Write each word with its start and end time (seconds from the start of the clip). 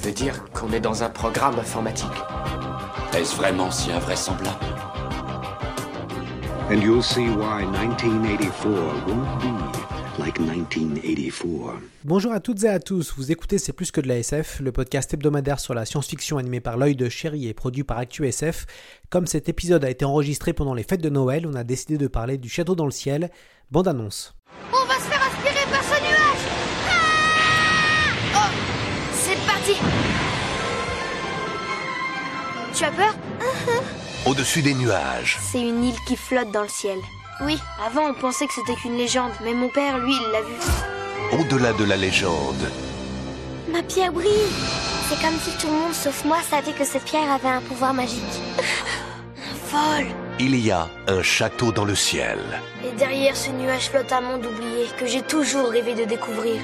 Tu 0.00 0.04
veux 0.04 0.14
dire 0.14 0.44
qu'on 0.52 0.70
est 0.70 0.78
dans 0.78 1.02
un 1.02 1.10
programme 1.10 1.58
informatique 1.58 2.06
Est-ce 3.16 3.34
vraiment 3.34 3.68
si 3.72 3.90
invraisemblable 3.90 4.56
And 6.70 6.80
you'll 6.80 7.02
see 7.02 7.28
why 7.28 7.64
1984 7.64 9.08
won't 9.08 9.40
be 9.40 10.20
like 10.20 10.38
1984. 10.38 11.80
Bonjour 12.04 12.32
à 12.32 12.38
toutes 12.38 12.62
et 12.62 12.68
à 12.68 12.78
tous, 12.78 13.12
vous 13.16 13.32
écoutez 13.32 13.58
C'est 13.58 13.72
plus 13.72 13.90
que 13.90 14.00
de 14.00 14.06
la 14.06 14.18
SF, 14.18 14.60
le 14.60 14.70
podcast 14.70 15.12
hebdomadaire 15.14 15.58
sur 15.58 15.74
la 15.74 15.84
science-fiction 15.84 16.38
animé 16.38 16.60
par 16.60 16.76
l'œil 16.76 16.94
de 16.94 17.08
chéri 17.08 17.48
et 17.48 17.52
produit 17.52 17.82
par 17.82 17.98
ActuSF. 17.98 18.66
Comme 19.10 19.26
cet 19.26 19.48
épisode 19.48 19.84
a 19.84 19.90
été 19.90 20.04
enregistré 20.04 20.52
pendant 20.52 20.74
les 20.74 20.84
fêtes 20.84 21.02
de 21.02 21.10
Noël, 21.10 21.44
on 21.44 21.54
a 21.54 21.64
décidé 21.64 21.98
de 21.98 22.06
parler 22.06 22.38
du 22.38 22.48
château 22.48 22.76
dans 22.76 22.84
le 22.84 22.92
ciel. 22.92 23.30
Bande 23.72 23.88
annonce. 23.88 24.36
On 24.72 24.87
Tu 32.74 32.84
as 32.84 32.90
peur? 32.90 33.14
Au-dessus 34.24 34.62
des 34.62 34.74
nuages. 34.74 35.38
C'est 35.40 35.60
une 35.60 35.84
île 35.84 35.98
qui 36.06 36.16
flotte 36.16 36.50
dans 36.50 36.62
le 36.62 36.68
ciel. 36.68 36.98
Oui, 37.42 37.58
avant 37.86 38.08
on 38.08 38.14
pensait 38.14 38.46
que 38.46 38.54
c'était 38.54 38.74
qu'une 38.74 38.96
légende, 38.96 39.32
mais 39.44 39.52
mon 39.52 39.68
père, 39.68 39.98
lui, 39.98 40.12
il 40.12 40.32
l'a 40.32 40.42
vu. 40.42 40.54
Au-delà 41.40 41.72
de 41.72 41.84
la 41.84 41.96
légende. 41.96 42.70
Ma 43.70 43.82
pierre 43.82 44.12
brille 44.12 44.30
C'est 45.08 45.20
comme 45.20 45.38
si 45.38 45.50
tout 45.58 45.66
le 45.66 45.74
monde 45.74 45.92
sauf 45.92 46.24
moi 46.24 46.38
savait 46.48 46.72
que 46.72 46.84
cette 46.84 47.04
pierre 47.04 47.30
avait 47.30 47.48
un 47.48 47.60
pouvoir 47.60 47.92
magique. 47.92 48.22
Folle 49.66 50.06
Il 50.40 50.56
y 50.56 50.70
a 50.70 50.88
un 51.06 51.22
château 51.22 51.72
dans 51.72 51.84
le 51.84 51.94
ciel. 51.94 52.38
Et 52.84 52.96
derrière 52.96 53.36
ce 53.36 53.50
nuage 53.50 53.90
flotte 53.90 54.12
un 54.12 54.22
monde 54.22 54.46
oublié 54.46 54.86
que 54.98 55.06
j'ai 55.06 55.22
toujours 55.22 55.68
rêvé 55.68 55.94
de 55.94 56.04
découvrir. 56.04 56.56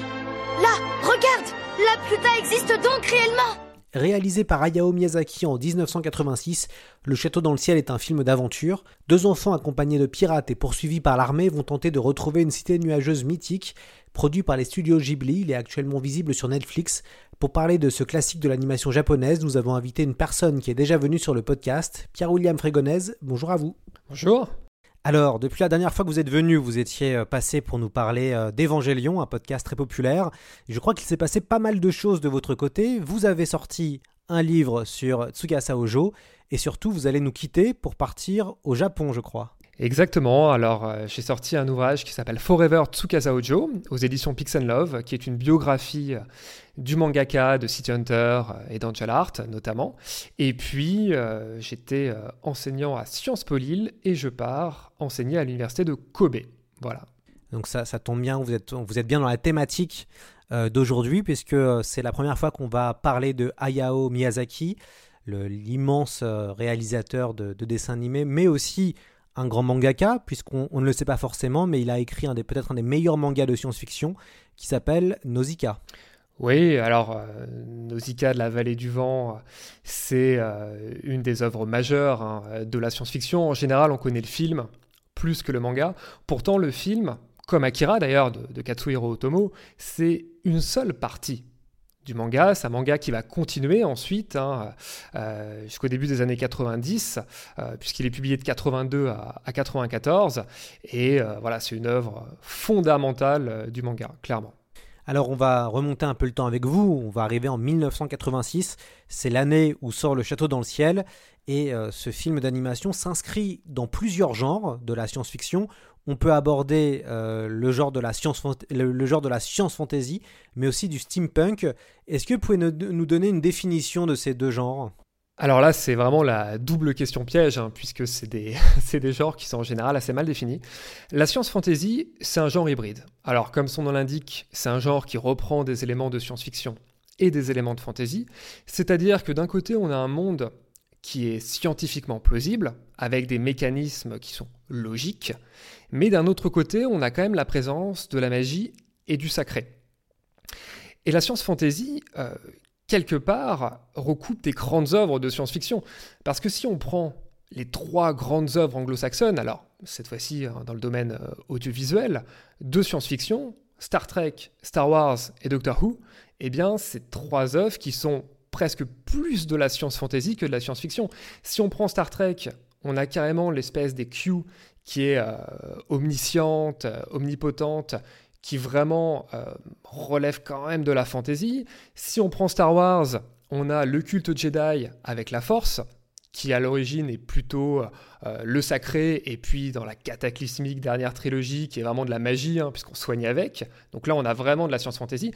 Là, 0.61 0.69
regarde 1.03 1.64
La 1.77 2.01
Pluta 2.07 2.29
existe 2.39 2.69
donc 2.83 3.05
réellement 3.05 3.61
Réalisé 3.93 4.45
par 4.45 4.63
Hayao 4.63 4.93
Miyazaki 4.93 5.45
en 5.45 5.57
1986, 5.57 6.69
Le 7.03 7.15
Château 7.15 7.41
dans 7.41 7.51
le 7.51 7.57
ciel 7.57 7.77
est 7.77 7.91
un 7.91 7.97
film 7.97 8.23
d'aventure. 8.23 8.85
Deux 9.09 9.25
enfants 9.25 9.53
accompagnés 9.53 9.99
de 9.99 10.05
pirates 10.05 10.49
et 10.51 10.55
poursuivis 10.55 11.01
par 11.01 11.17
l'armée 11.17 11.49
vont 11.49 11.63
tenter 11.63 11.91
de 11.91 11.99
retrouver 11.99 12.41
une 12.43 12.51
cité 12.51 12.79
nuageuse 12.79 13.25
mythique. 13.25 13.75
Produit 14.13 14.43
par 14.43 14.55
les 14.55 14.63
studios 14.63 14.99
Ghibli, 14.99 15.41
il 15.41 15.51
est 15.51 15.55
actuellement 15.55 15.99
visible 15.99 16.33
sur 16.33 16.47
Netflix. 16.47 17.03
Pour 17.39 17.51
parler 17.51 17.77
de 17.77 17.89
ce 17.89 18.05
classique 18.05 18.39
de 18.39 18.47
l'animation 18.47 18.91
japonaise, 18.91 19.43
nous 19.43 19.57
avons 19.57 19.75
invité 19.75 20.03
une 20.03 20.15
personne 20.15 20.61
qui 20.61 20.71
est 20.71 20.75
déjà 20.75 20.97
venue 20.97 21.19
sur 21.19 21.33
le 21.33 21.41
podcast, 21.41 22.07
Pierre-William 22.13 22.57
Frégonèse. 22.57 23.17
Bonjour 23.21 23.51
à 23.51 23.57
vous. 23.57 23.75
Bonjour. 24.09 24.49
Alors, 25.07 25.37
depuis 25.37 25.61
la 25.61 25.69
dernière 25.69 25.93
fois 25.93 26.03
que 26.03 26.09
vous 26.09 26.19
êtes 26.19 26.31
venu, 26.31 26.55
vous 26.55 26.79
étiez 26.79 27.15
euh, 27.15 27.25
passé 27.25 27.61
pour 27.61 27.77
nous 27.77 27.91
parler 27.91 28.31
euh, 28.31 28.49
d'Evangélion, 28.49 29.21
un 29.21 29.27
podcast 29.27 29.63
très 29.63 29.75
populaire. 29.75 30.31
Je 30.67 30.79
crois 30.79 30.95
qu'il 30.95 31.05
s'est 31.05 31.15
passé 31.15 31.41
pas 31.41 31.59
mal 31.59 31.79
de 31.79 31.91
choses 31.91 32.21
de 32.21 32.27
votre 32.27 32.55
côté. 32.55 32.99
Vous 32.99 33.27
avez 33.27 33.45
sorti 33.45 34.01
un 34.29 34.41
livre 34.41 34.83
sur 34.83 35.29
Tsukasa 35.29 35.77
Ojo 35.77 36.11
et 36.49 36.57
surtout 36.57 36.89
vous 36.89 37.05
allez 37.05 37.19
nous 37.19 37.31
quitter 37.31 37.75
pour 37.75 37.93
partir 37.95 38.55
au 38.63 38.73
Japon, 38.73 39.13
je 39.13 39.21
crois. 39.21 39.55
Exactement, 39.77 40.51
alors 40.51 40.87
euh, 40.87 41.05
j'ai 41.05 41.21
sorti 41.21 41.55
un 41.55 41.67
ouvrage 41.67 42.03
qui 42.03 42.11
s'appelle 42.11 42.39
Forever 42.39 42.81
Tsukasa 42.91 43.31
Ojo 43.31 43.69
aux 43.91 43.97
éditions 43.97 44.33
Pix 44.33 44.55
Love, 44.55 45.03
qui 45.03 45.13
est 45.13 45.27
une 45.27 45.37
biographie 45.37 46.15
du 46.77 46.95
mangaka, 46.95 47.57
de 47.57 47.67
City 47.67 47.91
Hunter 47.91 48.13
euh, 48.49 48.69
et 48.69 48.79
d'Angel 48.79 49.09
Art 49.09 49.33
notamment. 49.47 49.95
Et 50.39 50.53
puis 50.53 51.13
euh, 51.13 51.59
j'étais 51.59 52.09
euh, 52.09 52.27
enseignant 52.43 52.95
à 52.95 53.05
Sciences 53.05 53.43
Po 53.43 53.57
Lille 53.57 53.93
et 54.03 54.15
je 54.15 54.29
pars 54.29 54.91
enseigner 54.99 55.37
à 55.37 55.43
l'université 55.43 55.85
de 55.85 55.93
Kobe. 55.93 56.37
Voilà. 56.81 57.05
Donc 57.51 57.67
ça, 57.67 57.85
ça 57.85 57.99
tombe 57.99 58.21
bien, 58.21 58.37
vous 58.37 58.53
êtes, 58.53 58.73
vous 58.73 58.99
êtes 58.99 59.07
bien 59.07 59.19
dans 59.19 59.27
la 59.27 59.37
thématique 59.37 60.07
d'aujourd'hui, 60.51 61.23
puisque 61.23 61.55
c'est 61.81 62.03
la 62.03 62.11
première 62.11 62.37
fois 62.37 62.51
qu'on 62.51 62.67
va 62.67 62.93
parler 62.93 63.33
de 63.33 63.51
Hayao 63.57 64.09
Miyazaki, 64.09 64.75
l'immense 65.25 66.21
réalisateur 66.21 67.33
de, 67.33 67.53
de 67.53 67.65
dessins 67.65 67.93
animés, 67.93 68.25
mais 68.25 68.45
aussi 68.47 68.93
un 69.35 69.47
grand 69.47 69.63
mangaka, 69.63 70.19
puisqu'on 70.25 70.67
on 70.71 70.81
ne 70.81 70.85
le 70.85 70.93
sait 70.93 71.05
pas 71.05 71.17
forcément, 71.17 71.65
mais 71.65 71.81
il 71.81 71.89
a 71.89 71.99
écrit 71.99 72.27
peut-être 72.27 72.71
un 72.71 72.75
des 72.75 72.83
meilleurs 72.83 73.17
mangas 73.17 73.45
de 73.45 73.55
science-fiction 73.55 74.15
qui 74.55 74.67
s'appelle 74.67 75.19
Nausicaa. 75.23 75.79
Oui, 76.39 76.77
alors 76.77 77.15
euh, 77.15 77.45
Nausicaa 77.65 78.33
de 78.33 78.39
la 78.39 78.49
vallée 78.49 78.75
du 78.75 78.89
vent, 78.89 79.29
euh, 79.29 79.39
c'est 79.83 80.37
euh, 80.37 80.93
une 81.03 81.21
des 81.21 81.43
œuvres 81.43 81.65
majeures 81.65 82.21
hein, 82.21 82.43
de 82.65 82.77
la 82.77 82.89
science-fiction. 82.89 83.49
En 83.49 83.53
général, 83.53 83.91
on 83.91 83.97
connaît 83.97 84.21
le 84.21 84.27
film 84.27 84.67
plus 85.15 85.43
que 85.43 85.53
le 85.53 85.61
manga. 85.61 85.95
Pourtant, 86.27 86.57
le 86.57 86.71
film, 86.71 87.17
comme 87.47 87.63
Akira 87.63 87.99
d'ailleurs 87.99 88.31
de, 88.31 88.61
Katsuhiro 88.61 89.11
Otomo, 89.11 89.53
c'est 89.77 90.25
une 90.43 90.59
seule 90.59 90.93
partie 90.93 91.45
du 92.03 92.13
manga. 92.13 92.53
C'est 92.53 92.67
un 92.67 92.69
manga 92.69 92.97
qui 92.97 93.11
va 93.11 93.23
continuer 93.23 93.85
ensuite 93.85 94.35
hein, 94.35 94.73
euh, 95.15 95.63
jusqu'au 95.63 95.87
début 95.87 96.05
des 96.05 96.21
années 96.21 96.37
90, 96.37 97.19
euh, 97.59 97.77
puisqu'il 97.77 98.05
est 98.05 98.11
publié 98.11 98.35
de 98.35 98.43
82 98.43 99.07
à, 99.07 99.41
à 99.45 99.53
94. 99.53 100.43
Et 100.91 101.19
voilà, 101.41 101.61
c'est 101.61 101.77
une 101.77 101.87
œuvre 101.87 102.27
fondamentale 102.41 103.71
du 103.71 103.81
manga, 103.81 104.11
clairement. 104.21 104.53
Alors 105.07 105.29
on 105.29 105.35
va 105.35 105.67
remonter 105.67 106.05
un 106.05 106.15
peu 106.15 106.25
le 106.25 106.31
temps 106.31 106.47
avec 106.47 106.65
vous, 106.65 107.03
on 107.05 107.09
va 107.09 107.23
arriver 107.23 107.47
en 107.47 107.59
1986, 107.59 108.77
c'est 109.07 109.29
l'année 109.29 109.75
où 109.81 109.91
sort 109.91 110.15
Le 110.15 110.23
Château 110.23 110.47
dans 110.47 110.57
le 110.57 110.63
ciel, 110.63 111.05
et 111.47 111.73
euh, 111.75 111.91
ce 111.91 112.09
film 112.09 112.39
d'animation 112.39 112.91
s'inscrit 112.91 113.61
dans 113.67 113.85
plusieurs 113.85 114.33
genres 114.33 114.79
de 114.79 114.93
la 114.95 115.05
science-fiction. 115.05 115.67
On 116.07 116.15
peut 116.15 116.33
aborder 116.33 117.03
euh, 117.05 117.47
le, 117.47 117.71
genre 117.71 117.91
de 117.91 117.99
la 117.99 118.13
science 118.13 118.43
le, 118.71 118.91
le 118.91 119.05
genre 119.05 119.21
de 119.21 119.29
la 119.29 119.39
science 119.39 119.75
fantasy, 119.75 120.21
mais 120.55 120.67
aussi 120.67 120.89
du 120.89 120.97
steampunk. 120.97 121.67
Est-ce 122.07 122.25
que 122.25 122.33
vous 122.33 122.39
pouvez 122.39 122.57
nous 122.57 123.05
donner 123.05 123.29
une 123.29 123.41
définition 123.41 124.07
de 124.07 124.15
ces 124.15 124.33
deux 124.33 124.51
genres? 124.51 124.91
Alors 125.37 125.59
là, 125.59 125.73
c'est 125.73 125.95
vraiment 125.95 126.23
la 126.23 126.57
double 126.57 126.93
question 126.93 127.25
piège, 127.25 127.57
hein, 127.57 127.69
puisque 127.73 128.07
c'est 128.07 128.27
des, 128.27 128.55
des 128.93 129.11
genres 129.11 129.35
qui 129.35 129.47
sont 129.47 129.57
en 129.57 129.63
général 129.63 129.97
assez 129.97 130.13
mal 130.13 130.25
définis. 130.25 130.61
La 131.11 131.25
science 131.25 131.49
fantasy, 131.49 132.13
c'est 132.21 132.39
un 132.39 132.47
genre 132.47 132.69
hybride. 132.69 133.05
Alors, 133.25 133.51
comme 133.51 133.67
son 133.67 133.83
nom 133.83 133.91
l'indique, 133.91 134.47
c'est 134.53 134.69
un 134.69 134.79
genre 134.79 135.05
qui 135.05 135.17
reprend 135.17 135.65
des 135.65 135.83
éléments 135.83 136.09
de 136.09 136.19
science-fiction 136.19 136.75
et 137.19 137.31
des 137.31 137.51
éléments 137.51 137.75
de 137.75 137.81
fantasy. 137.81 138.27
C'est-à-dire 138.65 139.23
que 139.23 139.33
d'un 139.33 139.47
côté, 139.47 139.75
on 139.75 139.91
a 139.91 139.95
un 139.95 140.07
monde 140.07 140.51
qui 141.01 141.27
est 141.27 141.39
scientifiquement 141.39 142.19
plausible, 142.19 142.73
avec 142.97 143.27
des 143.27 143.37
mécanismes 143.37 144.19
qui 144.19 144.33
sont 144.33 144.47
logiques, 144.69 145.33
mais 145.91 146.09
d'un 146.09 146.27
autre 146.27 146.49
côté, 146.49 146.85
on 146.85 147.01
a 147.01 147.11
quand 147.11 147.21
même 147.21 147.35
la 147.35 147.45
présence 147.45 148.09
de 148.09 148.17
la 148.19 148.29
magie 148.29 148.73
et 149.07 149.17
du 149.17 149.29
sacré. 149.29 149.67
Et 151.05 151.11
la 151.11 151.21
science 151.21 151.43
fantasy, 151.43 152.01
euh, 152.17 152.33
quelque 152.87 153.15
part, 153.15 153.79
recoupe 153.95 154.41
des 154.43 154.51
grandes 154.51 154.93
œuvres 154.93 155.19
de 155.19 155.29
science-fiction. 155.29 155.83
Parce 156.23 156.39
que 156.39 156.49
si 156.49 156.67
on 156.67 156.77
prend 156.77 157.13
les 157.51 157.65
trois 157.65 158.13
grandes 158.13 158.57
œuvres 158.57 158.77
anglo-saxonnes, 158.77 159.39
alors 159.39 159.65
cette 159.83 160.07
fois-ci 160.07 160.45
hein, 160.45 160.63
dans 160.65 160.73
le 160.73 160.79
domaine 160.79 161.13
euh, 161.13 161.27
audiovisuel, 161.49 162.23
de 162.61 162.81
science-fiction, 162.81 163.55
Star 163.79 164.07
Trek, 164.07 164.35
Star 164.61 164.89
Wars 164.89 165.19
et 165.41 165.49
Doctor 165.49 165.81
Who, 165.81 165.99
eh 166.39 166.49
bien, 166.49 166.77
c'est 166.77 167.09
trois 167.09 167.55
œuvres 167.55 167.77
qui 167.77 167.91
sont 167.91 168.25
presque 168.51 168.83
plus 168.83 169.47
de 169.47 169.55
la 169.55 169.69
science-fantasy 169.69 170.37
que 170.37 170.45
de 170.45 170.51
la 170.51 170.59
science-fiction. 170.59 171.09
Si 171.43 171.61
on 171.61 171.69
prend 171.69 171.87
Star 171.87 172.09
Trek, 172.09 172.49
on 172.83 172.97
a 172.97 173.05
carrément 173.05 173.51
l'espèce 173.51 173.95
des 173.95 174.07
Q 174.07 174.43
qui 174.85 175.03
est 175.03 175.17
euh, 175.17 175.35
omnisciente, 175.89 176.85
euh, 176.85 177.01
omnipotente, 177.09 177.95
qui 178.45 178.57
vraiment 178.57 179.25
euh, 179.33 179.43
relève 179.83 180.43
quand 180.43 180.67
même 180.67 180.83
de 180.83 180.91
la 180.91 181.03
fantasy. 181.03 181.65
Si 181.95 182.21
on 182.21 182.29
prend 182.29 182.47
Star 182.47 182.75
Wars, 182.75 183.21
on 183.49 183.71
a 183.71 183.85
le 183.85 184.03
culte 184.03 184.37
Jedi 184.37 184.87
avec 185.03 185.31
la 185.31 185.41
Force, 185.41 185.81
qui 186.31 186.53
à 186.53 186.59
l'origine 186.59 187.09
est 187.09 187.17
plutôt 187.17 187.81
euh, 187.81 188.41
le 188.43 188.61
sacré, 188.61 189.23
et 189.25 189.37
puis 189.37 189.71
dans 189.71 189.83
la 189.83 189.95
cataclysmique 189.95 190.79
dernière 190.79 191.15
trilogie, 191.15 191.69
qui 191.69 191.79
est 191.79 191.83
vraiment 191.83 192.05
de 192.05 192.11
la 192.11 192.19
magie, 192.19 192.59
hein, 192.59 192.69
puisqu'on 192.71 192.93
soigne 192.93 193.25
avec. 193.25 193.67
Donc 193.93 194.05
là, 194.05 194.13
on 194.13 194.23
a 194.25 194.35
vraiment 194.35 194.67
de 194.67 194.71
la 194.71 194.77
science 194.77 194.99
fantasy. 194.99 195.31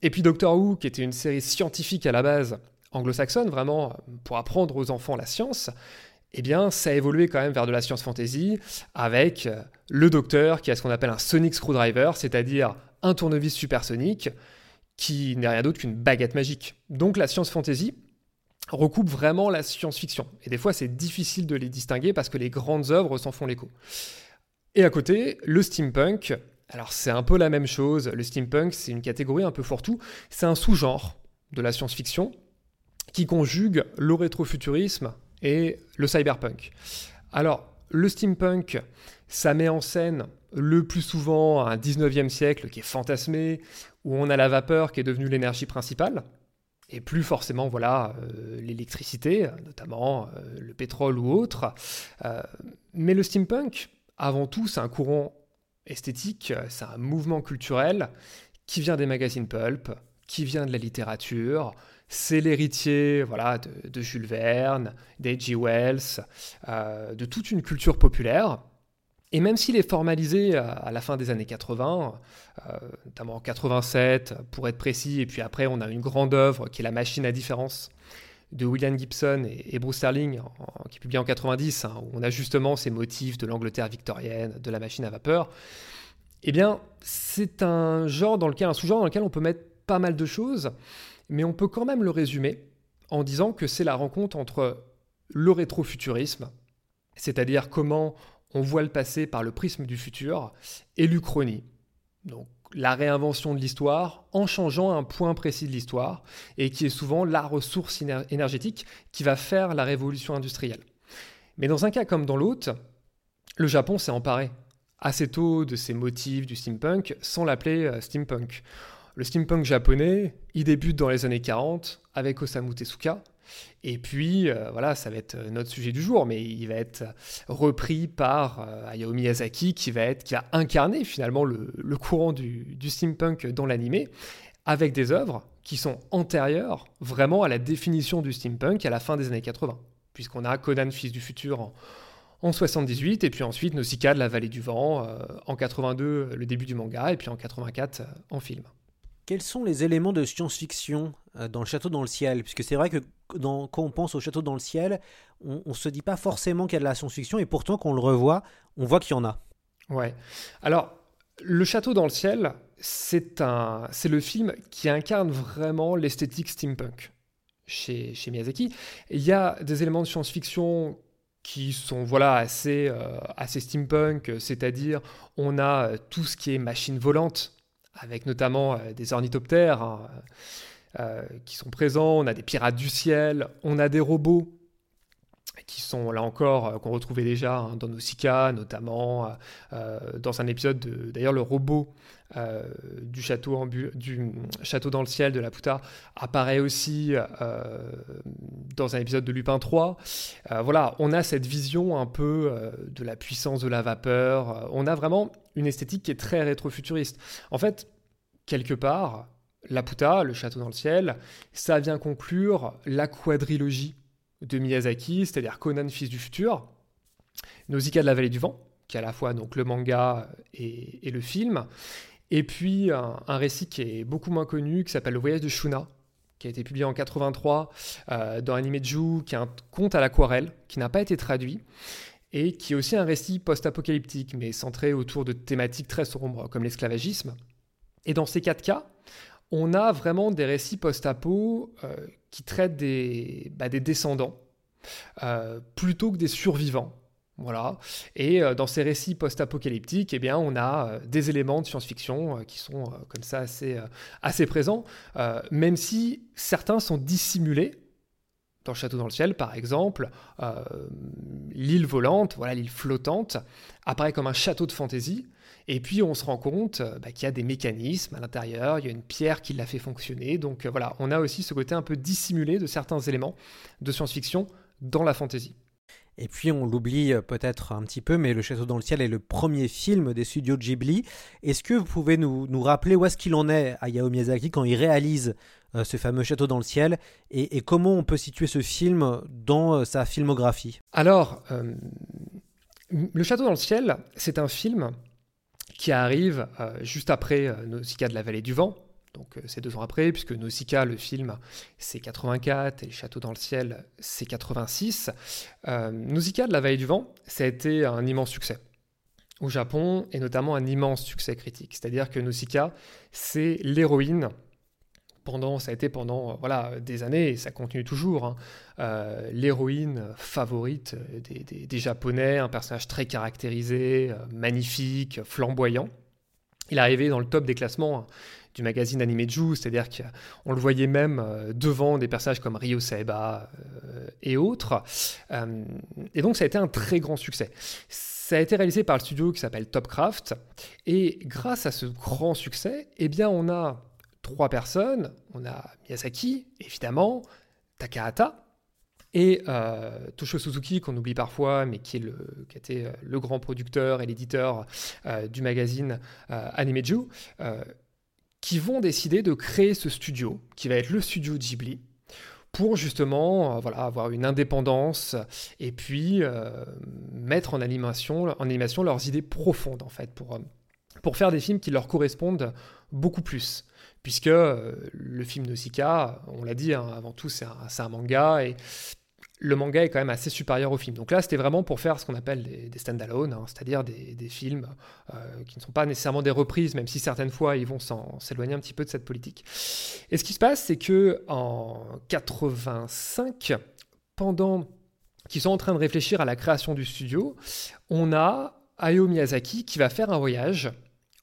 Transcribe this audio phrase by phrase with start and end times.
[0.00, 2.58] Et puis Doctor Who, qui était une série scientifique à la base
[2.90, 5.68] anglo-saxonne, vraiment euh, pour apprendre aux enfants la science.
[6.38, 8.58] Eh bien, ça a évolué quand même vers de la science fantasy
[8.94, 13.54] avec euh, le docteur qui a ce qu'on appelle un sonic screwdriver, c'est-à-dire un tournevis
[13.54, 14.28] supersonique
[14.98, 16.74] qui n'est rien d'autre qu'une baguette magique.
[16.90, 17.94] Donc la science fantasy
[18.70, 20.26] recoupe vraiment la science-fiction.
[20.42, 23.46] Et des fois, c'est difficile de les distinguer parce que les grandes œuvres s'en font
[23.46, 23.70] l'écho.
[24.74, 26.36] Et à côté, le steampunk.
[26.68, 28.08] Alors c'est un peu la même chose.
[28.08, 29.98] Le steampunk, c'est une catégorie un peu fourre-tout.
[30.28, 31.18] C'est un sous-genre
[31.52, 32.32] de la science-fiction
[33.14, 35.14] qui conjugue le rétrofuturisme
[35.46, 36.72] et le cyberpunk.
[37.32, 38.82] Alors, le steampunk,
[39.28, 43.60] ça met en scène le plus souvent un 19e siècle qui est fantasmé,
[44.04, 46.24] où on a la vapeur qui est devenue l'énergie principale,
[46.90, 51.74] et plus forcément voilà euh, l'électricité, notamment euh, le pétrole ou autre.
[52.24, 52.42] Euh,
[52.92, 55.32] mais le steampunk, avant tout, c'est un courant
[55.86, 58.08] esthétique, c'est un mouvement culturel
[58.66, 59.92] qui vient des magazines pulp,
[60.26, 61.72] qui vient de la littérature.
[62.08, 65.56] C'est l'héritier voilà, de, Jules Verne, d'H.G.
[65.56, 66.24] Wells,
[66.68, 68.60] de toute une culture populaire.
[69.32, 72.14] Et même s'il est formalisé à la fin des années 80,
[72.70, 76.68] euh, notamment en 87 pour être précis, et puis après on a une grande œuvre
[76.68, 77.90] qui est La machine à différence
[78.52, 80.40] de William Gibson et, Bruce Sterling,
[80.88, 84.54] qui est publié en 90, hein, où on a justement ces motifs de l'Angleterre victorienne,
[84.60, 85.50] de la machine à vapeur.
[86.44, 89.98] Eh bien, c'est un genre dans lequel, un sous-genre dans lequel on peut mettre pas
[89.98, 90.70] mal de choses,
[91.28, 92.64] mais on peut quand même le résumer
[93.10, 94.84] en disant que c'est la rencontre entre
[95.28, 96.50] le rétrofuturisme,
[97.14, 98.14] c'est-à-dire comment
[98.54, 100.52] on voit le passé par le prisme du futur,
[100.96, 101.64] et l'Uchronie.
[102.24, 106.22] Donc la réinvention de l'histoire en changeant un point précis de l'histoire,
[106.58, 110.84] et qui est souvent la ressource énergétique qui va faire la révolution industrielle.
[111.58, 112.76] Mais dans un cas comme dans l'autre,
[113.56, 114.50] le Japon s'est emparé
[114.98, 118.62] assez tôt de ces motifs du steampunk sans l'appeler euh, steampunk.
[119.16, 123.22] Le steampunk japonais, il débute dans les années 40 avec Osamu Tezuka,
[123.84, 127.04] et puis, euh, voilà, ça va être notre sujet du jour, mais il va être
[127.48, 132.76] repris par euh, Hayao Miyazaki, qui va, être, qui a incarné finalement le, courant du,
[132.88, 134.08] steampunk dans l'animé,
[134.64, 139.16] avec des œuvres qui sont antérieures vraiment à la définition du steampunk à la fin
[139.16, 139.78] des années 80.
[140.12, 141.72] Puisqu'on a Conan, fils du futur, en,
[142.42, 146.46] en 78, et puis ensuite Nausicaa de la vallée du vent, euh, en 82, le
[146.46, 148.64] début du manga, et puis en 84, en film.
[149.26, 151.12] Quels sont les éléments de science-fiction
[151.50, 152.42] dans le château dans le ciel?
[152.42, 155.00] Puisque c'est vrai que quand on pense au château dans le ciel,
[155.44, 157.90] on ne se dit pas forcément qu'il y a de la science-fiction, et pourtant, quand
[157.90, 158.44] on le revoit,
[158.76, 159.40] on voit qu'il y en a.
[159.88, 160.14] Ouais.
[160.62, 160.94] Alors,
[161.42, 167.12] le château dans le ciel, c'est un, c'est le film qui incarne vraiment l'esthétique steampunk
[167.66, 168.74] chez, chez Miyazaki.
[169.10, 170.98] Il y a des éléments de science-fiction
[171.42, 175.00] qui sont voilà assez, euh, assez steampunk, c'est-à-dire
[175.36, 177.55] on a euh, tout ce qui est machine volante,
[177.98, 179.82] avec notamment euh, des ornithoptères.
[179.82, 180.08] Hein,
[180.98, 184.48] euh, qui sont présents, on a des pirates du ciel, on a des robots
[185.66, 189.36] qui sont là encore, euh, qu'on retrouvait déjà hein, dans Nausicaa, notamment
[189.72, 191.94] euh, dans un épisode de, d'ailleurs le robot
[193.02, 194.32] du, château du
[194.62, 195.80] château dans le ciel de la Puta
[196.16, 197.14] apparaît aussi
[198.76, 199.96] dans un épisode de Lupin 3.
[200.64, 204.96] voilà, on a cette vision un peu de la puissance de la vapeur, on a
[204.96, 207.16] vraiment une esthétique qui est très rétrofuturiste.
[207.52, 207.86] En fait,
[208.44, 209.28] quelque part,
[209.70, 211.16] Laputa, le château dans le ciel,
[211.52, 213.94] ça vient conclure la quadrilogie
[214.42, 216.68] de Miyazaki, c'est-à-dire Conan, fils du futur,
[217.68, 221.10] Nausicaa de la vallée du vent, qui est à la fois donc le manga et,
[221.10, 221.66] le film,
[222.30, 225.88] et puis un, récit qui est beaucoup moins connu, qui s'appelle Le voyage de Shuna,
[226.38, 227.70] qui a été publié en 83
[228.10, 231.60] euh, dans Animeju, qui est un conte à l'aquarelle, qui n'a pas été traduit,
[232.32, 236.64] et qui est aussi un récit post-apocalyptique, mais centré autour de thématiques très sombres, comme
[236.64, 237.34] l'esclavagisme.
[238.04, 238.86] Et dans ces quatre cas,
[239.50, 241.94] on a vraiment des récits post-apo euh,
[242.36, 244.38] qui traitent des, bah, descendants
[245.22, 246.92] euh, plutôt que des survivants.
[247.38, 247.78] Voilà.
[248.14, 252.58] Et euh, dans ces récits post-apocalyptiques, eh bien, on a des éléments de science-fiction qui
[252.58, 253.80] sont comme ça assez,
[254.20, 254.84] assez présents,
[255.50, 257.80] même si certains sont dissimulés.
[258.66, 260.10] Dans Château dans le ciel, par exemple,
[261.54, 263.38] l'île volante, voilà l'île flottante,
[263.86, 265.26] apparaît comme un château de fantaisie,
[265.68, 268.78] et puis on se rend compte euh, bah, qu'il y a des mécanismes à l'intérieur,
[268.78, 270.38] il y a une pierre qui l'a fait fonctionner.
[270.38, 273.34] Donc euh, voilà, on a aussi ce côté un peu dissimulé de certains éléments
[273.80, 274.46] de science-fiction
[274.80, 275.54] dans la fantasy.
[276.18, 279.00] Et puis on l'oublie euh, peut-être un petit peu, mais Le Château dans le ciel
[279.00, 281.04] est le premier film des studios Ghibli.
[281.42, 284.64] Est-ce que vous pouvez nous, rappeler où est-ce qu'il en est à Yao Miyazaki quand
[284.64, 285.34] il réalise
[285.84, 286.96] ce fameux Château dans le ciel
[287.30, 290.80] et, comment on peut situer ce film dans sa filmographie?
[290.92, 291.42] Alors,
[292.90, 294.92] Le Château dans le ciel, c'est un film
[295.76, 298.76] qui arrive euh, juste après euh, Nausicaa de la vallée du vent.
[299.14, 301.38] Donc euh, c'est deux ans après, puisque Nausicaa, le film,
[301.78, 305.10] c'est 84 et Château dans le ciel, c'est 86.
[305.66, 308.58] Nausicaa de la vallée du vent, ça a été un immense succès
[309.40, 311.74] au Japon et notamment un immense succès critique.
[311.74, 312.72] C'est-à-dire que Nausicaa,
[313.12, 314.30] c'est l'héroïne
[315.26, 318.36] pendant, ça a été pendant voilà, des années, et ça continue toujours,
[318.78, 325.90] hein, l'héroïne favorite des, des, Japonais, un personnage très caractérisé, magnifique, flamboyant.
[326.70, 328.06] Il est arrivé dans le top des classements hein,
[328.54, 333.50] du magazine Animeju, c'est-à-dire qu'on le voyait même euh, devant des personnages comme Ryo Saeba
[333.84, 334.82] euh, et autres.
[335.30, 335.64] Euh,
[336.14, 337.50] et donc ça a été un très grand succès.
[337.88, 340.34] Ça a été réalisé par le studio qui s'appelle Topcraft,
[340.86, 343.84] et grâce à ce grand succès, eh bien on a
[344.34, 345.12] trois personnes.
[345.34, 347.22] On a Miyazaki, évidemment,
[347.78, 348.44] Takahata,
[349.14, 353.20] et euh, Toshio Suzuki, qu'on oublie parfois, mais qui, est le, qui a été le
[353.20, 354.66] grand producteur et l'éditeur
[355.30, 357.08] du magazine Animeju,
[358.42, 361.80] qui vont décider de créer ce studio, qui va être le studio Ghibli,
[362.56, 365.14] pour justement euh, voilà, avoir une indépendance
[365.60, 366.64] et puis euh,
[367.12, 370.38] mettre en animation, en animation leurs idées profondes, en fait, pour, euh,
[371.02, 372.54] pour faire des films qui leur correspondent
[372.92, 373.66] beaucoup plus.
[374.06, 378.54] Puisque le film de Sika, on l'a dit, hein, avant tout, c'est un, manga, et
[379.40, 380.94] le manga est quand même assez supérieur au film.
[380.94, 384.28] Donc là, c'était vraiment pour faire ce qu'on appelle des, des stand-alone, hein, c'est-à-dire des,
[384.28, 384.68] films
[385.12, 387.80] euh, qui ne sont pas nécessairement des reprises, même si certaines fois ils vont
[388.20, 389.44] s'éloigner un petit peu de cette politique.
[390.12, 393.54] Et ce qui se passe, c'est que en 85,
[394.14, 394.68] pendant
[395.28, 397.34] qu'ils sont en train de réfléchir à la création du studio,
[397.90, 400.70] on a Hayao Miyazaki qui va faire un voyage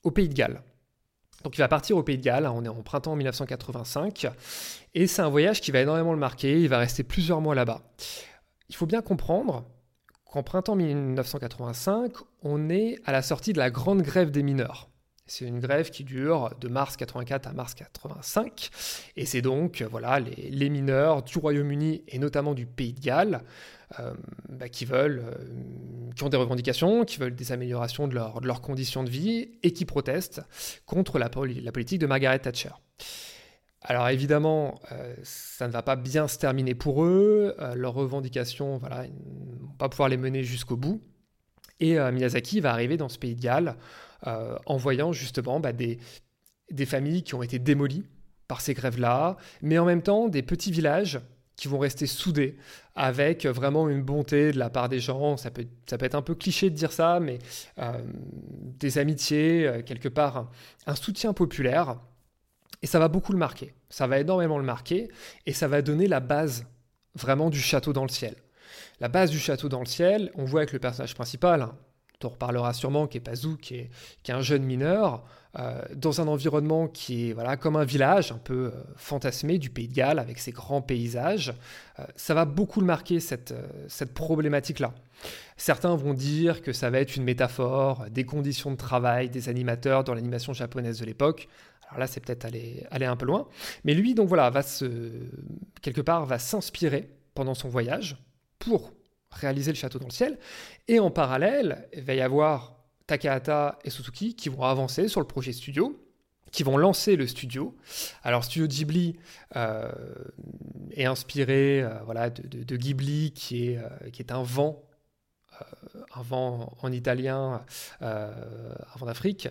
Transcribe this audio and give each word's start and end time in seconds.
au 0.04 0.12
Pays 0.12 0.28
de 0.28 0.34
Galles. 0.34 0.62
Donc 1.44 1.58
il 1.58 1.60
va 1.60 1.68
partir 1.68 1.98
au 1.98 2.04
Pays 2.04 2.18
de 2.18 2.24
Galles, 2.24 2.46
hein, 2.46 2.54
on 2.56 2.64
est 2.64 2.70
en 2.70 2.82
printemps 2.82 3.16
1985, 3.16 4.28
et 4.94 5.08
c'est 5.08 5.22
un 5.22 5.30
voyage 5.30 5.60
qui 5.60 5.72
va 5.72 5.82
énormément 5.82 6.14
le 6.14 6.20
marquer, 6.20 6.62
il 6.62 6.70
va 6.70 6.78
rester 6.78 7.04
plusieurs 7.04 7.42
mois 7.42 7.54
là-bas. 7.54 7.82
Il 8.70 8.76
faut 8.76 8.86
bien 8.86 9.02
comprendre 9.02 9.66
qu'en 10.26 10.42
printemps 10.42 10.76
1985, 10.76 12.14
on 12.44 12.70
est 12.70 12.96
à 13.06 13.12
la 13.12 13.22
sortie 13.22 13.52
de 13.52 13.60
la 13.60 13.70
grande 13.70 14.02
grève 14.02 14.32
des 14.32 14.42
mineurs. 14.42 14.90
C'est 15.25 15.46
une 15.46 15.62
grève 15.62 15.89
qui 15.89 16.03
dure 16.03 16.51
de 16.60 16.68
mars 16.68 16.98
84 16.98 17.48
à 17.48 17.53
mars 17.53 17.74
85, 17.75 18.70
et 19.15 19.25
c'est 19.25 19.42
donc 19.42 19.82
voilà 19.89 20.20
les, 20.20 20.70
mineurs 20.70 21.24
du 21.24 21.38
Royaume-Uni 21.38 22.03
et 22.10 22.20
notamment 22.20 22.53
du 22.53 22.65
Pays 22.65 22.92
de 22.92 23.00
Galles 23.00 23.42
euh, 24.00 24.13
bah, 24.50 24.68
qui 24.68 24.84
veulent, 24.84 25.24
euh, 25.25 26.12
qui 26.13 26.24
ont 26.24 26.30
des 26.30 26.36
revendications, 26.36 27.06
qui 27.06 27.20
veulent 27.20 27.36
des 27.36 27.53
améliorations 27.53 28.10
de, 28.10 28.15
leurs 28.15 28.62
conditions 28.62 29.01
de 29.06 29.10
vie 29.10 29.51
et 29.63 29.72
qui 29.72 29.86
protestent 29.86 30.42
contre 30.86 31.18
la, 31.20 31.30
politique 31.30 32.00
de 32.00 32.08
Margaret 32.08 32.39
Thatcher. 32.39 32.72
Alors 33.82 34.10
évidemment, 34.10 34.82
euh, 34.92 35.15
ça 35.24 35.68
ne 35.68 35.72
va 35.72 35.84
pas 35.84 35.96
bien 35.96 36.27
se 36.27 36.38
terminer 36.38 36.75
pour 36.75 37.06
eux. 37.06 37.56
leurs 37.75 37.94
revendications, 37.94 38.77
voilà, 38.77 39.06
ils 39.06 39.13
ne 39.13 39.60
vont 39.60 39.75
pas 39.77 39.88
pouvoir 39.88 40.10
les 40.10 40.18
mener 40.18 40.44
jusqu'au 40.44 40.75
bout. 40.75 41.01
Et 41.80 41.98
Miyazaki 41.98 42.60
va 42.62 42.72
arriver 42.72 42.98
dans 42.98 43.10
ce 43.10 43.18
pays 43.18 43.36
de 43.36 43.42
Galles 43.42 43.75
euh, 44.27 44.58
en 44.65 44.77
voyant 44.77 45.12
justement 45.12 45.60
bah, 45.60 45.74
des, 45.74 46.00
des 46.72 46.86
familles 46.86 47.24
qui 47.24 47.36
ont 47.36 47.44
été 47.44 47.60
démolies 47.60 48.06
par 48.48 48.62
ces 48.62 48.74
grèves-là, 48.74 49.38
mais 49.62 49.77
en 49.77 49.86
même 49.86 50.01
temps 50.01 50.27
des 50.27 50.42
petits 50.42 50.72
villages 50.72 51.20
qui 51.56 51.68
vont 51.68 51.80
rester 51.80 52.08
soudés 52.08 52.58
avec 52.96 53.46
vraiment 53.46 53.88
une 53.89 54.01
bonté 54.01 54.51
de 54.51 54.60
la 54.60 54.70
part 54.70 54.89
des 54.89 55.00
gens. 55.00 55.38
Ça 55.38 55.51
peut, 55.51 55.65
ça 55.88 55.98
peut 55.98 56.06
être 56.06 56.15
un 56.15 56.22
peu 56.22 56.36
cliché 56.36 56.70
de 56.70 56.75
dire 56.75 56.92
ça, 56.92 57.20
mais 57.20 57.39
euh, 57.80 58.01
des 58.80 58.98
amitiés, 58.98 59.68
euh, 59.68 59.82
quelque 59.82 60.10
part, 60.10 60.50
un, 60.88 60.96
soutien 60.96 61.34
populaire. 61.34 61.98
Et 62.82 62.88
ça 62.88 63.00
va 63.00 63.08
beaucoup 63.08 63.32
le 63.32 63.38
marquer. 63.38 63.74
Ça 63.89 64.08
va 64.08 64.20
énormément 64.20 64.58
le 64.58 64.65
marquer 64.65 65.10
et 65.46 65.53
ça 65.53 65.68
va 65.68 65.82
donner 65.82 66.08
la 66.08 66.20
base 66.20 66.65
vraiment 67.15 67.50
du 67.50 67.60
château 67.60 67.94
dans 67.94 68.03
le 68.03 68.10
ciel. 68.10 68.36
La 69.00 69.08
base 69.08 69.30
du 69.32 69.39
château 69.39 69.70
dans 69.70 69.80
le 69.80 69.86
ciel, 69.86 70.32
on 70.36 70.46
voit 70.46 70.62
avec 70.62 70.74
le 70.74 70.80
personnage 70.80 71.15
principal, 71.15 71.62
hein, 71.62 71.77
on 72.25 72.30
reparlera 72.30 72.74
sûrement, 72.74 73.08
qui 73.08 73.18
est 73.18 73.22
Pazou, 73.22 73.58
qui 73.58 73.75
est, 73.75 73.89
qui 74.24 74.32
est 74.32 74.34
un 74.34 74.42
jeune 74.42 74.63
mineur, 74.63 75.24
euh, 75.60 75.82
dans 75.96 76.20
un 76.20 76.27
environnement 76.27 76.88
qui 76.88 77.30
est 77.30 77.34
voilà, 77.34 77.58
comme 77.58 77.75
un 77.75 77.86
village 77.86 78.32
un 78.32 78.39
peu 78.39 78.72
euh, 78.74 78.84
fantasmé 78.96 79.60
du 79.60 79.70
Pays 79.70 79.88
de 79.88 79.94
Galles, 79.94 80.18
avec 80.18 80.39
ses 80.39 80.51
grands 80.51 80.82
paysages. 80.82 81.53
Euh, 82.00 82.06
ça 82.15 82.34
va 82.34 82.46
beaucoup 82.46 82.80
le 82.80 82.88
marquer, 82.88 83.20
cette, 83.20 83.53
cette 83.88 84.13
problématique-là. 84.13 84.94
Certains 85.56 85.96
vont 85.96 86.15
dire 86.15 86.63
que 86.63 86.74
ça 86.74 86.89
va 86.89 87.00
être 87.00 87.15
une 87.15 87.24
métaphore 87.24 88.06
des 88.10 88.25
conditions 88.25 88.72
de 88.72 88.77
travail 88.77 89.30
des 89.30 89.48
animateurs 89.48 90.03
dans 90.03 90.15
l'animation 90.15 90.53
japonaise 90.53 91.00
de 91.00 91.06
l'époque. 91.06 91.48
Alors 91.88 92.00
là, 92.00 92.08
c'est 92.08 92.20
peut-être 92.20 92.46
aller, 92.46 92.88
aller 92.89 93.06
un 93.06 93.15
peu 93.15 93.27
loin. 93.27 93.48
Mais 93.84 93.94
lui, 93.94 94.15
donc 94.15 94.27
voilà, 94.27 94.50
va 94.50 94.63
se, 94.63 95.12
quelque 95.84 96.01
part, 96.01 96.25
va 96.25 96.39
s'inspirer 96.39 97.10
pendant 97.36 97.53
son 97.53 97.70
voyage 97.70 98.18
pour 98.58 98.92
réaliser 99.34 99.72
le 99.72 99.78
château 99.78 100.00
dans 100.00 100.08
le 100.08 100.12
ciel. 100.12 100.38
Et 100.88 101.00
en 101.00 101.12
parallèle, 101.12 101.88
il 101.94 102.04
va 102.04 102.13
y 102.13 102.22
avoir 102.22 102.75
Takahata 103.08 103.80
et 103.84 103.90
Suzuki 103.90 104.36
qui 104.36 104.50
vont 104.50 104.63
avancer 104.63 105.08
sur 105.08 105.20
le 105.20 105.28
projet 105.28 105.52
studio, 105.52 106.00
qui 106.52 106.63
vont 106.63 106.78
lancer 106.78 107.16
le 107.16 107.28
studio. 107.28 107.75
Alors, 108.24 108.44
Studio 108.44 108.68
Ghibli 108.68 109.18
euh, 109.56 109.92
est 110.92 111.06
inspiré 111.06 111.82
euh, 111.82 111.90
voilà, 112.06 112.30
de, 112.30 112.78
Ghibli, 112.78 113.32
qui 113.32 113.70
est, 113.70 113.78
euh, 113.78 114.10
qui 114.12 114.22
est 114.22 114.32
un 114.32 114.44
vent 114.44 114.82
un 116.16 116.24
vent 116.24 116.75
en 116.82 116.92
italien, 116.92 117.63
un 118.02 118.98
vent 118.98 119.06
d'Afrique, 119.06 119.50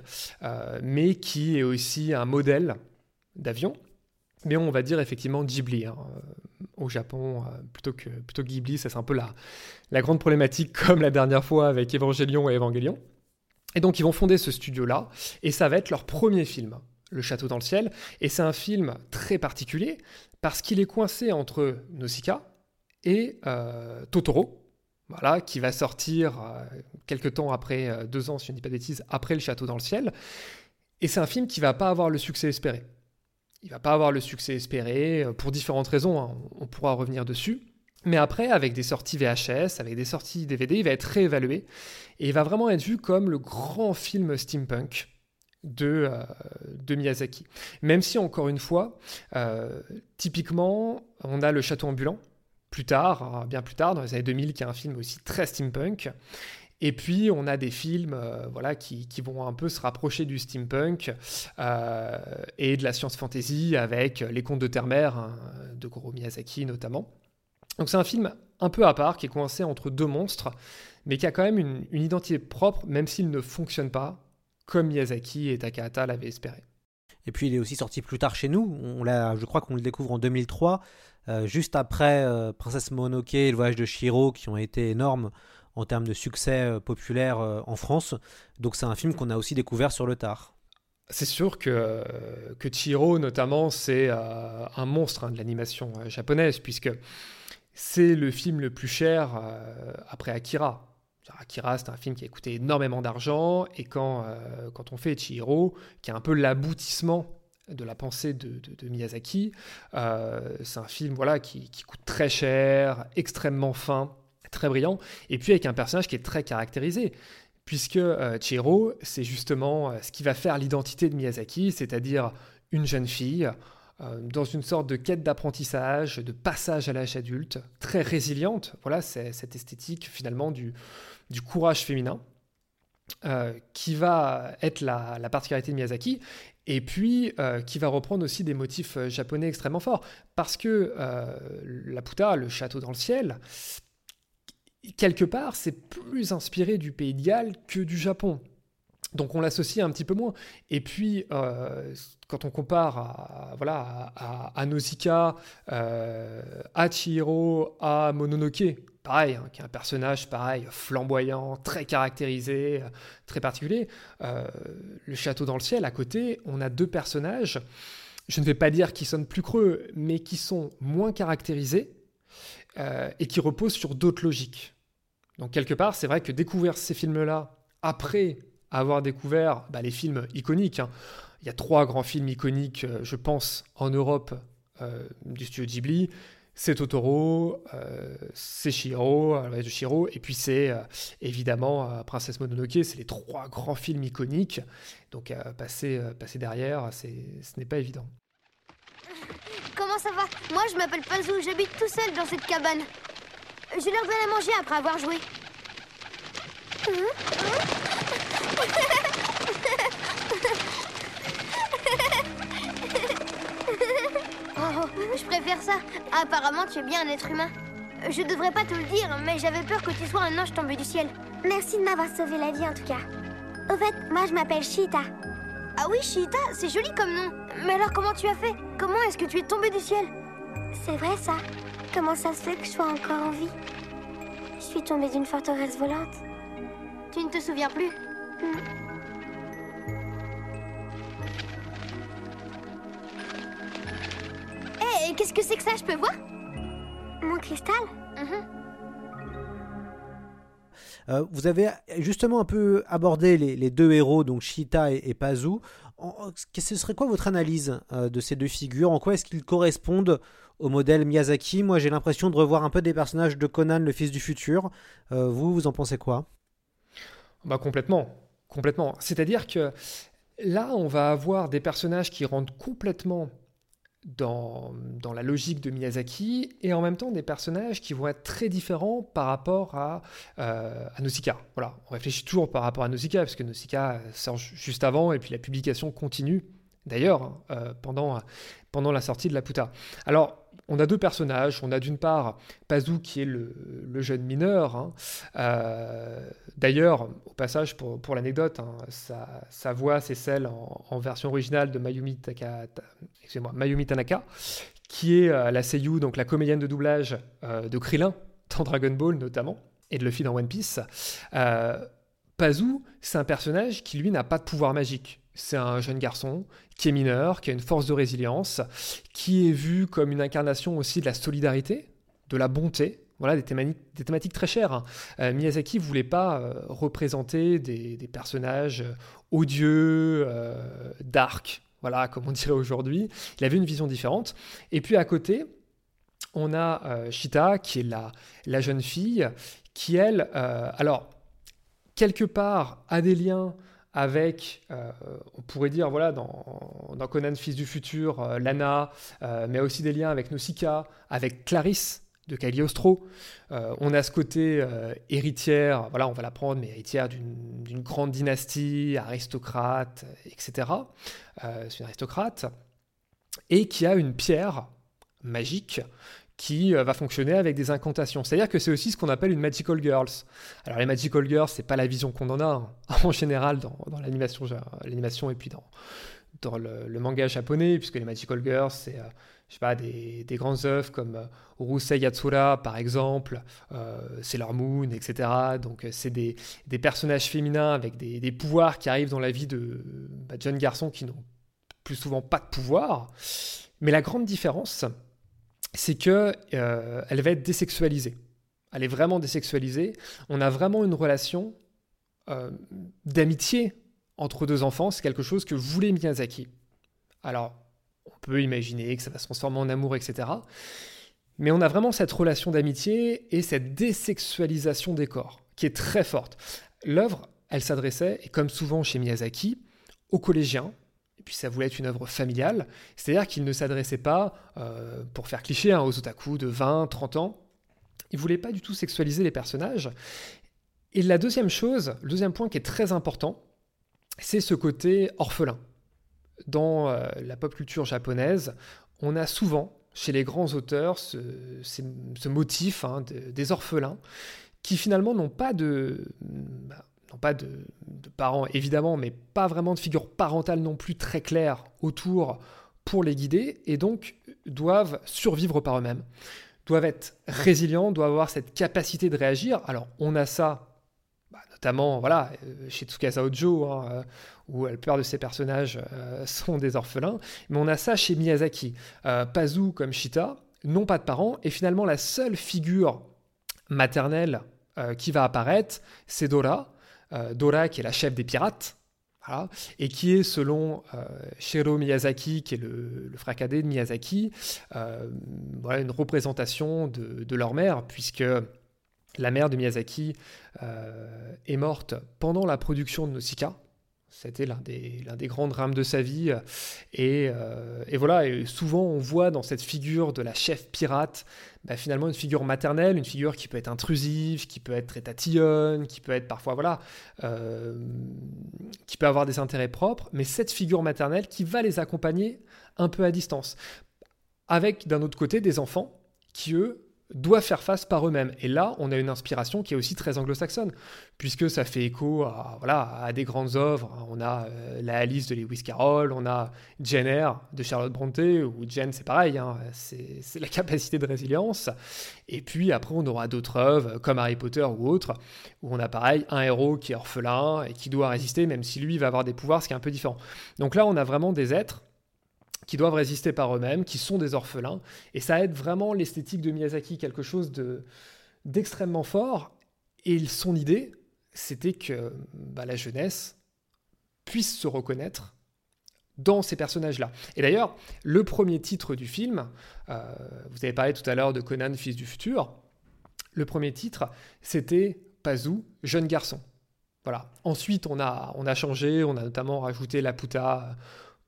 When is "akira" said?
100.33-100.97, 101.39-101.79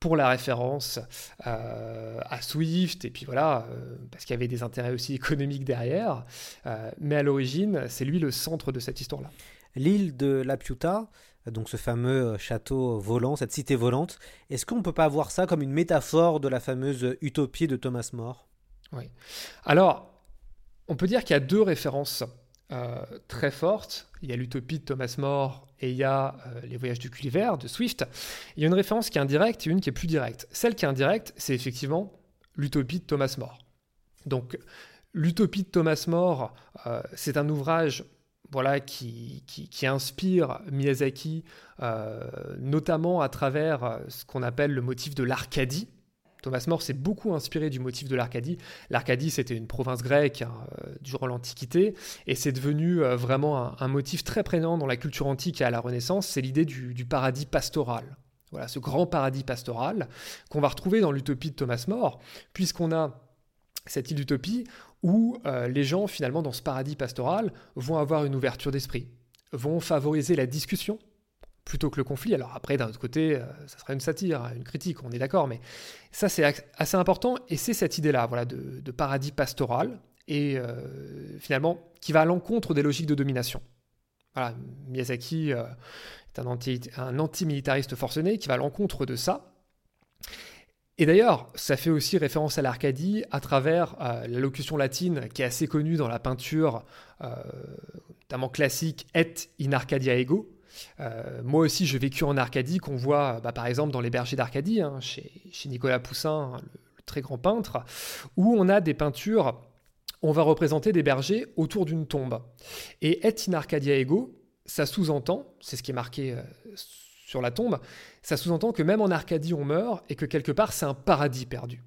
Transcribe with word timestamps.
pour 0.04 0.16
la 0.16 0.28
référence 0.28 1.00
euh, 1.46 2.20
à 2.26 2.42
Swift, 2.42 3.06
et 3.06 3.10
puis 3.10 3.24
voilà, 3.24 3.66
euh, 3.70 3.96
parce 4.10 4.26
qu'il 4.26 4.34
y 4.34 4.36
avait 4.36 4.48
des 4.48 4.62
intérêts 4.62 4.90
aussi 4.90 5.14
économiques 5.14 5.64
derrière. 5.64 6.26
Euh, 6.66 6.90
mais 7.00 7.16
à 7.16 7.22
l'origine, 7.22 7.86
c'est 7.88 8.04
lui 8.04 8.18
le 8.18 8.30
centre 8.30 8.70
de 8.70 8.80
cette 8.80 9.00
histoire-là. 9.00 9.30
L'île 9.76 10.14
de 10.14 10.42
La 10.44 10.58
Piuta, 10.58 11.08
donc 11.46 11.70
ce 11.70 11.78
fameux 11.78 12.36
château 12.36 12.98
volant, 12.98 13.34
cette 13.34 13.52
cité 13.52 13.76
volante, 13.76 14.18
est-ce 14.50 14.66
qu'on 14.66 14.76
ne 14.76 14.82
peut 14.82 14.92
pas 14.92 15.08
voir 15.08 15.30
ça 15.30 15.46
comme 15.46 15.62
une 15.62 15.72
métaphore 15.72 16.38
de 16.38 16.48
la 16.48 16.60
fameuse 16.60 17.16
utopie 17.22 17.66
de 17.66 17.76
Thomas 17.76 18.10
More? 18.12 18.46
Oui. 18.92 19.04
Alors, 19.64 20.12
on 20.86 20.96
peut 20.96 21.06
dire 21.06 21.24
qu'il 21.24 21.32
y 21.32 21.36
a 21.38 21.40
deux 21.40 21.62
références 21.62 22.24
très 23.28 23.50
fortes. 23.50 24.10
Il 24.22 24.30
y 24.30 24.32
a 24.32 24.36
l'utopie 24.36 24.78
de 24.78 24.84
Thomas 24.84 25.14
More 25.18 25.66
et 25.80 25.90
il 25.90 25.96
y 25.96 26.04
a 26.04 26.36
euh, 26.46 26.60
les 26.62 26.78
voyages 26.78 26.98
du 26.98 27.10
Gulliver 27.10 27.52
de 27.60 27.68
Swift, 27.68 28.06
il 28.56 28.62
y 28.62 28.64
a 28.64 28.68
une 28.68 28.74
référence 28.74 29.10
qui 29.10 29.18
est 29.18 29.20
indirecte 29.20 29.66
et 29.66 29.70
une 29.70 29.80
qui 29.80 29.90
est 29.90 29.92
plus 29.92 30.06
directe. 30.06 30.48
Celle 30.50 30.74
qui 30.74 30.86
est 30.86 30.88
indirecte, 30.88 31.34
c'est 31.36 31.54
effectivement 31.54 32.12
l'utopie 32.56 33.00
de 33.00 33.04
Thomas 33.04 33.34
More. 33.38 33.58
Donc, 34.24 34.58
l'utopie 35.12 35.64
de 35.64 35.68
Thomas 35.68 36.04
More, 36.08 36.54
euh, 36.86 37.02
c'est 37.14 37.36
un 37.36 37.48
ouvrage 37.50 38.04
voilà, 38.50 38.80
qui, 38.80 39.42
qui, 39.46 39.86
inspire 39.86 40.60
Miyazaki, 40.70 41.44
euh, 41.82 42.30
notamment 42.58 43.20
à 43.20 43.28
travers 43.28 44.00
ce 44.08 44.24
qu'on 44.24 44.42
appelle 44.42 44.72
le 44.72 44.80
motif 44.80 45.14
de 45.14 45.24
l'Arcadie. 45.24 45.88
Thomas 46.44 46.66
More 46.68 46.82
s'est 46.82 46.92
beaucoup 46.92 47.34
inspiré 47.34 47.70
du 47.70 47.80
motif 47.80 48.06
de 48.06 48.14
l'Arcadie. 48.14 48.58
L'Arcadie, 48.90 49.30
c'était 49.30 49.56
une 49.56 49.66
province 49.66 50.02
grecque 50.02 50.42
hein, 50.42 50.52
euh, 50.84 50.94
durant 51.00 51.26
l'Antiquité, 51.26 51.94
et 52.26 52.34
c'est 52.34 52.52
devenu 52.52 53.02
euh, 53.02 53.16
vraiment 53.16 53.80
un, 53.80 53.88
motif 53.88 54.24
très 54.24 54.42
prégnant 54.42 54.76
dans 54.76 54.86
la 54.86 54.98
culture 54.98 55.26
antique 55.26 55.62
et 55.62 55.64
à 55.64 55.70
la 55.70 55.80
Renaissance, 55.80 56.26
c'est 56.26 56.42
l'idée 56.42 56.66
du, 56.66 57.06
paradis 57.06 57.46
pastoral. 57.46 58.18
Voilà, 58.50 58.68
ce 58.68 58.78
grand 58.78 59.06
paradis 59.06 59.42
pastoral 59.42 60.06
qu'on 60.50 60.60
va 60.60 60.68
retrouver 60.68 61.00
dans 61.00 61.12
l'utopie 61.12 61.50
de 61.50 61.56
Thomas 61.56 61.86
More, 61.88 62.20
puisqu'on 62.52 62.92
a 62.92 63.22
cette 63.86 64.10
île 64.10 64.18
d'utopie 64.18 64.64
où 65.02 65.38
euh, 65.46 65.68
les 65.68 65.82
gens, 65.82 66.06
finalement, 66.06 66.42
dans 66.42 66.52
ce 66.52 66.62
paradis 66.62 66.94
pastoral, 66.94 67.54
vont 67.74 67.96
avoir 67.96 68.26
une 68.26 68.34
ouverture 68.34 68.70
d'esprit, 68.70 69.08
vont 69.52 69.80
favoriser 69.80 70.36
la 70.36 70.44
discussion, 70.44 70.98
plutôt 71.64 71.90
que 71.90 71.96
le 71.96 72.04
conflit. 72.04 72.34
Alors 72.34 72.52
après, 72.54 72.76
d'un 72.76 72.88
autre 72.88 72.98
côté, 72.98 73.34
euh, 73.34 73.44
ça 73.66 73.78
serait 73.78 73.94
une 73.94 74.00
satire, 74.00 74.42
hein, 74.42 74.52
une 74.54 74.64
critique, 74.64 75.02
on 75.02 75.10
est 75.10 75.18
d'accord, 75.18 75.48
mais 75.48 75.60
ça 76.12 76.28
c'est 76.28 76.44
assez 76.76 76.96
important, 76.96 77.36
et 77.48 77.56
c'est 77.56 77.74
cette 77.74 77.98
idée-là, 77.98 78.26
voilà, 78.26 78.44
de, 78.44 78.90
paradis 78.90 79.32
pastoral, 79.32 79.98
et 80.28 80.56
euh, 80.58 81.38
finalement, 81.38 81.80
qui 82.00 82.12
va 82.12 82.22
à 82.22 82.24
l'encontre 82.24 82.74
des 82.74 82.82
logiques 82.82 83.06
de 83.06 83.14
domination. 83.14 83.60
Voilà, 84.34 84.54
Miyazaki 84.88 85.52
euh, 85.52 85.64
est 86.34 86.38
un, 86.38 86.46
anti, 86.46 86.80
un 86.96 87.18
anti-militariste 87.18 87.94
forcené 87.94 88.38
qui 88.38 88.48
va 88.48 88.54
à 88.54 88.58
l'encontre 88.58 89.06
de 89.06 89.16
ça. 89.16 89.50
Et 90.96 91.06
d'ailleurs, 91.06 91.50
ça 91.56 91.76
fait 91.76 91.90
aussi 91.90 92.18
référence 92.18 92.58
à 92.58 92.62
l'Arcadie 92.62 93.24
à 93.32 93.40
travers 93.40 93.96
la 93.98 94.26
locution 94.28 94.76
latine 94.76 95.28
qui 95.34 95.42
est 95.42 95.44
assez 95.44 95.66
connue 95.66 95.96
dans 95.96 96.06
la 96.06 96.20
peinture, 96.20 96.84
notamment 97.20 98.48
classique, 98.48 99.08
et 99.12 99.34
in 99.60 99.72
Arcadia 99.72 100.14
ego, 100.14 100.53
Euh, 101.00 101.42
moi 101.42 101.60
aussi, 101.60 101.86
j'ai 101.86 101.98
vécu 101.98 102.24
en 102.24 102.36
Arcadie, 102.36 102.78
qu'on 102.78 102.96
voit 102.96 103.40
bah, 103.40 103.52
par 103.52 103.66
exemple 103.66 103.92
dans 103.92 104.00
les 104.00 104.10
bergers 104.10 104.36
d'Arcadie, 104.36 104.80
hein, 104.80 105.00
chez, 105.00 105.30
Nicolas 105.66 105.98
Poussin, 105.98 106.54
hein, 106.54 106.60
le, 106.62 107.02
très 107.06 107.20
grand 107.20 107.38
peintre, 107.38 107.84
où 108.36 108.54
on 108.56 108.68
a 108.68 108.80
des 108.80 108.94
peintures, 108.94 109.60
on 110.22 110.32
va 110.32 110.42
représenter 110.42 110.92
des 110.92 111.02
bergers 111.02 111.46
autour 111.56 111.84
d'une 111.84 112.06
tombe. 112.06 112.40
Et 113.02 113.26
et 113.26 113.34
in 113.48 113.52
Arcadia 113.52 113.96
ego, 113.96 114.34
ça 114.64 114.86
sous-entend, 114.86 115.54
c'est 115.60 115.76
ce 115.76 115.82
qui 115.82 115.90
est 115.90 115.94
marqué 115.94 116.32
euh, 116.32 116.42
sur 117.26 117.42
la 117.42 117.50
tombe, 117.50 117.78
ça 118.22 118.36
sous-entend 118.36 118.72
que 118.72 118.82
même 118.82 119.00
en 119.00 119.10
Arcadie 119.10 119.54
on 119.54 119.64
meurt 119.64 120.04
et 120.08 120.14
que 120.14 120.24
quelque 120.24 120.52
part 120.52 120.72
c'est 120.72 120.86
un 120.86 120.94
paradis 120.94 121.46
perdu. 121.46 121.82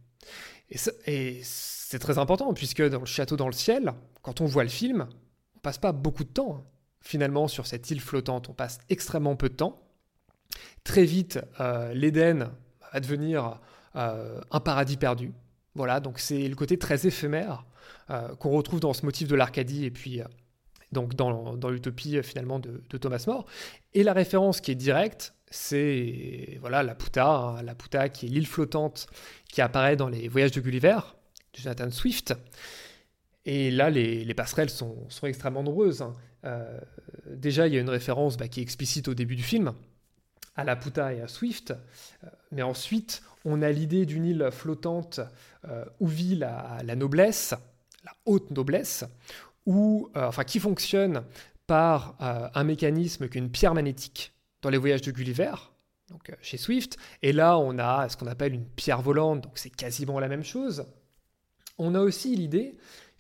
Et, 0.70 0.78
et 1.06 1.42
c'est 1.44 2.00
très 2.00 2.18
important 2.18 2.54
puisque 2.54 2.88
dans 2.88 3.00
le 3.00 3.06
château 3.06 3.38
dans 3.38 3.48
le 3.48 3.54
ciel, 3.54 3.94
quand 4.22 4.42
on 4.42 4.46
voit 4.46 4.64
le 4.64 4.70
film, 4.70 5.08
on 5.56 5.60
passe 5.60 5.78
pas 5.78 5.94
beaucoup 5.94 6.24
de 6.24 6.30
temps 6.30 6.66
finalement 7.08 7.48
sur 7.48 7.66
cette 7.66 7.90
île 7.90 8.02
flottante. 8.02 8.50
On 8.50 8.54
passe 8.54 8.80
extrêmement 8.90 9.38
peu 9.38 9.48
de 9.48 9.56
temps. 9.56 9.82
Très 10.84 11.06
vite, 11.06 11.40
euh, 11.62 11.94
l'Éden 11.94 12.52
va 12.92 13.00
devenir 13.00 13.62
euh, 13.96 14.42
un 14.52 14.60
paradis 14.60 14.98
perdu. 14.98 15.32
Voilà, 15.74 16.02
donc 16.02 16.20
c'est 16.20 16.48
le 16.48 16.56
côté 16.56 16.78
très 16.78 17.08
éphémère 17.08 17.66
euh, 18.10 18.36
qu'on 18.36 18.50
retrouve 18.50 18.82
dans 18.82 18.94
ce 18.94 19.06
motif 19.06 19.28
de 19.28 19.36
l'Arcadie 19.36 19.86
et 19.86 19.92
puis 19.92 20.22
donc 20.92 21.16
dans, 21.16 21.56
l'utopie 21.70 22.22
finalement 22.24 22.60
de, 22.60 22.98
Thomas 22.98 23.24
More. 23.26 23.46
Et 23.94 24.04
la 24.04 24.14
référence 24.14 24.60
qui 24.60 24.72
est 24.72 24.76
directe, 24.76 25.34
c'est 25.50 26.58
voilà 26.60 26.84
la 26.84 26.96
Puta, 26.96 27.30
hein, 27.30 27.62
la 27.62 27.76
Puta 27.76 28.10
qui 28.10 28.26
est 28.26 28.30
l'île 28.30 28.48
flottante 28.48 29.08
qui 29.50 29.62
apparaît 29.62 29.96
dans 29.96 30.10
les 30.10 30.28
Voyages 30.28 30.52
de 30.52 30.60
Gulliver 30.60 31.00
de 31.54 31.62
Jonathan 31.62 31.90
Swift. 31.90 32.34
Et 33.46 33.72
là, 33.72 33.90
les, 33.90 34.26
les 34.26 34.34
passerelles 34.34 34.70
sont, 34.70 35.10
sont, 35.10 35.26
extrêmement 35.26 35.64
nombreuses. 35.64 36.02
Hein. 36.02 36.14
Euh, 36.48 36.80
déjà, 37.26 37.68
il 37.68 37.74
y 37.74 37.78
a 37.78 37.82
une 37.82 37.90
référence 37.90 38.38
bah, 38.38 38.48
qui 38.48 38.60
est 38.60 38.64
explicite 38.64 39.08
au 39.08 39.14
début 39.14 39.36
du 39.36 39.44
film, 39.44 39.74
à 40.56 40.64
la 40.64 40.76
Puta 40.76 41.14
et 41.14 41.22
à 41.22 41.28
Swift. 41.28 41.72
Euh, 41.72 42.28
mais 42.52 42.62
ensuite, 42.62 43.22
on 43.46 43.62
a 43.62 43.70
l'idée 43.72 44.06
d'une 44.06 44.26
île 44.26 44.50
flottante 44.52 45.20
euh, 45.68 45.86
où 46.00 46.08
vit 46.08 46.36
la, 46.36 46.82
noblesse, 46.96 47.54
la 48.04 48.12
haute 48.26 48.52
noblesse, 48.52 49.04
où, 49.66 50.10
enfin, 50.16 50.46
qui 50.46 50.60
fonctionne 50.60 51.24
par 51.66 52.16
un 52.20 52.64
mécanisme 52.64 53.28
qu'une 53.28 53.52
pierre 53.52 53.74
magnétique 53.74 54.32
dans 54.62 54.70
les 54.70 54.78
voyages 54.78 55.02
de 55.02 55.12
Gulliver, 55.12 55.52
donc 56.10 56.34
chez 56.42 56.56
Swift. 56.56 56.98
Et 57.22 57.34
là, 57.34 57.58
on 57.58 57.78
a 57.78 58.08
ce 58.08 58.16
qu'on 58.16 58.28
appelle 58.28 58.54
une 58.54 58.66
pierre 58.66 59.02
volante, 59.02 59.42
donc 59.42 59.58
c'est 59.58 59.70
quasiment 59.70 60.22
la 60.22 60.30
même 60.30 60.46
chose. 60.46 60.86
On 61.78 61.96
a 61.96 62.00
aussi 62.00 62.34
l'idée 62.34 62.78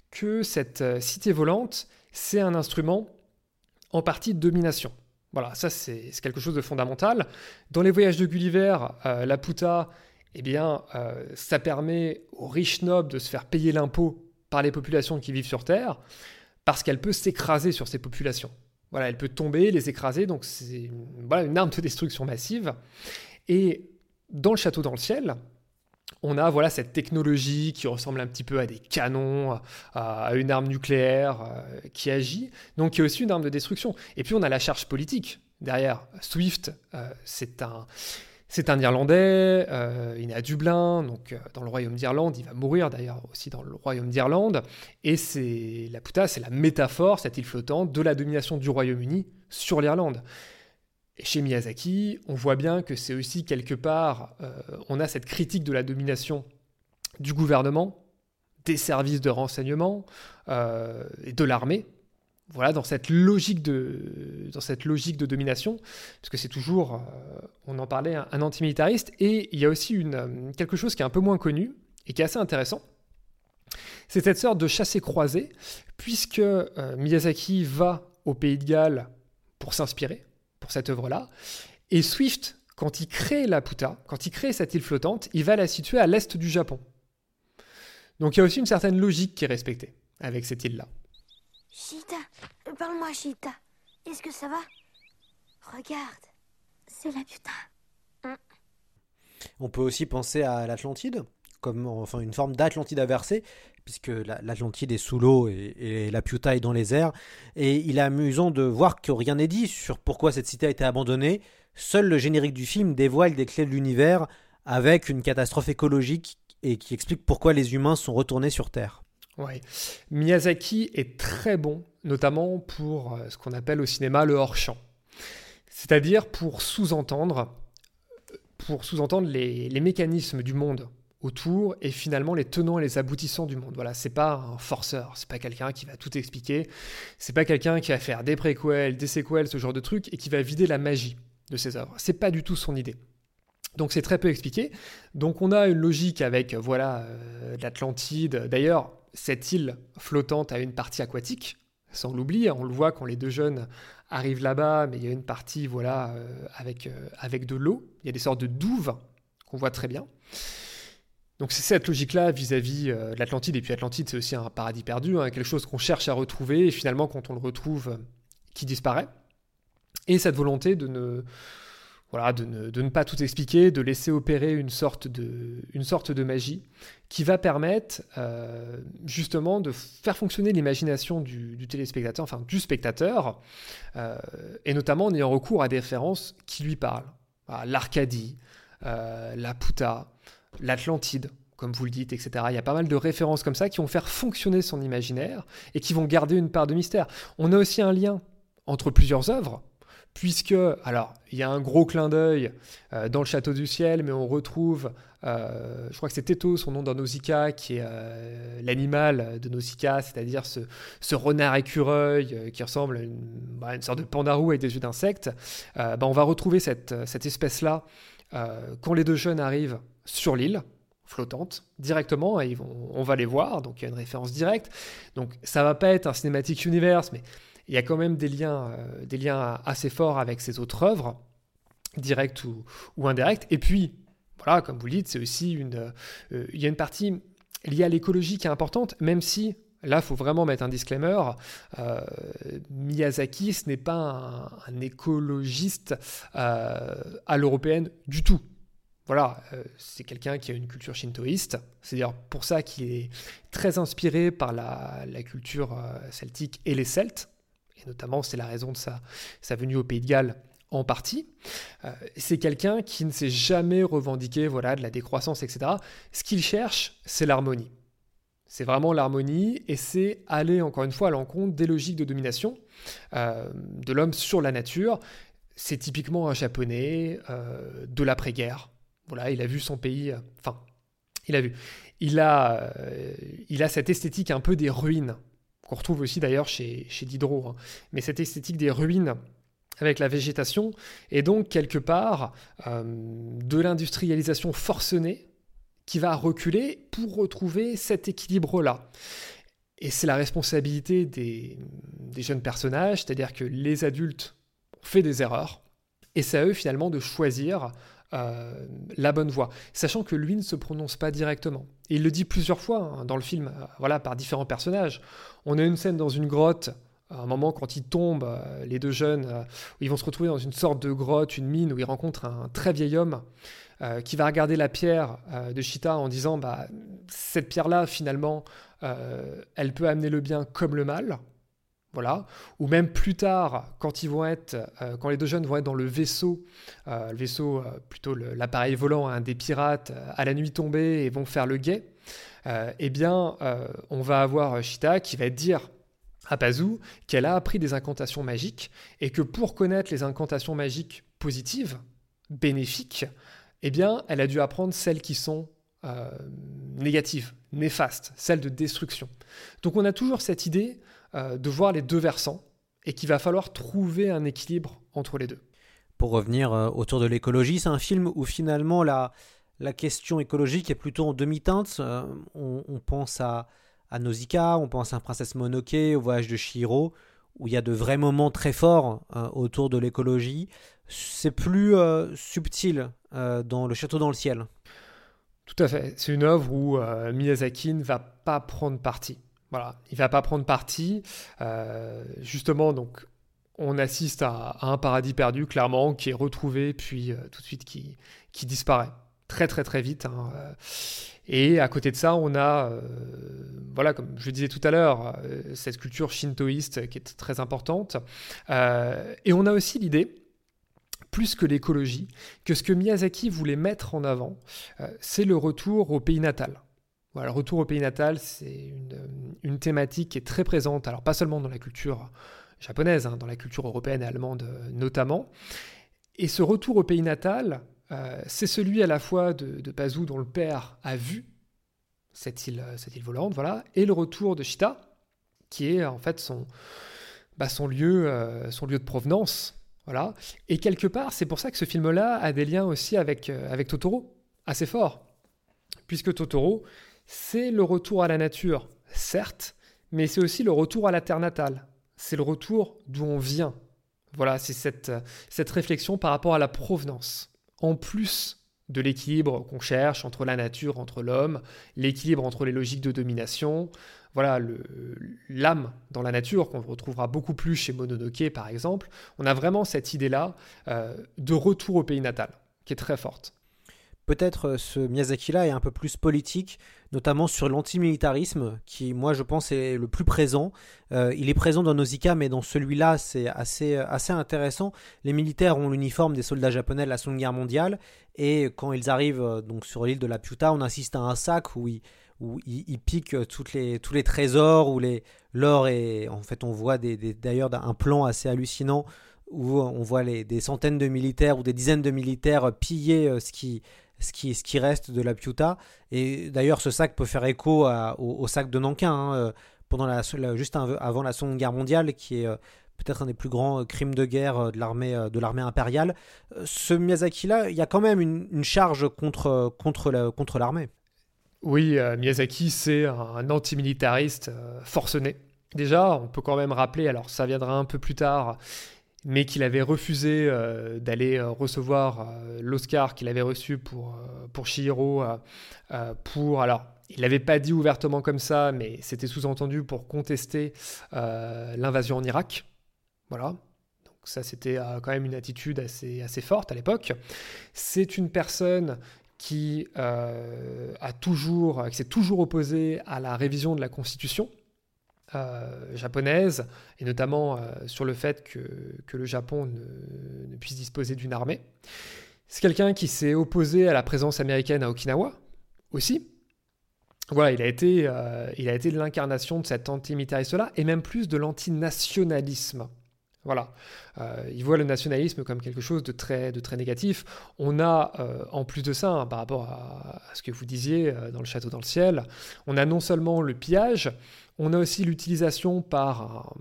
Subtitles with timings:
[0.09, 3.09] que cette cité volante, c'est un instrument
[3.97, 4.91] en partie de domination.
[5.33, 7.27] Voilà, ça c'est quelque chose de fondamental.
[7.71, 9.89] Dans les voyages de Gulliver, euh, la puta,
[10.35, 14.71] eh bien, euh, ça permet aux riches nobles de se faire payer l'impôt par les
[14.71, 15.99] populations qui vivent sur Terre,
[16.63, 18.51] parce qu'elle peut s'écraser sur ces populations.
[18.91, 20.89] Voilà, elle peut tomber, les écraser, donc c'est
[21.27, 22.73] voilà, une arme de destruction massive.
[23.49, 23.89] Et
[24.29, 25.35] dans le château dans le ciel,
[26.23, 29.59] on a voilà cette technologie qui ressemble un petit peu à des canons,
[29.93, 33.95] à, une arme nucléaire euh, qui agit, donc qui est aussi une arme de destruction.
[34.15, 36.07] Et puis on a la charge politique derrière.
[36.21, 37.85] Swift, euh, c'est un
[38.49, 42.53] c'est un Irlandais, euh, il est à Dublin, donc dans le royaume d'Irlande, il va
[42.53, 44.63] mourir d'ailleurs aussi dans le royaume d'Irlande,
[45.03, 49.81] et c'est la c'est la métaphore, cette île flottante, de la domination du Royaume-Uni sur
[49.81, 50.23] l'Irlande.
[51.17, 54.51] Et chez Miyazaki, on voit bien que c'est aussi quelque part, euh,
[54.89, 56.45] on a cette critique de la domination
[57.19, 58.05] du gouvernement,
[58.65, 60.05] des services de renseignement
[60.49, 61.87] euh, et de l'armée.
[62.53, 65.77] Voilà, dans cette logique de, dans cette logique de domination,
[66.21, 69.11] parce que c'est toujours, euh, on en parlait, un, antimilitariste.
[69.19, 71.73] Et il y a aussi une, quelque chose qui est un peu moins connu
[72.05, 72.81] et qui est assez intéressant.
[74.07, 75.49] C'est cette sorte de chassé-croisé,
[75.97, 76.41] puisque
[76.97, 79.09] Miyazaki va au Pays de Galles
[79.59, 80.26] pour s'inspirer,
[80.59, 81.29] pour cette œuvre-là.
[81.91, 85.55] Et Swift, quand il crée la Puta, quand il crée cette île flottante, il va
[85.55, 86.79] la situer à l'est du Japon.
[88.19, 90.87] Donc il y a aussi une certaine logique qui est respectée avec cette île-là.
[91.71, 92.17] Chita,
[92.77, 93.53] parle-moi, Chita.
[94.09, 94.59] Est-ce que ça va?
[95.75, 96.25] Regarde,
[96.87, 98.37] c'est la Puta.
[99.59, 101.23] On peut aussi penser à l'Atlantide,
[101.61, 103.43] comme enfin une forme d'Atlantide inversée,
[103.87, 107.13] puisque l'Atlantide est sous l'eau et, la Piuta est dans les airs.
[107.55, 110.69] Et il est amusant de voir que rien n'est dit sur pourquoi cette cité a
[110.69, 111.39] été abandonnée.
[111.73, 114.27] Seul le générique du film dévoile des clés de l'univers
[114.65, 119.03] avec une catastrophe écologique et qui explique pourquoi les humains sont retournés sur Terre.
[119.37, 119.61] Ouais.
[120.11, 124.75] Miyazaki est très bon, notamment pour euh, ce qu'on appelle au cinéma le hors-champ.
[125.69, 127.55] C'est-à-dire pour sous-entendre
[128.57, 130.89] pour sous-entendre les mécanismes du monde
[131.21, 133.73] autour et finalement les tenants et les aboutissants du monde.
[133.75, 136.69] Voilà, c'est pas un forceur, c'est pas quelqu'un qui va tout expliquer,
[137.17, 140.17] c'est pas quelqu'un qui va faire des préquels, des séquels, ce genre de trucs et
[140.17, 141.17] qui va vider la magie
[141.49, 141.93] de ses œuvres.
[141.97, 142.95] C'est pas du tout son idée.
[143.77, 144.71] Donc c'est très peu expliqué.
[145.15, 148.47] Donc on a une logique avec voilà euh, l'Atlantide.
[148.47, 151.57] D'ailleurs, cette île flottante a une partie aquatique,
[151.91, 152.51] sans l'oublier.
[152.51, 153.67] On le voit quand les deux jeunes
[154.09, 157.87] arrivent là-bas, mais il y a une partie voilà euh, avec euh, avec de l'eau.
[158.03, 158.95] Il y a des sortes de douves
[159.45, 160.05] qu'on voit très bien.
[161.39, 163.55] Donc c'est cette logique-là vis-à-vis euh, de l'Atlantide.
[163.55, 166.67] Et puis Atlantide, c'est aussi un paradis perdu, hein, quelque chose qu'on cherche à retrouver,
[166.67, 167.97] et finalement, quand on le retrouve, euh,
[168.55, 169.07] qui disparaît.
[170.07, 171.23] Et cette volonté de ne,
[172.11, 176.63] voilà, de ne, pas tout expliquer, de laisser opérer une sorte de, magie
[177.09, 183.41] qui va permettre euh, justement de faire fonctionner l'imagination du, téléspectateur, enfin du spectateur,
[184.65, 187.11] et notamment en ayant recours à des références qui lui parlent.
[187.65, 188.37] L'Arcadie,
[188.81, 190.07] la Puta,
[190.59, 192.45] l'Atlantide, comme vous le dites, etc.
[192.49, 195.45] Il y a pas mal de références comme ça qui vont faire fonctionner son imaginaire
[195.73, 197.07] et qui vont garder une part de mystère.
[197.37, 198.21] On a aussi un lien
[198.67, 199.63] entre plusieurs œuvres,
[200.13, 202.51] puisque, alors, il y a un gros clin d'œil
[202.93, 204.91] euh, dans le Château du Ciel, mais on retrouve,
[205.23, 209.49] euh, je crois que c'est Teto, son nom dans Nausicaa, qui est euh, l'animal de
[209.49, 210.61] Nausicaa, c'est-à-dire ce,
[211.01, 213.15] ce, renard écureuil qui ressemble à une,
[213.59, 215.29] bah, sorte de pandarou avec des yeux d'insecte.
[215.75, 217.83] Bah, on va retrouver cette, cette espèce-là
[218.81, 220.63] quand les deux jeunes arrivent sur l'île
[221.05, 224.33] flottante directement et ils vont, on va les voir donc il y a une référence
[224.33, 224.69] directe
[225.15, 227.21] donc ça va pas être un cinématique universe mais
[227.67, 230.83] il y a quand même des liens, euh, des liens assez forts avec ses autres
[230.83, 231.21] œuvres,
[231.97, 232.63] directes ou,
[232.95, 233.47] ou indirectes.
[233.49, 233.93] Et puis,
[234.43, 235.91] voilà, comme vous le dites, c'est aussi une,
[236.31, 237.21] euh, il y a une partie
[237.65, 241.19] liée à l'écologie qui est importante, même si Là, il faut vraiment mettre un disclaimer.
[241.77, 242.01] Euh,
[242.71, 245.93] Miyazaki, ce n'est pas un, écologiste
[246.33, 248.41] à l'européenne du tout.
[249.07, 249.41] Voilà,
[249.77, 251.57] c'est quelqu'un qui a une culture shintoïste.
[251.81, 253.09] C'est dire pour ça qu'il est
[253.51, 255.77] très inspiré par la, culture
[256.11, 257.29] celtique et les Celtes
[257.87, 259.01] notamment c'est la raison de sa,
[259.55, 260.35] venue au Pays de Galles
[260.69, 261.27] en partie.
[261.85, 265.71] Euh, c'est quelqu'un qui ne s'est jamais revendiqué voilà, de la décroissance, etc.
[266.11, 267.71] Ce qu'il cherche, c'est l'harmonie.
[268.45, 272.57] C'est vraiment l'harmonie et c'est aller encore une fois à l'encontre des logiques de domination
[273.13, 274.99] euh, de l'homme sur la nature.
[275.55, 278.69] C'est typiquement un japonais euh, de l'après-guerre.
[279.07, 280.59] Voilà, il a vu son pays, enfin,
[281.27, 281.53] il a vu.
[281.99, 282.73] Il a,
[283.49, 285.15] il a cette esthétique un peu des ruines
[285.67, 287.49] qu'on retrouve aussi d'ailleurs chez, chez Diderot.
[287.49, 287.55] Hein.
[287.91, 289.15] Mais cette esthétique des ruines
[289.79, 290.71] avec la végétation,
[291.11, 292.33] et donc quelque part
[292.65, 295.27] euh, de l'industrialisation forcenée
[295.85, 298.89] qui va reculer pour retrouver cet équilibre-là.
[299.77, 301.59] Et c'est la responsabilité des,
[301.99, 304.35] des jeunes personnages, c'est-à-dire que les adultes
[304.81, 305.61] ont fait des erreurs,
[306.15, 307.71] et c'est à eux finalement de choisir
[308.13, 308.65] euh,
[308.95, 311.65] la bonne voie, sachant que lui ne se prononce pas directement.
[311.89, 315.01] Il le dit plusieurs fois hein, dans le film, euh, voilà, par différents personnages.
[315.45, 316.69] On a une scène dans une grotte,
[317.09, 319.45] à un moment quand ils tombent, euh, les deux jeunes,
[319.81, 322.47] ils vont se retrouver dans une sorte de grotte, une mine, où ils rencontrent un
[322.53, 323.21] très vieil homme
[324.03, 325.19] qui va regarder la pierre
[325.53, 326.65] de Chita en disant, bah,
[327.07, 328.43] cette pierre-là, finalement,
[328.81, 331.19] elle peut amener le bien comme le mal.
[331.97, 332.27] Voilà.
[332.59, 335.63] Ou même plus tard, quand ils vont être, euh, quand les deux jeunes vont être
[335.63, 336.45] dans le vaisseau,
[336.87, 341.09] euh, le vaisseau, euh, plutôt l'appareil volant hein, des pirates, à la nuit tombée et
[341.09, 341.87] vont faire le guet,
[342.77, 343.35] eh bien,
[343.89, 345.71] on va avoir Chita qui va dire
[346.27, 348.69] à Pazu qu'elle a appris des incantations magiques
[349.01, 351.77] et que pour connaître les incantations magiques positives,
[352.29, 353.05] bénéfiques,
[353.63, 355.49] eh bien, elle a dû apprendre celles qui sont
[356.75, 359.09] négatives, néfastes, celles de destruction.
[359.63, 360.79] Donc on a toujours cette idée
[361.15, 362.43] euh, de voir les deux versants
[362.85, 365.39] et qu'il va falloir trouver un équilibre entre les deux.
[365.97, 369.13] Pour revenir euh, autour de l'écologie, c'est un film où finalement la,
[369.59, 371.77] la question écologique est plutôt en demi-teinte.
[371.79, 372.03] Euh,
[372.35, 373.47] on, pense à,
[373.89, 376.93] à Nausicaa, on pense à Princesse Mononoke, au voyage de Shihiro,
[377.39, 380.49] où il y a de vrais moments très forts autour de l'écologie.
[380.87, 381.75] C'est plus
[382.15, 384.47] subtil dans Le Château dans le ciel.
[385.45, 385.93] Tout à fait.
[385.97, 386.79] C'est une œuvre où
[387.13, 389.19] Miyazaki ne va pas prendre parti.
[389.51, 391.03] Voilà, il va pas prendre parti.
[391.41, 393.05] Euh, justement, donc,
[393.57, 397.63] on assiste à, un paradis perdu, clairement, qui est retrouvé, puis euh, tout de suite
[397.63, 397.97] qui,
[398.45, 398.91] disparaît.
[399.27, 400.05] Très, très, très vite.
[400.05, 400.53] Hein, euh.
[401.27, 402.71] Et à côté de ça, on a,
[403.75, 405.19] voilà, comme je disais tout à l'heure,
[405.55, 407.97] cette culture shintoïste qui est très importante.
[408.49, 410.23] et on a aussi l'idée,
[411.11, 412.07] plus que l'écologie,
[412.45, 414.37] que ce que Miyazaki voulait mettre en avant,
[415.01, 416.61] c'est le retour au pays natal
[417.23, 418.73] le retour au pays natal, c'est
[419.43, 422.11] une, thématique qui est très présente, alors pas seulement dans la culture
[422.59, 425.29] japonaise, hein, dans la culture européenne et allemande euh, notamment.
[426.17, 430.05] Et ce retour au pays natal, euh, c'est celui à la fois de, de Pazu
[430.05, 431.25] dont le père a vu
[432.11, 434.81] cette île, cette île volante, voilà, et le retour de Shita,
[435.49, 436.47] qui est en fait son,
[437.37, 439.55] bah, son, lieu, euh, son lieu de provenance.
[439.85, 440.13] Voilà.
[440.49, 443.69] Et quelque part, c'est pour ça que ce film-là a des liens aussi avec, avec
[443.69, 445.05] Totoro, assez forts.
[445.85, 446.63] Puisque Totoro,
[447.07, 449.55] c'est le retour à la nature, certes,
[449.91, 451.65] mais c'est aussi le retour à la terre natale.
[451.95, 453.55] C'est le retour d'où on vient.
[454.15, 454.91] Voilà, c'est cette,
[455.29, 457.31] cette réflexion par rapport à la provenance.
[457.61, 461.41] En plus de l'équilibre qu'on cherche entre la nature, entre l'homme,
[461.77, 463.71] l'équilibre entre les logiques de domination,
[464.13, 464.39] voilà,
[465.29, 468.89] l'âme dans la nature, qu'on retrouvera beaucoup plus chez Mononoke par exemple,
[469.19, 470.35] on a vraiment cette idée-là
[470.67, 472.31] euh, de retour au pays natal,
[472.65, 473.33] qui est très forte.
[474.07, 476.59] Peut-être euh, ce Miyazaki-là est un peu plus politique,
[476.93, 480.53] notamment sur l'antimilitarisme, qui, moi, je pense, est le plus présent.
[480.93, 484.71] Euh, il est présent dans Nausicaa, mais dans celui-là, c'est assez, assez intéressant.
[485.03, 487.79] Les militaires ont l'uniforme des soldats japonais de la Seconde Guerre mondiale,
[488.15, 491.15] et quand ils arrivent euh, donc sur l'île de la Piuta, on assiste à un
[491.15, 491.81] sac où ils,
[492.21, 494.79] où ils, piquent toutes les, tous les trésors, où
[495.33, 496.07] l'or est...
[496.07, 498.85] En fait, on voit d'ailleurs un plan assez hallucinant
[499.29, 503.31] où on voit les, des centaines de militaires ou des dizaines de militaires piller ce
[503.31, 503.61] qui,
[503.99, 505.57] ce qui, reste de la Piuta.
[505.91, 507.67] Et d'ailleurs, ce sac peut faire écho
[507.97, 509.33] au, sac de Nankin, hein,
[509.69, 510.01] pendant la,
[510.35, 512.27] juste avant la Seconde Guerre mondiale, qui est
[512.77, 514.59] peut-être un des plus grands crimes de guerre de
[515.19, 515.95] l'armée impériale.
[516.45, 520.69] Ce Miyazaki-là, il y a quand même une, charge contre l'armée.
[521.41, 524.31] Oui, Miyazaki, c'est un antimilitariste
[524.63, 525.17] forcené.
[525.55, 528.37] Déjà, on peut quand même rappeler, alors ça viendra un peu plus tard,
[529.05, 533.97] mais qu'il avait refusé euh, d'aller euh, recevoir euh, l'Oscar qu'il avait reçu pour,
[534.33, 534.47] pour
[536.03, 540.53] pour, alors, il l'avait pas dit ouvertement comme ça, mais c'était sous-entendu pour contester
[540.91, 542.45] l'invasion en Irak.
[543.09, 543.29] Voilà.
[543.85, 546.93] Donc ça, c'était quand même une attitude assez, assez forte à l'époque.
[547.53, 548.77] C'est une personne
[549.17, 554.29] qui a toujours, qui s'est toujours opposée à la révision de la Constitution.
[555.15, 556.47] Euh, japonaise,
[556.79, 558.39] et notamment euh, sur le fait que,
[558.87, 561.39] que le Japon ne, puisse disposer d'une armée.
[562.27, 565.13] C'est quelqu'un qui s'est opposé à la présence américaine à Okinawa
[565.71, 566.09] aussi.
[567.09, 571.07] Voilà, il a été, euh, il a été l'incarnation de cet antimilitarisme-là, et même plus
[571.07, 572.67] de l'antinationalisme.
[573.23, 573.53] Voilà.
[574.33, 577.03] il voit le nationalisme comme quelque chose de très, de très négatif.
[577.39, 577.91] On a,
[578.31, 581.49] en plus de ça, hein, par rapport à, ce que vous disiez dans le château
[581.49, 582.03] dans le ciel,
[582.45, 583.91] on a non seulement le pillage,
[584.39, 586.35] on a aussi l'utilisation par,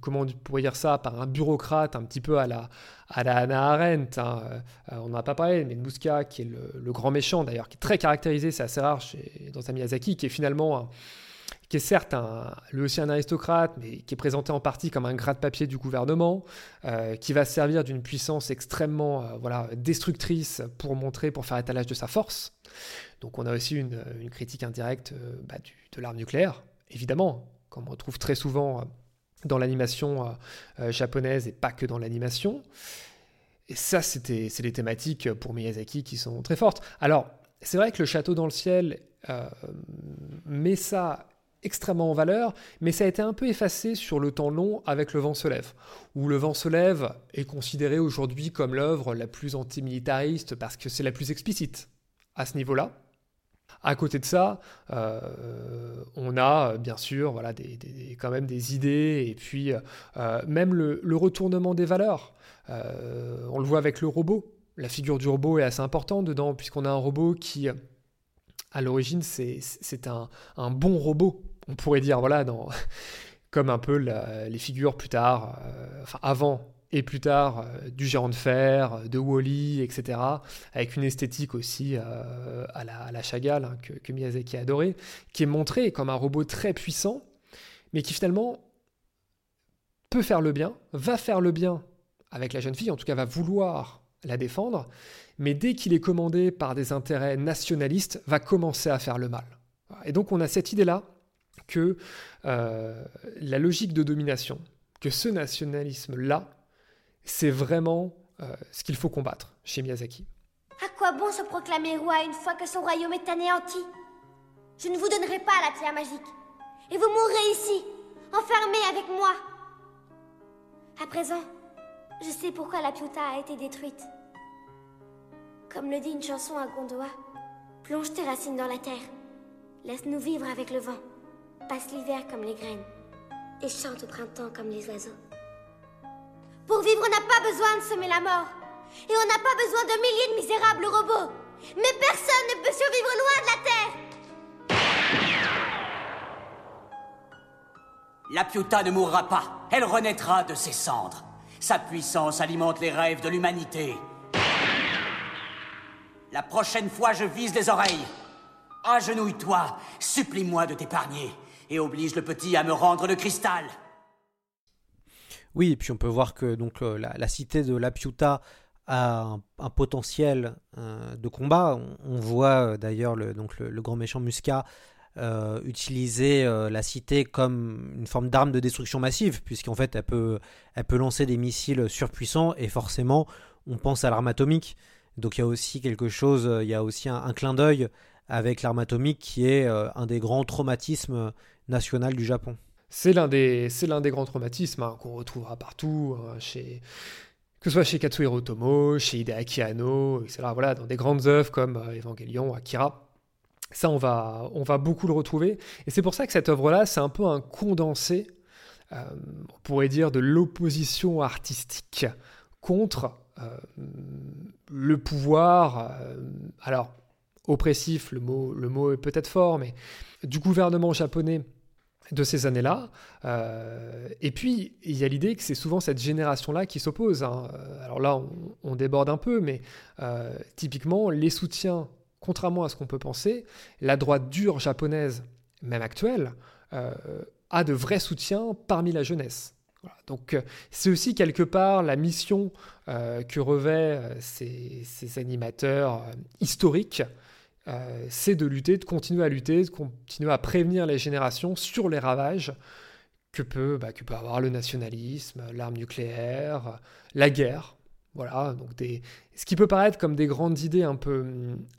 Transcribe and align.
comment 0.00 0.20
on 0.20 0.26
pourrait 0.26 0.62
dire 0.62 0.76
ça, 0.76 0.98
par 0.98 1.20
un 1.20 1.26
bureaucrate 1.26 1.96
un 1.96 2.04
petit 2.04 2.20
peu 2.20 2.38
à 2.38 2.46
la, 2.46 2.68
à 3.08 3.24
la 3.24 3.36
Hannah 3.38 3.72
Arendt. 3.72 4.20
Hein. 4.20 4.42
Euh, 4.92 4.96
on 4.98 5.08
n'en 5.08 5.18
a 5.18 5.22
pas 5.22 5.34
parlé, 5.34 5.64
mais 5.64 5.74
Mouska, 5.74 6.24
qui 6.24 6.42
est 6.42 6.44
le, 6.74 6.92
grand 6.92 7.10
méchant 7.10 7.44
d'ailleurs, 7.44 7.68
qui 7.68 7.76
est 7.76 7.80
très 7.80 7.98
caractérisé, 7.98 8.50
c'est 8.50 8.62
assez 8.62 8.80
rare 8.80 9.00
chez, 9.00 9.50
dans 9.52 9.62
sa 9.62 9.72
Miyazaki, 9.72 10.16
qui 10.16 10.26
est 10.26 10.28
finalement, 10.28 10.88
qui 11.68 11.78
est 11.78 11.80
certes 11.80 12.14
un, 12.14 12.54
lui 12.70 12.82
aussi 12.82 13.00
un 13.00 13.08
aristocrate, 13.08 13.72
mais 13.78 13.98
qui 13.98 14.14
est 14.14 14.16
présenté 14.16 14.52
en 14.52 14.60
partie 14.60 14.90
comme 14.90 15.06
un 15.06 15.14
gras 15.14 15.34
de 15.34 15.40
papier 15.40 15.66
du 15.66 15.78
gouvernement, 15.78 16.44
euh, 16.84 17.16
qui 17.16 17.32
va 17.32 17.44
servir 17.44 17.82
d'une 17.82 18.02
puissance 18.02 18.50
extrêmement 18.50 19.22
euh, 19.22 19.26
voilà, 19.40 19.68
destructrice 19.74 20.62
pour 20.78 20.94
montrer, 20.94 21.30
pour 21.32 21.44
faire 21.44 21.58
étalage 21.58 21.86
de 21.86 21.94
sa 21.94 22.06
force. 22.06 22.52
Donc 23.20 23.38
on 23.38 23.46
a 23.46 23.52
aussi 23.52 23.76
une, 23.76 24.00
critique 24.30 24.62
indirecte 24.62 25.12
bah, 25.48 25.56
de 25.92 26.00
l'arme 26.00 26.16
nucléaire 26.16 26.62
évidemment, 26.92 27.48
comme 27.68 27.88
on 27.88 27.90
retrouve 27.90 28.18
très 28.18 28.34
souvent 28.34 28.80
euh, 28.80 28.84
dans 29.44 29.58
l'animation 29.58 30.26
euh, 30.26 30.30
euh, 30.80 30.92
japonaise 30.92 31.48
et 31.48 31.52
pas 31.52 31.72
que 31.72 31.86
dans 31.86 31.98
l'animation. 31.98 32.62
Et 33.68 33.74
ça, 33.74 34.02
c'était, 34.02 34.48
c'est 34.48 34.62
des 34.62 34.72
thématiques 34.72 35.32
pour 35.32 35.54
Miyazaki 35.54 36.04
qui 36.04 36.16
sont 36.16 36.42
très 36.42 36.56
fortes. 36.56 36.82
Alors, 37.00 37.30
c'est 37.60 37.78
vrai 37.78 37.92
que 37.92 38.02
le 38.02 38.06
château 38.06 38.34
dans 38.34 38.44
le 38.44 38.50
ciel 38.50 39.00
met 40.46 40.74
ça 40.74 41.28
extrêmement 41.62 42.10
en 42.10 42.14
valeur, 42.14 42.54
mais 42.80 42.90
ça 42.90 43.04
a 43.04 43.06
été 43.06 43.22
un 43.22 43.32
peu 43.32 43.46
effacé 43.46 43.94
sur 43.94 44.18
le 44.18 44.32
temps 44.32 44.50
long 44.50 44.82
avec 44.84 45.12
Le 45.12 45.20
vent 45.20 45.32
se 45.32 45.46
lève, 45.46 45.72
où 46.16 46.26
Le 46.26 46.36
vent 46.36 46.54
se 46.54 46.68
lève 46.68 47.14
est 47.34 47.44
considéré 47.44 48.00
aujourd'hui 48.00 48.50
comme 48.50 48.74
l'œuvre 48.74 49.14
la 49.14 49.28
plus 49.28 49.54
antimilitariste 49.54 50.56
parce 50.56 50.76
que 50.76 50.88
c'est 50.88 51.04
la 51.04 51.12
plus 51.12 51.30
explicite 51.30 51.88
à 52.34 52.46
ce 52.46 52.56
niveau-là. 52.56 53.01
À 53.82 53.94
côté 53.94 54.18
de 54.18 54.24
ça, 54.24 54.60
euh, 54.92 55.20
on 56.16 56.36
a 56.36 56.76
bien 56.78 56.96
sûr 56.96 57.32
voilà, 57.32 57.52
des, 57.52 57.78
quand 58.20 58.30
même 58.30 58.46
des 58.46 58.74
idées 58.74 59.26
et 59.28 59.34
puis 59.34 59.72
euh, 59.72 60.42
même 60.46 60.74
le, 60.74 61.16
retournement 61.16 61.74
des 61.74 61.84
valeurs. 61.84 62.34
Euh, 62.70 63.46
on 63.50 63.58
le 63.58 63.64
voit 63.64 63.78
avec 63.78 64.00
le 64.00 64.08
robot. 64.08 64.44
La 64.76 64.88
figure 64.88 65.18
du 65.18 65.28
robot 65.28 65.58
est 65.58 65.64
assez 65.64 65.80
importante 65.80 66.24
dedans 66.24 66.54
puisqu'on 66.54 66.84
a 66.84 66.90
un 66.90 66.94
robot 66.94 67.34
qui, 67.34 67.68
à 67.68 68.80
l'origine, 68.80 69.22
c'est 69.22 70.06
un, 70.06 70.70
bon 70.70 70.96
robot. 70.96 71.42
On 71.68 71.74
pourrait 71.74 72.00
dire, 72.00 72.20
voilà, 72.20 72.44
comme 73.50 73.68
un 73.68 73.78
peu 73.78 73.96
les 73.96 74.58
figures 74.58 74.96
plus 74.96 75.08
tard, 75.08 75.60
enfin 76.02 76.18
avant 76.22 76.72
et 76.92 77.02
plus 77.02 77.20
tard 77.20 77.60
euh, 77.60 77.90
du 77.90 78.06
géant 78.06 78.28
de 78.28 78.34
fer, 78.34 78.92
euh, 78.94 79.08
de 79.08 79.18
Wally, 79.18 79.80
etc., 79.80 80.18
avec 80.72 80.96
une 80.96 81.04
esthétique 81.04 81.54
aussi 81.54 81.96
euh, 81.96 82.66
à, 82.74 82.84
la, 82.84 83.04
à, 83.04 83.22
Chagall 83.22 83.64
hein, 83.64 83.76
que, 83.82 84.12
Miyazaki 84.12 84.56
a 84.56 84.60
adoré, 84.60 84.94
qui 85.32 85.42
est 85.42 85.46
montré 85.46 85.90
comme 85.90 86.10
un 86.10 86.14
robot 86.14 86.44
très 86.44 86.72
puissant, 86.72 87.22
mais 87.92 88.02
qui 88.02 88.14
finalement 88.14 88.58
peut 90.10 90.22
faire 90.22 90.40
le 90.40 90.52
bien, 90.52 90.74
va 90.92 91.16
faire 91.16 91.40
le 91.40 91.50
bien 91.50 91.82
avec 92.30 92.52
la 92.52 92.60
jeune 92.60 92.74
fille, 92.74 92.90
en 92.90 92.96
tout 92.96 93.06
cas 93.06 93.14
va 93.14 93.24
vouloir 93.24 94.02
la 94.24 94.36
défendre, 94.36 94.88
mais 95.38 95.54
dès 95.54 95.74
qu'il 95.74 95.92
est 95.92 96.00
commandé 96.00 96.50
par 96.50 96.74
des 96.74 96.92
intérêts 96.92 97.36
nationalistes, 97.36 98.22
va 98.26 98.38
commencer 98.38 98.90
à 98.90 98.98
faire 98.98 99.18
le 99.18 99.28
mal. 99.28 99.44
Et 100.04 100.12
donc 100.12 100.32
on 100.32 100.40
a 100.40 100.48
cette 100.48 100.72
idée-là 100.72 101.02
que 101.66 101.96
la 102.44 103.58
logique 103.58 103.92
de 103.92 104.02
domination, 104.02 104.58
que 105.00 105.10
ce 105.10 105.28
nationalisme-là, 105.28 106.48
c'est 107.24 107.50
vraiment 107.50 108.12
euh, 108.40 108.54
ce 108.70 108.84
qu'il 108.84 108.96
faut 108.96 109.08
combattre 109.08 109.54
chez 109.64 109.82
Miyazaki. 109.82 110.26
À 110.84 110.88
quoi 110.98 111.12
bon 111.12 111.30
se 111.30 111.42
proclamer 111.42 111.96
roi 111.96 112.22
une 112.24 112.32
fois 112.32 112.54
que 112.54 112.66
son 112.66 112.80
royaume 112.80 113.12
est 113.12 113.28
anéanti? 113.28 113.78
Je 114.78 114.88
ne 114.88 114.98
vous 114.98 115.08
donnerai 115.08 115.38
pas 115.38 115.52
la 115.64 115.78
pierre 115.78 115.92
magique. 115.92 116.26
Et 116.90 116.96
vous 116.96 117.08
mourrez 117.08 117.50
ici, 117.52 117.84
enfermé 118.32 118.78
avec 118.90 119.08
moi. 119.08 119.32
À 121.02 121.06
présent, 121.06 121.40
je 122.20 122.30
sais 122.30 122.52
pourquoi 122.52 122.82
la 122.82 122.92
Piuta 122.92 123.20
a 123.20 123.38
été 123.38 123.56
détruite. 123.56 124.02
Comme 125.72 125.90
le 125.90 126.00
dit 126.00 126.10
une 126.10 126.22
chanson 126.22 126.56
à 126.56 126.66
Gondoa, 126.66 127.06
plonge 127.82 128.12
tes 128.12 128.24
racines 128.24 128.56
dans 128.56 128.66
la 128.66 128.78
terre. 128.78 129.08
Laisse-nous 129.84 130.18
vivre 130.18 130.46
avec 130.50 130.70
le 130.70 130.78
vent. 130.78 130.98
Passe 131.68 131.90
l'hiver 131.92 132.26
comme 132.28 132.42
les 132.42 132.54
graines. 132.54 132.84
Et 133.62 133.68
chante 133.68 134.02
au 134.02 134.06
printemps 134.06 134.50
comme 134.54 134.68
les 134.68 134.88
oiseaux. 134.88 135.16
Pour 136.66 136.80
vivre, 136.82 137.02
on 137.04 137.10
n'a 137.10 137.20
pas 137.20 137.40
besoin 137.40 137.76
de 137.78 137.82
semer 137.82 138.08
la 138.08 138.20
mort. 138.20 138.46
Et 139.08 139.12
on 139.12 139.26
n'a 139.26 139.38
pas 139.38 139.54
besoin 139.56 139.84
de 139.84 140.00
milliers 140.00 140.28
de 140.30 140.34
misérables 140.40 140.86
robots. 140.86 141.32
Mais 141.76 141.92
personne 142.00 142.46
ne 142.50 142.54
peut 142.62 142.72
survivre 142.72 143.12
loin 143.18 143.38
de 143.40 143.46
la 143.46 143.58
Terre. 143.64 143.92
La 148.30 148.44
Piuta 148.44 148.82
ne 148.82 148.90
mourra 148.90 149.28
pas. 149.28 149.66
Elle 149.70 149.84
renaîtra 149.84 150.44
de 150.44 150.54
ses 150.54 150.72
cendres. 150.72 151.24
Sa 151.60 151.78
puissance 151.78 152.40
alimente 152.40 152.80
les 152.80 152.90
rêves 152.90 153.20
de 153.20 153.28
l'humanité. 153.28 153.96
La 156.32 156.42
prochaine 156.42 156.88
fois, 156.88 157.12
je 157.12 157.24
vise 157.24 157.54
les 157.54 157.68
oreilles. 157.68 158.06
Agenouille-toi, 158.84 159.76
supplie-moi 160.00 160.66
de 160.66 160.74
t'épargner, 160.74 161.32
et 161.68 161.78
oblige 161.78 162.14
le 162.14 162.24
petit 162.24 162.56
à 162.56 162.64
me 162.64 162.72
rendre 162.72 163.06
le 163.06 163.14
cristal. 163.14 163.64
Oui, 165.54 165.72
et 165.72 165.76
puis 165.76 165.92
on 165.92 165.96
peut 165.96 166.08
voir 166.08 166.34
que 166.34 166.54
donc 166.54 166.82
euh, 166.82 166.98
la, 166.98 167.28
cité 167.28 167.62
de 167.62 167.76
Lapiuta 167.76 168.40
a 168.86 169.36
un, 169.58 169.70
potentiel 169.70 170.56
euh, 170.78 171.14
de 171.16 171.28
combat. 171.28 171.78
On, 172.04 172.18
voit 172.20 172.72
euh, 172.72 172.76
d'ailleurs 172.76 173.16
le, 173.16 173.34
le, 173.58 173.82
grand 173.82 173.96
méchant 173.96 174.20
Musca 174.20 174.64
utiliser 175.64 176.44
la 176.70 176.82
cité 176.82 177.24
comme 177.24 177.92
une 177.98 178.06
forme 178.06 178.30
d'arme 178.30 178.50
de 178.50 178.60
destruction 178.60 178.98
massive, 178.98 179.42
puisqu'en 179.42 179.74
fait 179.74 179.94
elle 179.94 180.04
peut, 180.04 180.38
elle 180.74 180.84
peut 180.84 180.96
lancer 180.96 181.26
des 181.26 181.36
missiles 181.36 181.86
surpuissants 181.90 182.54
et 182.56 182.68
forcément 182.68 183.26
on 183.66 183.76
pense 183.76 184.04
à 184.04 184.10
l'arme 184.10 184.28
atomique. 184.28 184.74
Donc 185.18 185.36
il 185.36 185.42
y 185.42 185.44
a 185.44 185.46
aussi 185.46 185.82
quelque 185.82 186.08
chose, 186.08 186.48
il 186.62 186.68
y 186.68 186.72
a 186.72 186.82
aussi 186.82 187.10
un, 187.10 187.16
un 187.16 187.34
clin 187.34 187.52
d'œil 187.52 187.88
avec 188.26 188.62
l'arme 188.62 188.78
atomique 188.78 189.18
qui 189.18 189.46
est 189.46 189.66
un 189.66 190.06
des 190.06 190.18
grands 190.18 190.44
traumatismes 190.44 191.34
nationaux 191.68 192.10
du 192.10 192.24
Japon. 192.24 192.56
C'est 192.94 193.14
l'un 193.14 193.26
des, 193.26 193.68
des 194.02 194.10
grands 194.10 194.26
traumatismes 194.26 194.82
hein, 194.82 194.96
qu'on 195.00 195.14
retrouvera 195.14 195.56
partout, 195.56 196.14
hein, 196.20 196.38
chez, 196.38 196.82
que 197.58 197.70
ce 197.70 197.70
soit 197.70 197.84
chez 197.84 197.98
Katsuhiro 197.98 198.42
Tomo, 198.42 198.98
chez 198.98 199.20
Hideaki 199.20 199.62
Anno, 199.62 200.22
etc. 200.22 200.42
Voilà, 200.52 200.74
dans 200.74 200.84
des 200.84 200.96
grandes 200.96 201.26
œuvres 201.26 201.50
comme 201.50 201.78
euh, 201.78 201.98
Evangelion, 201.98 202.52
Akira. 202.52 203.08
Ça, 203.70 203.88
on 203.88 203.96
va, 203.96 204.50
on 204.52 204.62
va 204.62 204.76
beaucoup 204.76 205.06
le 205.06 205.14
retrouver. 205.14 205.58
Et 205.86 205.90
c'est 205.90 206.02
pour 206.02 206.12
ça 206.12 206.26
que 206.26 206.34
cette 206.34 206.50
œuvre-là, 206.50 206.84
c'est 206.84 207.00
un 207.00 207.08
peu 207.08 207.24
un 207.24 207.40
condensé 207.40 208.26
on 208.90 209.58
pourrait 209.62 209.88
dire, 209.88 210.10
de 210.10 210.20
l'opposition 210.20 211.22
artistique 211.22 212.04
contre 212.60 213.12
le 214.70 214.98
pouvoir, 214.98 215.96
alors 216.60 216.92
oppressif, 217.48 218.12
le 218.12 218.20
mot, 218.20 218.52
le 218.52 218.68
mot 218.68 218.92
est 218.92 218.98
peut-être 218.98 219.28
fort, 219.28 219.58
mais 219.58 219.74
du 220.24 220.40
gouvernement 220.40 220.92
japonais 220.92 221.40
de 222.10 222.24
ces 222.24 222.46
années-là. 222.46 222.90
Euh, 223.24 224.08
et 224.20 224.30
puis, 224.30 224.72
il 224.82 224.96
y 224.96 225.04
a 225.04 225.08
l'idée 225.08 225.36
que 225.36 225.42
c'est 225.42 225.54
souvent 225.54 225.80
cette 225.80 225.98
génération-là 225.98 226.66
qui 226.66 226.80
s'oppose. 226.80 227.22
Hein. 227.22 227.48
Alors 227.84 228.00
là, 228.00 228.20
on, 228.62 228.76
déborde 228.76 229.08
un 229.08 229.16
peu, 229.16 229.40
mais 229.40 229.62
euh, 230.00 230.34
typiquement, 230.56 231.10
les 231.10 231.30
soutiens, 231.30 231.88
contrairement 232.20 232.64
à 232.64 232.68
ce 232.68 232.76
qu'on 232.76 232.86
peut 232.86 232.98
penser, 232.98 233.44
la 233.80 233.96
droite 233.96 234.28
dure 234.28 234.58
japonaise, 234.58 235.22
même 235.62 235.82
actuelle, 235.82 236.32
euh, 236.72 236.92
a 237.50 237.64
de 237.64 237.72
vrais 237.72 238.00
soutiens 238.00 238.56
parmi 238.66 238.92
la 238.92 239.02
jeunesse. 239.02 239.54
Donc 240.06 240.36
c'est 240.70 240.90
aussi 240.90 241.16
quelque 241.16 241.42
part 241.42 241.82
la 241.82 241.96
mission 241.96 242.52
que 242.86 244.12
ces, 244.20 244.82
ces, 244.84 245.18
animateurs 245.18 246.04
historiques 246.38 247.02
euh, 247.68 248.06
c'est 248.08 248.34
de 248.34 248.46
lutter, 248.46 248.76
de 248.76 248.84
continuer 248.84 249.24
à 249.24 249.28
lutter, 249.28 249.62
de 249.62 249.70
continuer 249.70 250.32
à 250.32 250.38
prévenir 250.38 250.86
les 250.86 250.98
générations 250.98 251.54
sur 251.54 251.88
les 251.88 251.98
ravages 251.98 252.52
que 253.30 253.42
peut, 253.42 253.78
bah, 253.78 253.92
que 253.92 254.04
peut 254.04 254.14
avoir 254.14 254.40
le 254.40 254.48
nationalisme, 254.48 255.42
l'arme 255.54 255.76
nucléaire, 255.76 256.80
la 257.14 257.30
guerre. 257.30 257.76
Voilà, 258.14 258.52
donc 258.52 258.74
des, 258.74 259.00
ce 259.34 259.46
qui 259.46 259.56
peut 259.56 259.66
paraître 259.66 259.96
comme 259.96 260.16
des 260.16 260.26
grandes 260.26 260.60
idées 260.60 260.82
un 260.82 260.96
peu, 260.96 261.24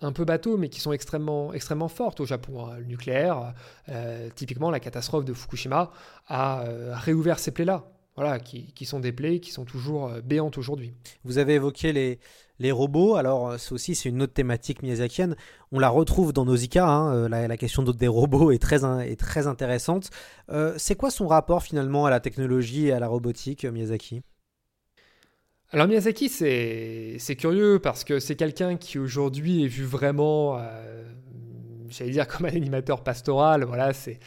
un 0.02 0.12
peu 0.12 0.26
bateau, 0.26 0.58
mais 0.58 0.70
qui 0.70 0.80
sont 0.80 0.92
extrêmement, 0.92 1.54
extrêmement 1.54 1.90
fortes 1.90 2.22
au 2.22 2.26
Japon. 2.26 2.66
Hein. 2.66 2.80
Le 2.80 2.86
nucléaire, 2.86 3.54
euh, 3.90 4.30
typiquement 4.34 4.72
la 4.72 4.80
catastrophe 4.80 5.26
de 5.26 5.34
Fukushima, 5.34 5.92
a 6.28 6.64
euh, 6.64 6.94
réouvert 6.96 7.38
ces 7.38 7.52
plaies-là 7.52 7.86
voilà, 8.16 8.40
qui, 8.40 8.74
qui, 8.74 8.86
sont 8.86 9.00
des 9.00 9.12
plaies 9.12 9.40
qui 9.40 9.52
sont 9.52 9.66
toujours 9.66 10.10
béantes 10.24 10.58
aujourd'hui. 10.58 10.94
Vous 11.24 11.38
avez 11.38 11.56
évoqué 11.56 11.94
les, 11.94 12.20
les 12.64 12.72
robots, 12.72 13.16
alors 13.16 13.50
euh, 13.50 13.58
c'est 13.58 13.74
aussi 13.74 13.94
c'est 13.94 14.10
une 14.10 14.24
autre 14.24 14.34
thématique 14.34 14.82
miyazakienne. 14.82 15.36
On 15.72 15.80
la 15.80 15.90
retrouve 15.90 16.32
dans 16.32 16.46
Nausicaa. 16.46 16.88
Hein, 16.88 17.14
euh, 17.14 17.28
la, 17.28 17.58
question 17.58 17.84
des 17.84 18.08
robots 18.08 18.52
est 18.52 18.62
très, 18.62 18.86
est 19.06 19.20
très 19.20 19.48
intéressante. 19.48 20.10
Euh, 20.50 20.74
c'est 20.78 20.96
quoi 20.96 21.12
son 21.12 21.28
rapport 21.28 21.62
finalement 21.62 22.06
à 22.06 22.10
la 22.10 22.22
technologie 22.22 22.88
et 22.88 22.94
à 22.94 23.00
la 23.00 23.10
robotique, 23.10 23.66
Miyazaki? 23.66 24.22
Alors 25.72 25.88
Miyazaki, 25.88 26.30
c'est 26.30 27.36
curieux 27.36 27.80
parce 27.80 28.04
que 28.04 28.20
c'est 28.20 28.36
quelqu'un 28.36 28.78
qui 28.78 28.98
aujourd'hui 28.98 29.66
est 29.66 29.68
vu 29.68 29.84
vraiment, 29.84 30.60
j'allais 31.90 32.12
dire 32.12 32.28
comme 32.30 32.46
un 32.46 32.50
animateur 32.50 33.04
pastoral, 33.04 33.64
voilà, 33.66 33.92
c'est 33.94 34.20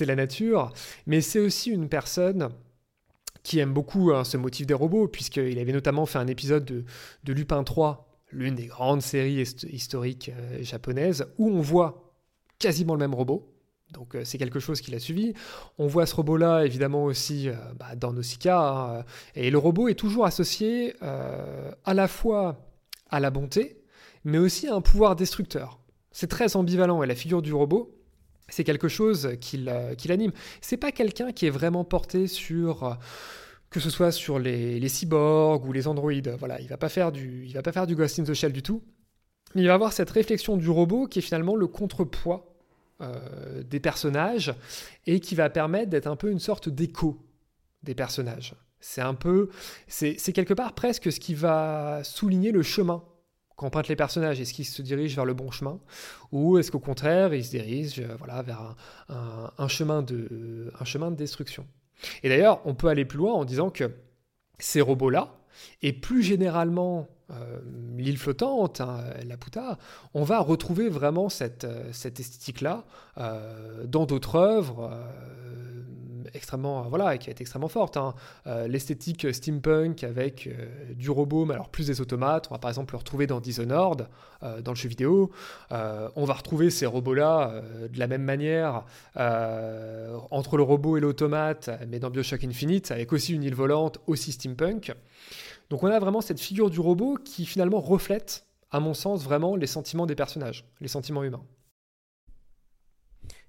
la 0.00 0.16
nature, 0.16 0.72
mais 1.06 1.20
c'est 1.20 1.40
aussi 1.40 1.70
une 1.70 1.88
personne 1.88 2.48
qui 3.44 3.58
aime 3.60 3.72
beaucoup 3.72 4.10
hein, 4.10 4.24
ce 4.24 4.36
motif 4.36 4.66
des 4.66 4.74
robots, 4.74 5.06
puisqu'il 5.06 5.58
avait 5.60 5.72
notamment 5.72 6.06
fait 6.06 6.18
un 6.18 6.26
épisode 6.26 6.64
de, 6.64 7.32
Lupin 7.32 7.62
3, 7.62 8.08
l'une 8.32 8.56
des 8.56 8.66
grandes 8.66 9.02
séries 9.02 9.42
historiques 9.70 10.32
euh, 10.34 10.62
japonaises, 10.62 11.26
où 11.38 11.48
on 11.50 11.60
voit 11.60 12.10
quasiment 12.58 12.94
le 12.94 13.00
même 13.00 13.14
robot. 13.14 13.54
Donc 13.92 14.16
euh, 14.16 14.24
c'est 14.24 14.38
quelque 14.38 14.58
chose 14.58 14.80
qu'il 14.80 14.94
a 14.94 14.98
suivi. 14.98 15.34
On 15.78 15.86
voit 15.86 16.06
ce 16.06 16.16
robot-là 16.16 16.64
évidemment 16.64 17.04
aussi 17.04 17.48
euh, 17.48 17.54
bah, 17.78 17.94
dans 17.96 18.14
Nausicaa. 18.14 18.98
Hein, 18.98 19.04
et 19.34 19.50
le 19.50 19.58
robot 19.58 19.88
est 19.88 19.94
toujours 19.94 20.24
associé 20.24 20.94
à 21.00 21.94
la 21.94 22.08
fois 22.08 22.58
à 23.10 23.20
la 23.20 23.30
bonté, 23.30 23.84
mais 24.24 24.38
aussi 24.38 24.68
à 24.68 24.74
un 24.74 24.80
pouvoir 24.80 25.16
destructeur. 25.16 25.78
C'est 26.10 26.28
très 26.28 26.56
ambivalent 26.56 27.02
et 27.02 27.06
la 27.06 27.14
figure 27.14 27.42
du 27.42 27.52
robot, 27.52 27.94
c'est 28.48 28.64
quelque 28.64 28.88
chose 28.88 29.30
qui 29.40 29.58
l'anime. 29.58 30.32
C'est 30.60 30.76
pas 30.76 30.92
quelqu'un 30.92 31.32
qui 31.32 31.46
est 31.46 31.50
vraiment 31.50 31.84
porté 31.84 32.26
sur 32.26 32.98
que 33.74 33.80
ce 33.80 33.90
soit 33.90 34.12
sur 34.12 34.38
les, 34.38 34.88
cyborgs 34.88 35.66
ou 35.66 35.72
les 35.72 35.88
androïdes. 35.88 36.36
Voilà, 36.38 36.60
il 36.60 36.68
va 36.68 36.76
pas 36.76 36.88
faire 36.88 37.10
du, 37.10 37.44
il 37.44 37.54
va 37.54 37.62
pas 37.62 37.72
faire 37.72 37.88
du 37.88 37.96
Ghost 37.96 38.20
in 38.20 38.22
the 38.22 38.32
Shell 38.32 38.52
du 38.52 38.62
tout. 38.62 38.84
Mais 39.54 39.62
il 39.62 39.66
va 39.66 39.74
avoir 39.74 39.92
cette 39.92 40.10
réflexion 40.10 40.56
du 40.56 40.70
robot 40.70 41.08
qui 41.08 41.18
est 41.18 41.22
finalement 41.22 41.56
le 41.56 41.66
contrepoids 41.66 42.54
euh, 43.00 43.64
des 43.64 43.80
personnages 43.80 44.54
et 45.06 45.18
qui 45.18 45.34
va 45.34 45.50
permettre 45.50 45.90
d'être 45.90 46.06
un 46.06 46.14
peu 46.14 46.30
une 46.30 46.38
sorte 46.38 46.68
d'écho 46.68 47.18
des 47.82 47.96
personnages. 47.96 48.54
C'est 48.78 49.00
un 49.00 49.14
peu, 49.14 49.48
c'est 49.88 50.14
quelque 50.32 50.54
part 50.54 50.74
presque 50.74 51.10
ce 51.10 51.18
qui 51.18 51.34
va 51.34 52.02
souligner 52.04 52.52
le 52.52 52.62
chemin 52.62 53.02
qu'empruntent 53.56 53.88
les 53.88 53.96
personnages. 53.96 54.40
Est-ce 54.40 54.52
qu'ils 54.52 54.64
se 54.64 54.82
dirigent 54.82 55.16
vers 55.16 55.24
le 55.24 55.34
bon 55.34 55.50
chemin 55.50 55.78
Ou 56.32 56.58
est-ce 56.58 56.70
qu'au 56.70 56.80
contraire, 56.80 57.34
ils 57.34 57.44
se 57.44 57.50
dirigent 57.50 58.02
euh, 58.02 58.16
voilà, 58.18 58.42
vers 58.42 58.74
un, 59.08 59.68
chemin 59.68 60.02
de, 60.02 60.70
destruction? 61.10 61.66
Et 62.22 62.28
d'ailleurs, 62.28 62.60
on 62.64 62.74
peut 62.74 62.88
aller 62.88 63.04
plus 63.04 63.18
loin 63.18 63.32
en 63.32 63.44
disant 63.44 63.70
que 63.70 63.90
ces 64.58 64.80
robots-là, 64.80 65.36
et 65.82 65.92
plus 65.92 66.22
généralement 66.22 67.08
euh, 67.30 67.60
l'île 67.96 68.18
flottante, 68.18 68.80
hein, 68.80 69.04
la 69.26 69.36
Puta, 69.36 69.78
on 70.12 70.24
va 70.24 70.40
retrouver 70.40 70.88
vraiment 70.88 71.28
cette, 71.28 71.64
euh, 71.64 71.88
cette 71.92 72.20
esthétique-là 72.20 72.84
dans 73.86 74.06
d'autres 74.06 74.36
œuvres 74.36 74.90
extrêmement, 76.34 76.82
voilà, 76.82 77.16
qui 77.18 77.30
a 77.30 77.32
été 77.32 77.42
extrêmement 77.42 77.68
forte. 77.68 77.96
Hein. 77.96 78.14
Euh, 78.46 78.68
l'esthétique 78.68 79.32
steampunk 79.32 80.04
avec 80.04 80.46
euh, 80.46 80.92
du 80.94 81.10
robot, 81.10 81.44
mais 81.44 81.54
alors 81.54 81.68
plus 81.68 81.86
des 81.86 82.00
automates. 82.00 82.48
On 82.50 82.54
va 82.54 82.58
par 82.58 82.70
exemple 82.70 82.94
le 82.94 82.98
retrouver 82.98 83.26
dans 83.26 83.40
Dishonored, 83.40 84.08
euh, 84.42 84.60
dans 84.60 84.72
le 84.72 84.76
jeu 84.76 84.88
vidéo. 84.88 85.30
on 85.70 86.24
va 86.24 86.34
retrouver 86.34 86.70
ces 86.70 86.86
robots-là 86.86 87.62
de 87.90 87.98
la 87.98 88.06
même 88.06 88.22
manière 88.22 88.84
entre 90.30 90.56
le 90.56 90.62
robot 90.62 90.96
et 90.96 91.00
l'automate, 91.00 91.70
mais 91.88 91.98
dans 91.98 92.10
Bioshock 92.10 92.44
Infinite, 92.44 92.90
avec 92.90 93.12
aussi 93.12 93.32
une 93.32 93.42
île 93.42 93.54
volante, 93.54 93.98
aussi 94.06 94.32
steampunk. 94.32 94.92
Donc 95.70 95.82
on 95.82 95.88
a 95.88 95.98
vraiment 95.98 96.20
cette 96.20 96.40
figure 96.40 96.70
du 96.70 96.80
robot 96.80 97.18
qui 97.24 97.46
finalement 97.46 97.80
reflète, 97.80 98.46
à 98.70 98.80
mon 98.80 98.94
sens, 98.94 99.22
vraiment 99.24 99.56
les 99.56 99.66
sentiments 99.66 100.06
des 100.06 100.14
personnages, 100.14 100.64
les 100.80 100.88
sentiments 100.88 101.24
humains. 101.24 101.44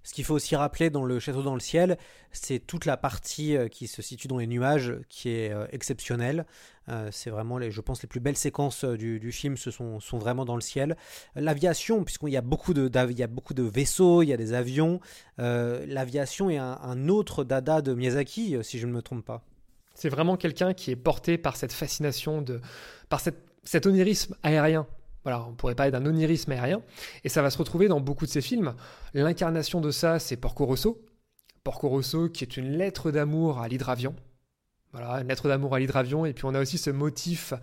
Ce 0.06 0.14
qu'il 0.14 0.24
faut 0.24 0.36
aussi 0.36 0.56
rappeler 0.56 0.92
dans 0.92 1.04
le 1.04 1.20
château 1.20 1.42
dans 1.42 1.56
le 1.56 1.60
ciel, 1.60 1.98
c'est 2.32 2.60
toute 2.60 2.86
la 2.86 2.96
partie 2.96 3.58
euh, 3.58 3.68
qui 3.68 3.88
se 3.88 4.04
situe 4.04 4.28
dans 4.28 4.38
les 4.38 4.46
nuages 4.46 4.94
qui 5.10 5.30
est 5.30 5.52
euh, 5.52 5.66
exceptionnelle. 5.72 6.46
Euh, 6.90 7.10
c'est 7.12 7.32
vraiment, 7.32 7.58
les, 7.58 7.72
je 7.72 7.82
pense, 7.82 8.04
les 8.04 8.08
plus 8.08 8.20
belles 8.20 8.38
séquences 8.38 8.86
du, 8.86 9.32
film 9.32 9.58
ce 9.58 9.72
sont, 9.72 10.00
sont, 10.00 10.20
vraiment 10.20 10.46
dans 10.46 10.54
le 10.54 10.62
ciel. 10.62 10.96
L'aviation, 11.34 12.04
puisqu'il 12.04 12.30
y, 12.30 12.38
a 12.38 12.42
beaucoup 12.42 12.76
de, 12.76 12.88
il 13.10 13.18
y 13.18 13.24
a 13.24 13.28
beaucoup 13.28 13.56
de 13.56 13.64
vaisseaux, 13.64 14.22
il 14.22 14.28
y 14.28 14.34
a 14.34 14.38
des 14.38 14.54
avions. 14.54 15.00
L'aviation 15.40 16.52
est 16.52 16.58
un, 16.58 17.10
autre 17.10 17.44
dada 17.44 17.82
de 17.82 17.96
Miyazaki, 17.96 18.58
si 18.62 18.78
je 18.78 18.86
ne 18.86 18.92
me 18.92 19.02
trompe 19.02 19.26
pas. 19.26 19.44
C'est 19.96 20.10
vraiment 20.10 20.38
quelqu'un 20.38 20.76
qui 20.76 20.92
est 20.92 20.96
porté 20.96 21.40
par 21.40 21.56
cette 21.56 21.74
fascination, 21.74 22.44
de, 22.44 22.62
par 23.10 23.22
cet 23.64 23.86
onirisme 23.88 24.36
aérien 24.44 24.86
voilà, 25.26 25.44
on 25.44 25.54
pourrait 25.54 25.74
parler 25.74 25.92
d'un 25.92 26.06
onirisme 26.06 26.52
aérien, 26.52 26.84
et 27.24 27.30
ça 27.30 27.42
va 27.42 27.50
se 27.50 27.58
retrouver 27.58 27.88
dans 27.88 28.00
beaucoup 28.00 28.28
de 28.28 28.30
ses 28.30 28.42
films. 28.42 28.76
L'incarnation 29.16 29.82
de 29.82 29.90
ça, 29.90 30.20
c'est 30.20 30.38
Porco 30.38 30.66
Rosso. 30.66 31.04
Porco 31.64 31.90
Rosso, 31.90 32.30
qui 32.30 32.44
est 32.44 32.58
une 32.58 32.78
lettre 32.78 33.10
d'amour 33.10 33.60
à 33.60 33.68
l'hydravion. 33.68 34.16
Voilà, 34.94 35.22
une 35.22 35.28
lettre 35.28 35.48
d'amour 35.48 35.74
à 35.74 35.80
l'hydravion, 35.80 36.28
et 36.28 36.34
puis 36.34 36.46
on 36.46 36.54
a 36.54 36.62
aussi 36.62 36.78
ce 36.78 36.92
motif 36.92 37.56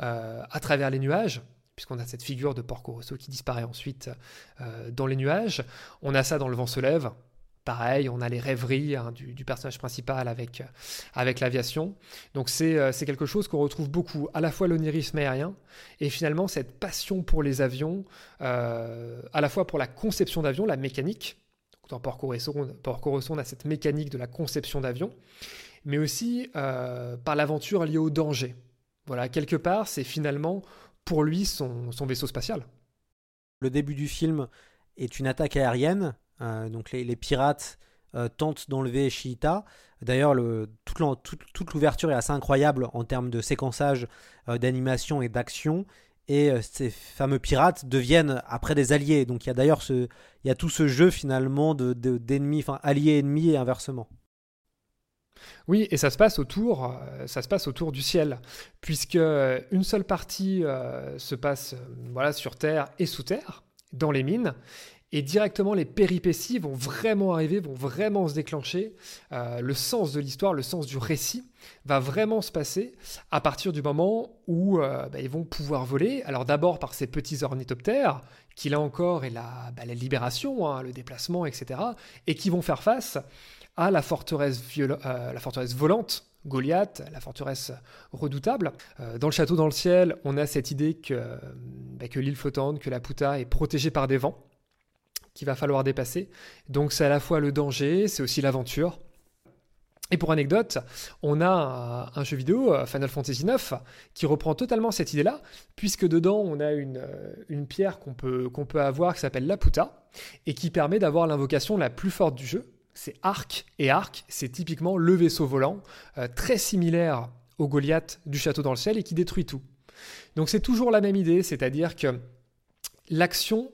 euh, 0.00 0.42
à 0.50 0.60
travers 0.60 0.88
les 0.88 0.98
nuages, 0.98 1.42
puisqu'on 1.76 1.98
a 1.98 2.06
cette 2.06 2.22
figure 2.22 2.54
de 2.54 2.62
Porco 2.62 2.92
Rosso 2.92 3.14
qui 3.18 3.30
disparaît 3.30 3.64
ensuite 3.64 4.10
euh, 4.62 4.90
dans 4.90 5.06
les 5.06 5.16
nuages. 5.16 5.62
On 6.00 6.14
a 6.14 6.22
ça 6.22 6.38
dans 6.38 6.48
Le 6.48 6.56
vent 6.56 6.66
se 6.66 6.80
lève, 6.80 7.10
Pareil, 7.70 8.08
on 8.08 8.20
a 8.20 8.28
les 8.28 8.40
rêveries 8.40 8.96
hein, 8.96 9.12
du, 9.12 9.44
personnage 9.44 9.78
principal 9.78 10.26
avec, 10.26 10.60
euh, 10.60 10.64
avec 11.14 11.38
l'aviation. 11.38 11.94
Donc 12.34 12.50
euh, 12.62 12.90
c'est 12.90 13.06
quelque 13.06 13.26
chose 13.26 13.46
qu'on 13.46 13.60
retrouve 13.60 13.88
beaucoup, 13.88 14.28
à 14.34 14.40
la 14.40 14.50
fois 14.50 14.66
l'onirisme 14.66 15.18
aérien 15.18 15.54
et 16.00 16.10
finalement 16.10 16.48
cette 16.48 16.80
passion 16.80 17.22
pour 17.22 17.44
les 17.44 17.60
avions, 17.60 18.04
euh, 18.40 19.22
à 19.32 19.40
la 19.40 19.48
fois 19.48 19.68
pour 19.68 19.78
la 19.78 19.86
conception 19.86 20.42
d'avion, 20.42 20.66
la 20.66 20.76
mécanique. 20.76 21.36
dans 21.88 22.00
Porco 22.00 22.34
on 22.34 23.38
a 23.38 23.44
cette 23.44 23.64
mécanique 23.66 24.10
de 24.10 24.18
la 24.18 24.26
conception 24.26 24.80
d'avion, 24.80 25.12
mais 25.84 25.98
aussi 25.98 26.50
par 26.52 27.36
l'aventure 27.36 27.84
liée 27.84 27.98
au 27.98 28.10
danger. 28.10 28.56
Voilà, 29.06 29.28
quelque 29.28 29.54
part, 29.54 29.86
c'est 29.86 30.02
finalement 30.02 30.62
pour 31.04 31.22
lui 31.22 31.44
son, 31.46 31.92
son 31.92 32.04
vaisseau 32.04 32.26
spatial. 32.26 32.66
Le 33.60 33.70
début 33.70 33.94
du 33.94 34.08
film 34.08 34.48
est 34.96 35.20
une 35.20 35.28
attaque 35.28 35.56
aérienne 35.56 36.16
donc 36.40 36.92
les, 36.92 37.16
pirates 37.16 37.78
euh, 38.14 38.28
tentent 38.28 38.68
d'enlever 38.68 39.08
Shiita. 39.08 39.64
D'ailleurs, 40.02 40.34
toute 40.84 41.74
l'ouverture 41.74 42.10
est 42.10 42.14
assez 42.14 42.32
incroyable 42.32 42.88
en 42.92 43.04
termes 43.04 43.30
de 43.30 43.40
séquençage, 43.40 44.08
euh, 44.48 44.58
d'animation 44.58 45.22
et 45.22 45.28
d'action. 45.28 45.86
Et 46.26 46.50
ces 46.62 46.90
fameux 46.90 47.40
pirates 47.40 47.86
deviennent 47.86 48.40
après 48.46 48.76
des 48.76 48.92
alliés. 48.92 49.26
Donc 49.26 49.44
il 49.44 49.48
y 49.48 49.50
a 49.50 49.54
d'ailleurs 49.54 49.82
tout 49.82 50.68
ce 50.68 50.86
jeu 50.86 51.10
finalement 51.10 51.74
de, 51.74 51.92
d'ennemis, 51.92 52.60
enfin 52.60 52.78
alliés 52.84 53.18
ennemis 53.18 53.50
et 53.50 53.56
inversement. 53.56 54.08
Oui, 55.66 55.88
et 55.90 55.96
ça 55.96 56.10
se 56.10 56.16
passe 56.16 56.38
autour, 56.38 56.94
ça 57.26 57.42
se 57.42 57.48
passe 57.48 57.66
autour 57.66 57.90
du 57.90 58.00
ciel, 58.00 58.38
puisque 58.80 59.16
une 59.16 59.82
seule 59.82 60.04
partie 60.04 60.62
se 61.16 61.34
passe 61.34 61.74
voilà 62.12 62.32
sur 62.32 62.54
Terre 62.54 62.86
et 63.00 63.06
sous 63.06 63.24
Terre, 63.24 63.64
dans 63.92 64.12
les 64.12 64.22
mines, 64.22 64.54
Et 65.12 65.22
directement, 65.22 65.74
les 65.74 65.84
péripéties 65.84 66.60
vont 66.60 66.74
vraiment 66.74 67.34
arriver, 67.34 67.58
vont 67.58 67.74
vraiment 67.74 68.28
se 68.28 68.34
déclencher. 68.34 68.94
Euh, 69.32 69.60
le 69.60 69.74
sens 69.74 70.12
de 70.12 70.20
l'histoire, 70.20 70.54
le 70.54 70.62
sens 70.62 70.86
du 70.86 70.98
récit 70.98 71.42
va 71.84 71.98
vraiment 71.98 72.40
se 72.42 72.52
passer 72.52 72.92
à 73.32 73.40
partir 73.40 73.72
du 73.72 73.82
moment 73.82 74.30
où 74.46 74.78
euh, 74.78 75.08
bah, 75.08 75.20
ils 75.20 75.28
vont 75.28 75.42
pouvoir 75.42 75.84
voler. 75.84 76.22
Alors 76.26 76.44
d'abord 76.44 76.78
par 76.78 76.94
ces 76.94 77.08
petits 77.08 77.42
ornithoptères, 77.42 78.20
qui 78.54 78.68
là 78.68 78.78
encore 78.78 79.24
est 79.24 79.30
la, 79.30 79.72
bah, 79.76 79.84
libération, 79.84 80.68
hein, 80.68 80.82
le 80.82 80.92
déplacement, 80.92 81.44
etc. 81.44 81.80
Et 82.28 82.36
qui 82.36 82.48
vont 82.48 82.62
faire 82.62 82.82
face 82.82 83.18
à 83.76 83.90
la 83.90 84.02
forteresse, 84.02 84.62
euh, 84.78 85.32
volante 85.76 86.26
Goliath, 86.46 87.02
la 87.12 87.20
forteresse 87.20 87.70
redoutable. 88.12 88.72
dans 89.18 89.26
le 89.26 89.32
château 89.32 89.56
dans 89.56 89.66
le 89.66 89.72
ciel, 89.72 90.16
on 90.24 90.38
a 90.38 90.46
cette 90.46 90.70
idée 90.70 90.94
que, 90.94 91.38
bah, 91.98 92.08
que 92.08 92.18
l'île 92.18 92.36
flottante, 92.36 92.78
que 92.78 92.88
la 92.88 92.98
Puta 92.98 93.38
est 93.38 93.44
protégée 93.44 93.90
par 93.90 94.08
des 94.08 94.16
vents 94.16 94.46
qu'il 95.34 95.46
va 95.46 95.54
falloir 95.54 95.84
dépasser. 95.84 96.30
Donc 96.68 96.92
c'est 96.92 97.04
à 97.04 97.08
la 97.08 97.20
fois 97.20 97.40
le 97.40 97.52
danger, 97.52 98.08
c'est 98.08 98.22
aussi 98.22 98.40
l'aventure. 98.40 98.98
Et 100.10 100.16
pour 100.16 100.32
anecdote, 100.32 100.78
on 101.22 101.40
a 101.40 102.10
un, 102.14 102.24
jeu 102.24 102.36
vidéo, 102.36 102.74
euh, 102.74 102.84
Final 102.84 103.08
Fantasy 103.08 103.44
IX, 103.44 103.74
qui 104.12 104.26
reprend 104.26 104.54
totalement 104.54 104.90
cette 104.90 105.12
idée-là, 105.12 105.40
puisque 105.76 106.06
dedans 106.06 106.38
on 106.38 106.58
a 106.58 106.72
une, 106.72 106.96
euh, 106.96 107.34
une 107.48 107.66
pierre 107.66 108.00
qu'on 108.00 108.12
peut, 108.12 108.50
peut 108.50 108.82
avoir 108.82 109.14
qui 109.14 109.20
s'appelle 109.20 109.46
la 109.46 109.56
Puta, 109.56 110.08
et 110.46 110.54
qui 110.54 110.70
permet 110.70 110.98
d'avoir 110.98 111.28
l'invocation 111.28 111.76
la 111.76 111.90
plus 111.90 112.10
forte 112.10 112.34
du 112.34 112.44
jeu. 112.44 112.72
C'est 112.92 113.14
Arc, 113.22 113.66
et 113.78 113.90
Arc, 113.90 114.24
c'est 114.28 114.48
typiquement 114.48 114.96
le 114.96 115.14
vaisseau 115.14 115.46
volant, 115.46 115.80
euh, 116.18 116.26
très 116.34 116.58
similaire 116.58 117.28
au 117.58 117.68
Goliath 117.68 118.20
du 118.26 118.38
château 118.38 118.62
dans 118.62 118.70
le 118.70 118.76
ciel, 118.76 118.98
et 118.98 119.04
qui 119.04 119.14
détruit 119.14 119.46
tout. 119.46 119.62
Donc 120.34 120.48
c'est 120.48 120.60
toujours 120.60 120.90
la 120.90 121.00
même 121.00 121.16
idée, 121.16 121.44
c'est-à-dire 121.44 121.94
que 121.94 122.18
l'action 123.10 123.70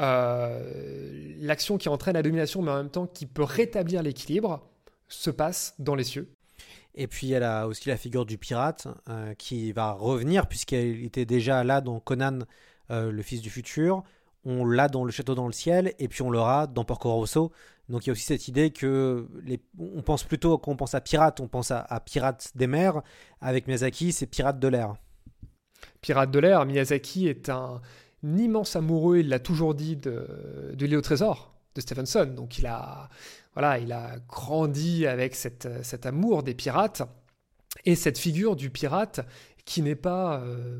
euh, 0.00 1.34
l'action 1.38 1.78
qui 1.78 1.88
entraîne 1.88 2.14
la 2.14 2.22
domination, 2.22 2.62
mais 2.62 2.70
en 2.70 2.76
même 2.76 2.90
temps 2.90 3.06
qui 3.06 3.26
peut 3.26 3.44
rétablir 3.44 4.02
l'équilibre, 4.02 4.66
se 5.08 5.30
passe 5.30 5.74
dans 5.78 5.94
les 5.94 6.04
cieux. 6.04 6.28
Et 6.94 7.06
puis 7.06 7.32
elle 7.32 7.42
a 7.42 7.66
aussi 7.66 7.88
la 7.88 7.96
figure 7.96 8.24
du 8.24 8.38
pirate 8.38 8.86
euh, 9.08 9.34
qui 9.34 9.72
va 9.72 9.92
revenir 9.92 10.46
puisqu'elle 10.46 11.04
était 11.04 11.24
déjà 11.26 11.64
là 11.64 11.80
dans 11.80 11.98
Conan, 12.00 12.40
euh, 12.90 13.10
le 13.10 13.22
fils 13.22 13.40
du 13.40 13.50
futur. 13.50 14.02
On 14.44 14.64
l'a 14.64 14.88
dans 14.88 15.04
le 15.04 15.10
château 15.10 15.34
dans 15.34 15.46
le 15.46 15.52
ciel 15.52 15.94
et 15.98 16.08
puis 16.08 16.22
on 16.22 16.30
l'aura 16.30 16.66
dans 16.66 16.84
Porco 16.84 17.12
Rosso. 17.12 17.52
Donc 17.88 18.04
il 18.04 18.08
y 18.08 18.10
a 18.10 18.12
aussi 18.12 18.24
cette 18.24 18.48
idée 18.48 18.70
que 18.70 19.28
les... 19.42 19.60
on 19.78 20.02
pense 20.02 20.22
plutôt 20.22 20.56
quand 20.58 20.72
on 20.72 20.76
pense 20.76 20.94
à 20.94 21.00
pirate, 21.00 21.40
on 21.40 21.48
pense 21.48 21.70
à, 21.70 21.80
à 21.80 22.00
pirates 22.00 22.52
des 22.54 22.66
mers. 22.66 23.02
Avec 23.40 23.66
Miyazaki, 23.66 24.12
c'est 24.12 24.26
pirate 24.26 24.58
de 24.58 24.68
l'air. 24.68 24.94
Pirate 26.00 26.30
de 26.30 26.38
l'air, 26.38 26.64
Miyazaki 26.64 27.28
est 27.28 27.48
un 27.48 27.80
immense 28.38 28.76
amoureux, 28.76 29.18
il 29.18 29.28
l'a 29.28 29.38
toujours 29.38 29.74
dit, 29.74 29.96
de, 29.96 30.72
de 30.74 30.86
Léo 30.86 31.00
Trésor, 31.00 31.54
de 31.74 31.80
Stevenson. 31.80 32.32
Donc 32.34 32.58
il 32.58 32.66
a, 32.66 33.08
voilà, 33.54 33.78
il 33.78 33.92
a 33.92 34.16
grandi 34.28 35.06
avec 35.06 35.34
cette, 35.34 35.68
cet 35.84 36.06
amour 36.06 36.42
des 36.42 36.54
pirates 36.54 37.02
et 37.84 37.94
cette 37.94 38.18
figure 38.18 38.56
du 38.56 38.70
pirate 38.70 39.20
qui 39.64 39.82
n'est 39.82 39.94
pas 39.94 40.40
euh, 40.40 40.78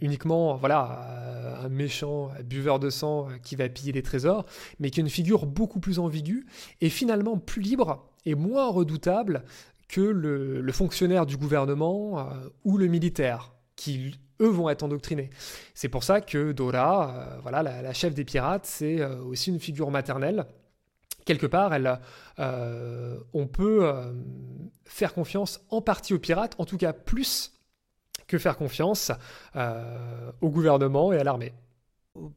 uniquement 0.00 0.54
voilà 0.56 1.60
un 1.62 1.68
méchant 1.68 2.30
buveur 2.44 2.78
de 2.78 2.90
sang 2.90 3.28
qui 3.42 3.56
va 3.56 3.68
piller 3.68 3.92
des 3.92 4.02
trésors, 4.02 4.46
mais 4.78 4.90
qui 4.90 5.00
est 5.00 5.02
une 5.02 5.10
figure 5.10 5.46
beaucoup 5.46 5.80
plus 5.80 5.98
ambiguë 5.98 6.46
et 6.80 6.90
finalement 6.90 7.38
plus 7.38 7.62
libre 7.62 8.06
et 8.26 8.34
moins 8.34 8.70
redoutable 8.70 9.44
que 9.88 10.00
le, 10.00 10.72
fonctionnaire 10.72 11.26
du 11.26 11.36
gouvernement 11.36 12.20
euh, 12.20 12.48
ou 12.64 12.78
le 12.78 12.86
militaire, 12.86 13.52
qui 13.76 14.14
eux 14.40 14.48
vont 14.48 14.68
être 14.68 14.82
endoctrinés. 14.82 15.30
C'est 15.74 15.88
pour 15.88 16.02
ça 16.02 16.20
que 16.20 16.52
Dora, 16.52 17.14
euh, 17.14 17.38
voilà, 17.42 17.62
la, 17.62 17.92
chef 17.92 18.14
des 18.14 18.24
pirates, 18.24 18.66
c'est 18.66 19.00
euh, 19.00 19.22
aussi 19.22 19.50
une 19.50 19.60
figure 19.60 19.90
maternelle. 19.90 20.46
Quelque 21.24 21.46
part, 21.46 21.74
elle, 21.74 22.00
euh, 22.38 23.18
on 23.34 23.46
peut 23.46 23.92
faire 24.84 25.12
confiance 25.12 25.60
en 25.68 25.82
partie 25.82 26.14
aux 26.14 26.18
pirates, 26.18 26.54
en 26.58 26.64
tout 26.64 26.78
cas 26.78 26.92
plus 26.92 27.52
que 28.26 28.38
faire 28.38 28.56
confiance 28.56 29.12
au 30.40 30.48
gouvernement 30.48 31.12
et 31.12 31.18
à 31.18 31.24
l'armée. 31.24 31.52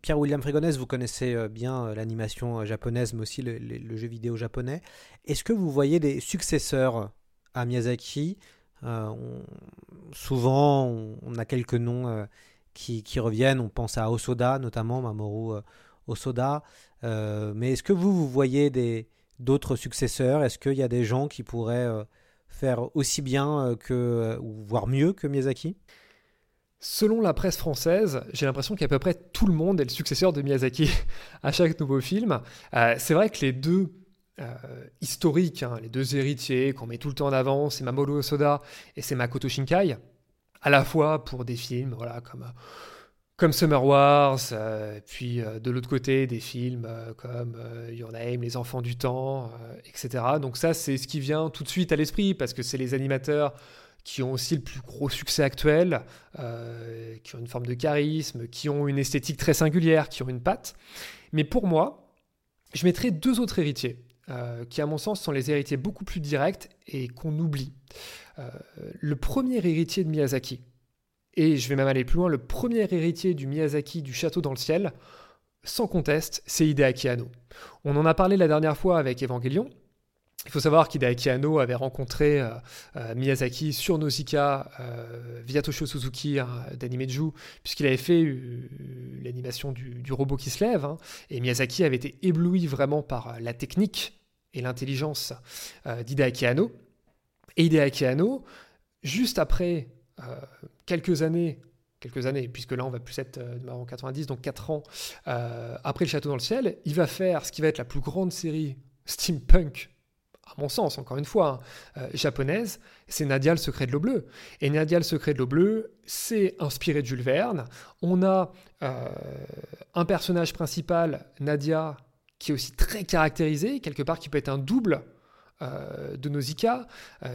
Pierre-William 0.01 0.41
Frégonès, 0.41 0.77
vous 0.77 0.85
connaissez 0.85 1.47
bien 1.47 1.95
l'animation 1.95 2.65
japonaise, 2.65 3.13
mais 3.13 3.21
aussi 3.21 3.41
le 3.41 3.95
jeu 3.95 4.07
vidéo 4.07 4.35
japonais. 4.35 4.81
Est-ce 5.25 5.45
que 5.45 5.53
vous 5.53 5.71
voyez 5.71 5.99
des 5.99 6.19
successeurs 6.19 7.09
à 7.53 7.65
Miyazaki 7.65 8.37
euh, 8.85 9.13
souvent, 10.13 10.87
on, 11.21 11.35
a 11.37 11.45
quelques 11.45 11.75
noms 11.75 12.07
euh, 12.07 12.25
qui, 12.73 13.19
reviennent. 13.19 13.59
On 13.59 13.69
pense 13.69 13.97
à 13.97 14.11
Osoda, 14.11 14.59
notamment 14.59 15.01
Mamoru 15.01 15.57
euh, 15.57 15.61
Osoda. 16.07 16.63
mais 17.03 17.73
est-ce 17.73 17.83
que 17.83 17.93
vous, 17.93 18.13
vous 18.13 18.27
voyez 18.27 18.69
des, 18.69 19.07
d'autres 19.39 19.75
successeurs? 19.75 20.43
Est-ce 20.43 20.59
qu'il 20.59 20.73
y 20.73 20.83
a 20.83 20.87
des 20.87 21.03
gens 21.05 21.27
qui 21.27 21.43
pourraient 21.43 21.89
faire 22.47 22.95
aussi 22.95 23.21
bien 23.21 23.75
que, 23.79 24.37
ou 24.41 24.63
voire 24.65 24.87
mieux 24.87 25.13
que 25.13 25.27
Miyazaki? 25.27 25.77
Selon 26.79 27.21
la 27.21 27.33
presse 27.33 27.55
française, 27.55 28.23
j'ai 28.33 28.45
l'impression 28.45 28.75
qu'à 28.75 28.89
peu 28.89 28.99
près 28.99 29.13
tout 29.13 29.47
le 29.47 29.53
monde 29.53 29.79
est 29.79 29.85
le 29.85 29.89
successeur 29.89 30.33
de 30.33 30.41
Miyazaki 30.41 30.89
à 31.43 31.53
chaque 31.53 31.79
nouveau 31.79 32.01
film. 32.01 32.41
c'est 32.73 33.13
vrai 33.13 33.29
que 33.29 33.39
les 33.39 33.53
deux 33.53 33.93
euh, 34.39 34.55
historiques, 34.99 35.61
hein, 35.61 35.77
les 35.79 35.89
deux 35.89 36.15
héritiers 36.15 36.73
qu'on 36.73 36.87
met 36.87 36.97
tout 36.97 37.07
le 37.07 37.13
temps 37.13 37.27
en 37.27 37.33
avant, 37.33 37.69
c'est 37.69 37.83
Mamoru 37.83 38.13
Osoda 38.13 38.61
et 38.95 39.03
c'est 39.03 39.13
Makoto 39.13 39.47
Shinkai, 39.47 39.95
à 40.61 40.69
la 40.71 40.83
fois 40.83 41.23
pour 41.23 41.45
des 41.45 41.55
films 41.55 41.93
voilà, 41.95 42.19
comme, 42.21 42.51
comme 43.37 43.53
Summer 43.53 43.85
Wars, 43.85 44.39
euh, 44.51 44.99
puis 45.05 45.39
euh, 45.39 45.59
de 45.59 45.69
l'autre 45.69 45.87
côté 45.87 46.25
des 46.25 46.39
films 46.39 46.89
comme 47.15 47.55
Your 47.91 48.11
Name, 48.11 48.41
Les 48.41 48.57
Enfants 48.57 48.81
du 48.81 48.95
Temps, 48.95 49.51
etc. 49.85 50.23
Donc 50.41 50.57
ça 50.57 50.73
c'est 50.73 50.97
ce 50.97 51.07
qui 51.07 51.19
vient 51.19 51.51
tout 51.51 51.63
de 51.63 51.69
suite 51.69 51.91
à 51.91 51.95
l'esprit 51.95 52.33
parce 52.33 52.53
que 52.53 52.63
c'est 52.63 52.77
les 52.77 52.95
animateurs 52.95 53.53
qui 54.03 54.23
ont 54.23 54.31
aussi 54.31 54.55
le 54.55 54.61
plus 54.61 54.81
gros 54.81 55.09
succès 55.09 55.43
actuel, 55.43 56.01
qui 57.23 57.35
ont 57.35 57.39
une 57.39 57.47
forme 57.47 57.67
de 57.67 57.73
charisme, 57.75 58.47
qui 58.47 58.67
ont 58.67 58.87
une 58.87 58.97
esthétique 58.97 59.37
très 59.37 59.53
singulière, 59.53 60.09
qui 60.09 60.23
ont 60.23 60.29
une 60.29 60.41
patte. 60.41 60.75
Mais 61.31 61.43
pour 61.43 61.67
moi, 61.67 62.09
je 62.73 62.83
mettrais 62.85 63.11
deux 63.11 63.39
autres 63.39 63.59
héritiers. 63.59 64.03
Euh, 64.29 64.63
qui 64.63 64.81
à 64.81 64.85
mon 64.85 64.97
sens 64.97 65.19
sont 65.19 65.33
les 65.33 65.51
héritiers 65.51 65.75
beaucoup 65.75 66.05
plus 66.05 66.21
directs 66.21 66.69
et 66.87 67.09
qu'on 67.09 67.37
oublie. 67.39 67.73
Euh, 68.39 68.49
le 69.01 69.17
premier 69.17 69.57
héritier 69.57 70.05
de 70.05 70.09
Miyazaki, 70.09 70.61
et 71.33 71.57
je 71.57 71.67
vais 71.67 71.75
même 71.75 71.87
aller 71.87 72.05
plus 72.05 72.17
loin, 72.17 72.29
le 72.29 72.37
premier 72.37 72.87
héritier 72.89 73.33
du 73.33 73.47
Miyazaki 73.47 74.01
du 74.01 74.13
Château 74.13 74.39
dans 74.39 74.51
le 74.51 74.57
ciel, 74.57 74.93
sans 75.65 75.87
conteste, 75.87 76.41
c'est 76.45 76.65
Hideaki 76.65 77.09
Anno. 77.09 77.27
On 77.83 77.97
en 77.97 78.05
a 78.05 78.13
parlé 78.13 78.37
la 78.37 78.47
dernière 78.47 78.77
fois 78.77 78.97
avec 78.97 79.21
Evangelion, 79.21 79.69
il 80.45 80.51
faut 80.51 80.59
savoir 80.59 80.89
qu'Hideaki 80.89 81.29
Anno 81.29 81.59
avait 81.59 81.75
rencontré 81.75 82.41
euh, 82.41 82.49
euh, 82.97 83.15
Miyazaki 83.15 83.71
sur 83.71 83.97
Nausicaa 83.97 84.69
euh, 84.79 85.41
via 85.45 85.61
Toshio 85.61 85.85
Suzuki 85.85 86.39
hein, 86.39 86.49
d'Animeju, 86.77 87.31
puisqu'il 87.63 87.85
avait 87.85 87.97
fait 87.97 88.23
l'animation 89.21 89.71
du, 89.71 90.11
robot 90.11 90.35
qui 90.35 90.49
se 90.49 90.63
lève. 90.63 90.85
Hein. 90.85 90.97
et 91.29 91.39
Miyazaki 91.39 91.83
avait 91.83 91.95
été 91.95 92.17
ébloui 92.21 92.67
vraiment 92.67 93.01
par 93.01 93.39
la 93.39 93.53
technique 93.53 94.19
et 94.53 94.61
l'intelligence 94.61 95.33
d'Hideaki 96.05 96.45
Anno. 96.45 96.71
Et 97.57 97.65
Hideaki 97.65 98.05
Anno, 98.05 98.43
juste 99.01 99.39
après 99.39 99.87
quelques 100.85 101.21
années 101.21 101.59
quelques 101.99 102.25
années, 102.25 102.49
puisque 102.49 102.73
là 102.73 102.85
on 102.85 102.89
va 102.89 102.99
plus 102.99 103.17
être 103.17 103.39
en 103.69 103.85
90, 103.85 104.27
donc 104.27 104.41
4 104.41 104.69
ans 104.71 104.83
après 105.25 106.05
le 106.05 106.09
Château 106.09 106.29
dans 106.29 106.35
le 106.35 106.41
ciel, 106.41 106.77
il 106.85 106.93
va 106.93 107.07
faire 107.07 107.45
ce 107.45 107.51
qui 107.51 107.61
va 107.61 107.69
être 107.69 107.77
la 107.77 107.85
plus 107.85 108.01
grande 108.01 108.31
série 108.31 108.75
steampunk 109.05 109.92
mon 110.57 110.69
sens, 110.69 110.97
encore 110.97 111.17
une 111.17 111.25
fois, 111.25 111.61
hein, 111.95 112.01
euh, 112.01 112.09
japonaise, 112.13 112.79
c'est 113.07 113.25
Nadia 113.25 113.51
le 113.51 113.57
secret 113.57 113.87
de 113.87 113.91
l'eau 113.91 113.99
bleue. 113.99 114.27
Et 114.61 114.69
Nadia 114.69 114.97
le 114.97 115.03
secret 115.03 115.33
de 115.33 115.39
l'eau 115.39 115.47
bleue, 115.47 115.93
c'est 116.05 116.55
inspiré 116.59 117.01
de 117.01 117.07
Jules 117.07 117.21
Verne. 117.21 117.65
On 118.01 118.23
a 118.23 118.51
euh, 118.83 119.09
un 119.93 120.05
personnage 120.05 120.53
principal, 120.53 121.25
Nadia, 121.39 121.97
qui 122.39 122.51
est 122.51 122.53
aussi 122.53 122.73
très 122.73 123.03
caractérisé, 123.03 123.79
quelque 123.79 124.03
part 124.03 124.19
qui 124.19 124.29
peut 124.29 124.37
être 124.37 124.49
un 124.49 124.57
double 124.57 125.01
euh, 125.61 126.17
de 126.17 126.29
Nausicaa, 126.29 126.87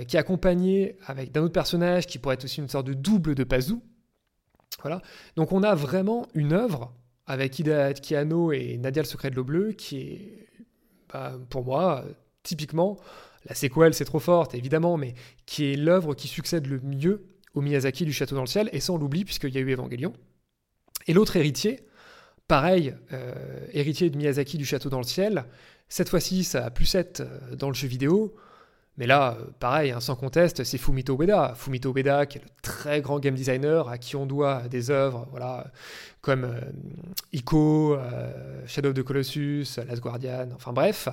qui 0.06 0.16
est 0.16 0.20
accompagné 0.20 0.96
avec 1.06 1.32
d'un 1.32 1.42
autre 1.42 1.52
personnage 1.52 2.06
qui 2.06 2.18
pourrait 2.18 2.34
être 2.34 2.44
aussi 2.44 2.60
une 2.60 2.68
sorte 2.68 2.86
de 2.86 2.94
double 2.94 3.34
de 3.34 3.44
Pazu. 3.44 3.76
Voilà. 4.82 5.00
Donc 5.36 5.52
on 5.52 5.62
a 5.62 5.74
vraiment 5.74 6.26
une 6.34 6.52
œuvre 6.52 6.92
avec 7.26 7.58
Ida 7.58 7.94
Kiano 7.94 8.52
et 8.52 8.78
Nadia 8.78 9.02
le 9.02 9.08
secret 9.08 9.30
de 9.30 9.36
l'eau 9.36 9.44
bleue 9.44 9.72
qui 9.72 10.00
est, 10.00 10.48
bah, 11.12 11.34
pour 11.50 11.64
moi, 11.64 12.04
typiquement, 12.48 12.98
la 13.44 13.54
sequel 13.54 13.94
c'est 13.94 14.06
trop 14.06 14.18
forte 14.18 14.54
évidemment, 14.54 14.96
mais 14.96 15.14
qui 15.46 15.72
est 15.72 15.76
l'œuvre 15.76 16.14
qui 16.14 16.28
succède 16.28 16.66
le 16.66 16.80
mieux 16.80 17.26
au 17.54 17.60
Miyazaki 17.60 18.04
du 18.04 18.12
Château 18.12 18.34
dans 18.34 18.42
le 18.42 18.48
ciel, 18.48 18.70
et 18.72 18.80
sans 18.80 18.96
l'oubli 18.96 19.24
puisqu'il 19.24 19.54
y 19.54 19.58
a 19.58 19.60
eu 19.60 19.72
Evangelion. 19.72 20.12
Et 21.06 21.12
l'autre 21.12 21.36
héritier, 21.36 21.80
pareil, 22.46 22.94
euh, 23.12 23.66
héritier 23.72 24.08
de 24.10 24.16
Miyazaki 24.16 24.56
du 24.56 24.64
Château 24.64 24.88
dans 24.88 24.98
le 24.98 25.04
ciel, 25.04 25.44
cette 25.88 26.08
fois-ci 26.08 26.42
ça 26.42 26.64
a 26.64 26.70
plus 26.70 26.94
être 26.94 27.20
euh, 27.20 27.54
dans 27.54 27.68
le 27.68 27.74
jeu 27.74 27.86
vidéo, 27.86 28.34
Mais 28.98 29.06
là, 29.06 29.36
euh, 29.38 29.44
pareil, 29.60 29.92
hein, 29.92 30.00
sans 30.00 30.16
conteste, 30.16 30.64
c'est 30.64 30.76
Fumito 30.76 31.16
Ueda. 31.16 31.54
Fumito 31.54 31.94
Ueda, 31.96 32.26
qui 32.26 32.38
est 32.38 32.40
le 32.42 32.48
très 32.62 33.00
grand 33.00 33.20
game 33.20 33.34
designer, 33.34 33.88
à 33.88 33.96
qui 33.96 34.16
on 34.16 34.26
doit 34.26 34.62
des 34.68 34.90
œuvres 34.90 35.28
voilà, 35.30 35.68
comme 36.20 36.44
euh, 36.44 36.60
Ico, 37.32 37.94
euh, 37.94 38.66
Shadow 38.66 38.90
of 38.90 38.96
the 38.96 39.04
Colossus, 39.04 39.78
Last 39.86 40.02
Guardian, 40.02 40.48
enfin 40.54 40.72
bref. 40.72 41.08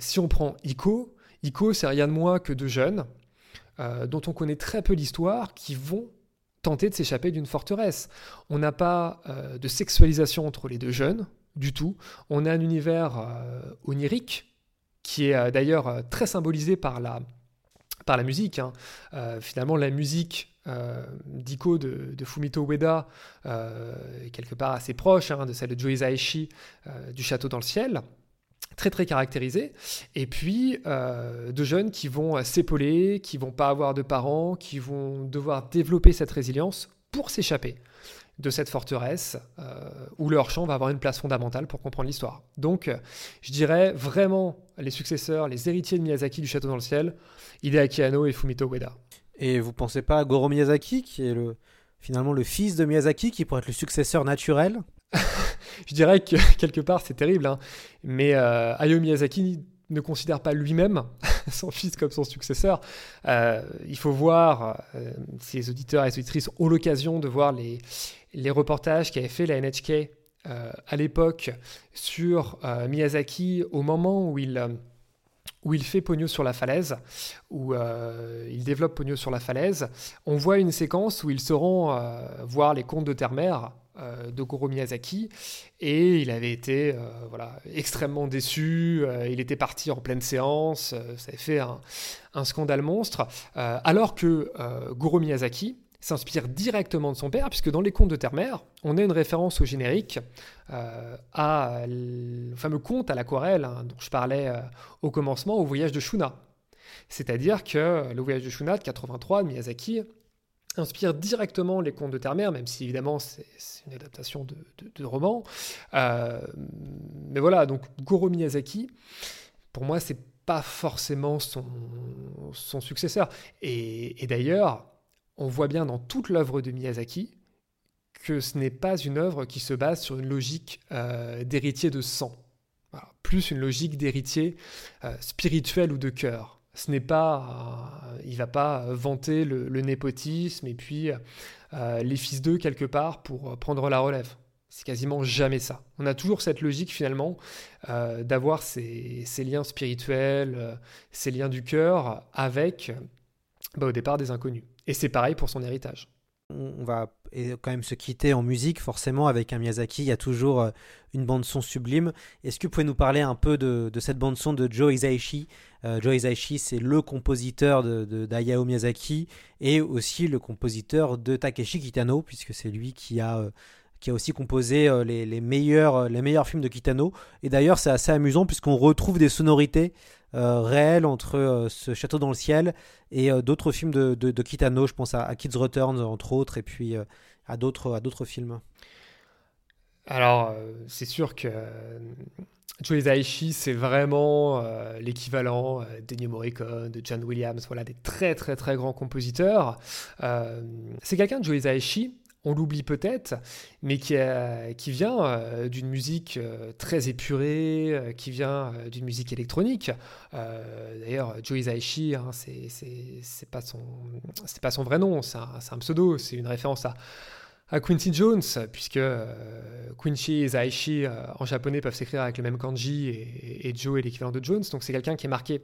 si 0.00 0.18
on 0.18 0.26
prend 0.26 0.56
Ico, 0.64 1.14
Ico, 1.44 1.72
c'est 1.72 1.86
rien 1.86 2.08
de 2.08 2.12
moins 2.12 2.38
que 2.38 2.52
deux 2.52 2.68
jeunes 2.68 3.04
dont 4.06 4.22
on 4.26 4.32
connaît 4.32 4.56
très 4.56 4.80
peu 4.80 4.94
l'histoire, 4.94 5.52
qui 5.52 5.74
vont 5.74 6.08
tenter 6.62 6.88
de 6.88 6.94
s'échapper 6.94 7.30
d'une 7.30 7.44
forteresse. 7.44 8.08
On 8.48 8.58
n'a 8.58 8.72
pas 8.72 9.20
de 9.60 9.68
sexualisation 9.68 10.46
entre 10.46 10.66
les 10.66 10.78
deux 10.78 10.92
jeunes, 10.92 11.26
du 11.56 11.74
tout. 11.74 11.94
On 12.30 12.46
a 12.46 12.52
un 12.52 12.60
univers 12.60 13.28
onirique, 13.84 14.55
qui 15.06 15.28
est 15.28 15.34
euh, 15.34 15.50
d'ailleurs 15.52 15.86
euh, 15.86 16.02
très 16.10 16.26
symbolisé 16.26 16.76
par 16.76 17.00
la, 17.00 17.20
musique. 18.24 18.58
Hein. 18.58 18.72
Euh, 19.14 19.40
finalement, 19.40 19.76
la 19.76 19.90
musique 19.90 20.52
d'Iko 21.26 21.78
de, 21.78 22.24
Fumito 22.24 22.66
Ueda 22.68 23.06
quelque 24.32 24.56
part 24.56 24.72
assez 24.72 24.94
proche 24.94 25.30
hein, 25.30 25.46
de 25.46 25.52
celle 25.52 25.76
de 25.76 25.78
Joe 25.78 26.18
du 27.14 27.22
Château 27.22 27.48
dans 27.48 27.58
le 27.58 27.62
ciel. 27.62 28.02
Très 28.74 28.90
très 28.90 29.06
caractérisée. 29.06 29.74
Et 30.16 30.26
puis, 30.26 30.76
de 30.84 31.64
jeunes 31.64 31.92
qui 31.92 32.08
vont 32.08 32.42
s'épauler, 32.42 33.20
qui 33.20 33.38
vont 33.38 33.52
pas 33.52 33.68
avoir 33.68 33.94
de 33.94 34.02
parents, 34.02 34.56
qui 34.56 34.80
vont 34.80 35.22
devoir 35.22 35.68
développer 35.68 36.12
cette 36.12 36.32
résilience 36.32 36.88
pour 37.12 37.30
s'échapper 37.30 37.76
de 38.38 38.50
cette 38.50 38.68
forteresse 38.68 39.38
euh, 39.58 39.90
où 40.18 40.28
leur 40.28 40.50
chant 40.50 40.66
va 40.66 40.74
avoir 40.74 40.90
une 40.90 40.98
place 40.98 41.18
fondamentale 41.20 41.66
pour 41.66 41.80
comprendre 41.80 42.06
l'histoire. 42.06 42.42
Donc, 42.58 42.88
euh, 42.88 42.98
je 43.40 43.50
dirais 43.52 43.92
vraiment 43.92 44.58
les 44.76 44.90
successeurs, 44.90 45.48
les 45.48 45.68
héritiers 45.68 45.98
de 45.98 46.02
Miyazaki 46.02 46.42
du 46.42 46.46
Château 46.46 46.68
dans 46.68 46.74
le 46.74 46.80
ciel, 46.80 47.14
Hideaki 47.62 48.02
Anno 48.02 48.26
et 48.26 48.32
Fumito 48.32 48.68
Ueda. 48.70 48.92
Et 49.38 49.60
vous 49.60 49.72
pensez 49.72 50.02
pas 50.02 50.18
à 50.18 50.24
Goro 50.24 50.48
Miyazaki, 50.48 51.02
qui 51.02 51.26
est 51.26 51.34
le, 51.34 51.56
finalement 51.98 52.34
le 52.34 52.44
fils 52.44 52.76
de 52.76 52.84
Miyazaki, 52.84 53.30
qui 53.30 53.46
pourrait 53.46 53.60
être 53.60 53.68
le 53.68 53.72
successeur 53.72 54.24
naturel? 54.24 54.80
Je 55.86 55.94
dirais 55.94 56.20
que 56.20 56.36
quelque 56.56 56.80
part 56.80 57.00
c'est 57.00 57.14
terrible, 57.14 57.46
hein. 57.46 57.58
mais 58.02 58.34
euh, 58.34 58.74
Hayao 58.76 59.00
Miyazaki 59.00 59.64
ne 59.88 60.00
considère 60.00 60.40
pas 60.40 60.52
lui-même 60.52 61.04
son 61.50 61.70
fils 61.70 61.96
comme 61.96 62.10
son 62.10 62.24
successeur. 62.24 62.80
Euh, 63.26 63.62
il 63.86 63.96
faut 63.96 64.10
voir, 64.10 64.82
si 65.40 65.58
les 65.58 65.70
auditeurs 65.70 66.04
et 66.04 66.08
les 66.08 66.18
auditrices 66.18 66.50
ont 66.58 66.68
l'occasion 66.68 67.18
de 67.20 67.28
voir 67.28 67.52
les, 67.52 67.78
les 68.36 68.50
reportages 68.50 69.10
qu'avait 69.10 69.28
fait 69.28 69.46
la 69.46 69.60
NHK 69.60 70.10
euh, 70.46 70.70
à 70.86 70.96
l'époque 70.96 71.50
sur 71.92 72.58
euh, 72.62 72.86
Miyazaki 72.86 73.64
au 73.72 73.82
moment 73.82 74.30
où 74.30 74.38
il, 74.38 74.58
euh, 74.58 74.68
où 75.64 75.74
il 75.74 75.82
fait 75.82 76.02
Pogno 76.02 76.28
sur 76.28 76.44
la 76.44 76.52
falaise, 76.52 76.96
où 77.50 77.74
il 77.74 78.62
développe 78.62 78.94
Pogno 78.94 79.16
sur 79.16 79.32
la 79.32 79.40
falaise, 79.40 79.88
on 80.24 80.36
voit 80.36 80.58
une 80.58 80.70
séquence 80.70 81.24
où 81.24 81.30
il 81.30 81.40
se 81.40 81.52
rend 81.52 81.98
voir 82.44 82.74
les 82.74 82.84
contes 82.84 83.04
de 83.04 83.12
terre-mère 83.12 83.72
de 84.30 84.42
Goro 84.44 84.68
Miyazaki 84.68 85.28
et 85.80 86.20
il 86.20 86.30
avait 86.30 86.52
été 86.52 86.94
voilà, 87.30 87.58
extrêmement 87.72 88.28
déçu, 88.28 89.04
il 89.28 89.40
était 89.40 89.56
parti 89.56 89.90
en 89.90 89.96
pleine 89.96 90.20
séance, 90.20 90.94
ça 91.16 91.28
avait 91.28 91.36
fait 91.36 91.58
un, 91.58 91.80
un 92.34 92.44
scandale 92.44 92.82
monstre, 92.82 93.26
alors 93.54 94.14
que 94.14 94.52
Goro 94.92 95.18
Miyazaki, 95.18 95.76
s'inspire 96.00 96.48
directement 96.48 97.12
de 97.12 97.16
son 97.16 97.30
père, 97.30 97.48
puisque 97.48 97.70
dans 97.70 97.80
les 97.80 97.92
contes 97.92 98.08
de 98.08 98.16
Terre-Mère, 98.16 98.64
on 98.84 98.96
a 98.98 99.02
une 99.02 99.12
référence 99.12 99.60
au 99.60 99.64
générique 99.64 100.18
euh, 100.70 101.16
à 101.32 101.82
le 101.86 102.54
fameux 102.56 102.78
conte 102.78 103.10
à 103.10 103.14
l'aquarelle 103.14 103.64
hein, 103.64 103.84
dont 103.84 103.96
je 103.98 104.10
parlais 104.10 104.48
euh, 104.48 104.60
au 105.02 105.10
commencement, 105.10 105.56
au 105.56 105.64
voyage 105.64 105.92
de 105.92 106.00
Shuna. 106.00 106.36
C'est-à-dire 107.08 107.64
que 107.64 108.12
le 108.12 108.22
voyage 108.22 108.42
de 108.42 108.50
Shuna 108.50 108.78
de 108.78 108.82
83 108.82 109.42
de 109.42 109.48
Miyazaki 109.48 110.02
inspire 110.76 111.14
directement 111.14 111.80
les 111.80 111.92
contes 111.92 112.10
de 112.10 112.18
Terre-Mère, 112.18 112.52
même 112.52 112.66
si 112.66 112.84
évidemment 112.84 113.18
c'est 113.18 113.46
une 113.86 113.94
adaptation 113.94 114.44
de, 114.44 115.04
roman. 115.04 115.42
Euh, 115.94 116.40
mais 117.30 117.40
voilà, 117.40 117.66
donc 117.66 117.82
Goro 118.02 118.28
Miyazaki, 118.28 118.90
pour 119.72 119.84
moi, 119.84 120.00
c'est 120.00 120.18
pas 120.44 120.62
forcément 120.62 121.38
son, 121.40 121.64
successeur. 122.80 123.28
Et 123.62 124.26
d'ailleurs, 124.28 124.84
on 125.38 125.48
voit 125.48 125.68
bien 125.68 125.86
dans 125.86 125.98
toute 125.98 126.28
l'œuvre 126.28 126.60
de 126.60 126.70
Miyazaki 126.70 127.36
que 128.24 128.40
ce 128.40 128.58
n'est 128.58 128.70
pas 128.70 128.96
une 128.96 129.18
œuvre 129.18 129.44
qui 129.44 129.60
se 129.60 129.74
base 129.74 130.02
sur 130.02 130.18
une 130.18 130.28
logique 130.28 130.80
euh, 130.92 131.44
d'héritier 131.44 131.90
de 131.90 132.00
sang, 132.00 132.36
plus 133.22 133.50
une 133.50 133.58
logique 133.58 133.96
d'héritier 133.96 134.56
euh, 135.04 135.14
spirituel 135.20 135.92
ou 135.92 135.98
de 135.98 136.10
cœur. 136.10 136.60
Ce 136.74 136.90
n'est 136.90 137.00
pas, 137.00 138.02
euh, 138.04 138.18
il 138.24 138.36
va 138.36 138.46
pas 138.46 138.84
vanter 138.90 139.44
le, 139.44 139.80
népotisme 139.80 140.66
et 140.66 140.74
puis 140.74 141.10
les 141.72 142.16
fils 142.16 142.42
d'eux 142.42 142.58
quelque 142.58 142.84
part 142.84 143.22
pour 143.22 143.56
prendre 143.58 143.88
la 143.88 143.98
relève. 143.98 144.34
C'est 144.68 144.84
quasiment 144.84 145.22
jamais 145.22 145.58
ça. 145.58 145.82
On 145.98 146.06
a 146.06 146.14
toujours 146.14 146.42
cette 146.42 146.60
logique 146.60 146.92
finalement 146.92 147.36
d'avoir 147.86 148.62
ces, 148.62 149.24
liens 149.38 149.64
spirituels, 149.64 150.78
ces 151.12 151.30
liens 151.30 151.48
du 151.48 151.62
cœur 151.62 152.24
avec, 152.32 152.92
bah, 153.76 153.86
au 153.86 153.92
départ, 153.92 154.16
des 154.18 154.30
inconnus. 154.30 154.64
Et 154.86 154.94
c'est 154.94 155.08
pareil 155.08 155.34
pour 155.34 155.48
son 155.48 155.62
héritage. 155.62 156.08
On 156.50 156.84
va 156.84 157.12
quand 157.60 157.72
même 157.72 157.82
se 157.82 157.96
quitter 157.96 158.32
en 158.32 158.42
musique, 158.42 158.80
forcément, 158.80 159.26
avec 159.26 159.52
un 159.52 159.58
Miyazaki. 159.58 160.02
Il 160.02 160.06
y 160.06 160.12
a 160.12 160.16
toujours 160.16 160.60
euh, 160.60 160.70
une 161.12 161.26
bande-son 161.26 161.60
sublime. 161.60 162.12
Est-ce 162.44 162.60
que 162.60 162.68
vous 162.68 162.70
pouvez 162.70 162.84
nous 162.84 162.94
parler 162.94 163.20
un 163.20 163.34
peu 163.34 163.58
de, 163.58 163.90
cette 163.98 164.18
bande-son 164.18 164.52
de 164.52 164.68
Joe 164.70 164.94
Hisaishi? 164.94 165.48
Euh, 165.84 166.00
Joe 166.00 166.14
Hisaishi, 166.14 166.60
c'est 166.60 166.78
le 166.78 167.02
compositeur 167.02 167.82
d'Ayao 167.82 168.62
de, 168.62 168.66
Miyazaki 168.66 169.26
et 169.60 169.80
aussi 169.80 170.28
le 170.28 170.38
compositeur 170.38 171.18
de 171.18 171.34
Takeshi 171.34 171.80
Kitano, 171.80 172.22
puisque 172.22 172.54
c'est 172.54 172.70
lui 172.70 172.92
qui 172.92 173.20
a. 173.20 173.38
Euh, 173.38 173.50
qui 173.98 174.10
a 174.10 174.12
aussi 174.12 174.32
composé 174.32 174.90
les, 175.06 175.40
meilleurs, 175.40 176.10
les 176.10 176.20
meilleurs 176.20 176.46
films 176.46 176.60
de 176.60 176.68
Kitano. 176.68 177.14
Et 177.42 177.48
d'ailleurs, 177.48 177.78
c'est 177.78 177.88
assez 177.88 178.12
amusant 178.12 178.44
puisqu'on 178.44 178.76
retrouve 178.76 179.18
des 179.18 179.30
sonorités 179.30 179.94
réel 180.36 181.06
entre 181.06 181.38
euh, 181.38 181.68
ce 181.68 181.94
Château 181.94 182.18
dans 182.18 182.28
le 182.28 182.34
ciel 182.34 182.74
et 183.10 183.30
euh, 183.30 183.42
d'autres 183.42 183.72
films 183.72 183.92
de, 183.92 184.14
de, 184.14 184.42
Kitano. 184.42 184.86
Je 184.86 184.92
pense 184.92 185.14
à, 185.14 185.34
Kids 185.36 185.56
Returns 185.56 186.00
entre 186.00 186.32
autres, 186.32 186.58
et 186.58 186.62
puis 186.62 186.96
à 187.46 187.56
d'autres 187.56 188.24
films. 188.24 188.60
Alors, 190.06 190.54
c'est 190.86 191.04
sûr 191.04 191.34
que 191.34 191.48
Joe 192.82 192.98
Hisaishi, 192.98 193.52
c'est 193.52 193.72
vraiment 193.72 194.62
l'équivalent 195.00 195.84
d'Ennio 196.06 196.28
Morricone, 196.28 196.90
de 196.90 197.00
John 197.02 197.24
Williams, 197.24 197.66
voilà, 197.66 197.82
des 197.82 197.94
très 197.94 198.34
très 198.34 198.54
très 198.54 198.76
grands 198.76 198.92
compositeurs. 198.92 199.78
c'est 201.02 201.16
quelqu'un, 201.16 201.42
Joe 201.42 201.56
Hisaishi, 201.56 202.14
on 202.46 202.54
l'oublie 202.54 202.84
peut-être, 202.84 203.34
mais 203.82 203.98
qui, 203.98 204.14
qui 204.78 204.90
vient 204.92 205.20
euh, 205.20 205.68
d'une 205.68 205.88
musique 205.88 206.36
euh, 206.36 206.72
très 206.78 207.08
épurée, 207.08 207.88
euh, 207.90 208.12
qui 208.12 208.30
vient 208.30 208.72
d'une 208.90 209.04
musique 209.04 209.32
électronique. 209.32 209.90
D'ailleurs, 210.32 211.34
Joe 211.42 211.58
Hisaishi, 211.58 212.14
hein, 212.14 212.30
c'est 212.32 213.50
pas, 213.50 213.60
son, 213.60 213.80
pas 214.62 214.70
son 214.70 214.84
vrai 214.84 214.98
nom, 214.98 215.22
c'est 215.22 215.38
un, 215.38 215.78
pseudo, 215.78 216.18
c'est 216.18 216.36
une 216.36 216.46
référence 216.46 216.86
à, 216.86 216.94
à 217.70 217.80
Quincy 217.80 218.14
Jones, 218.14 218.42
puisque 218.70 219.00
Quincy 219.98 220.34
et 220.34 220.44
Hisaishi 220.44 221.04
en 221.38 221.44
japonais 221.46 221.80
peuvent 221.80 221.94
s'écrire 221.94 222.22
avec 222.22 222.36
le 222.36 222.44
même 222.44 222.58
kanji 222.58 223.08
et 223.08 223.72
Joe 223.74 223.98
est 223.98 224.02
l'équivalent 224.02 224.30
de 224.32 224.42
Jones, 224.44 224.62
donc 224.70 224.84
c'est 224.84 224.92
quelqu'un 224.92 225.16
qui 225.16 225.26
est 225.26 225.30
marqué 225.30 225.62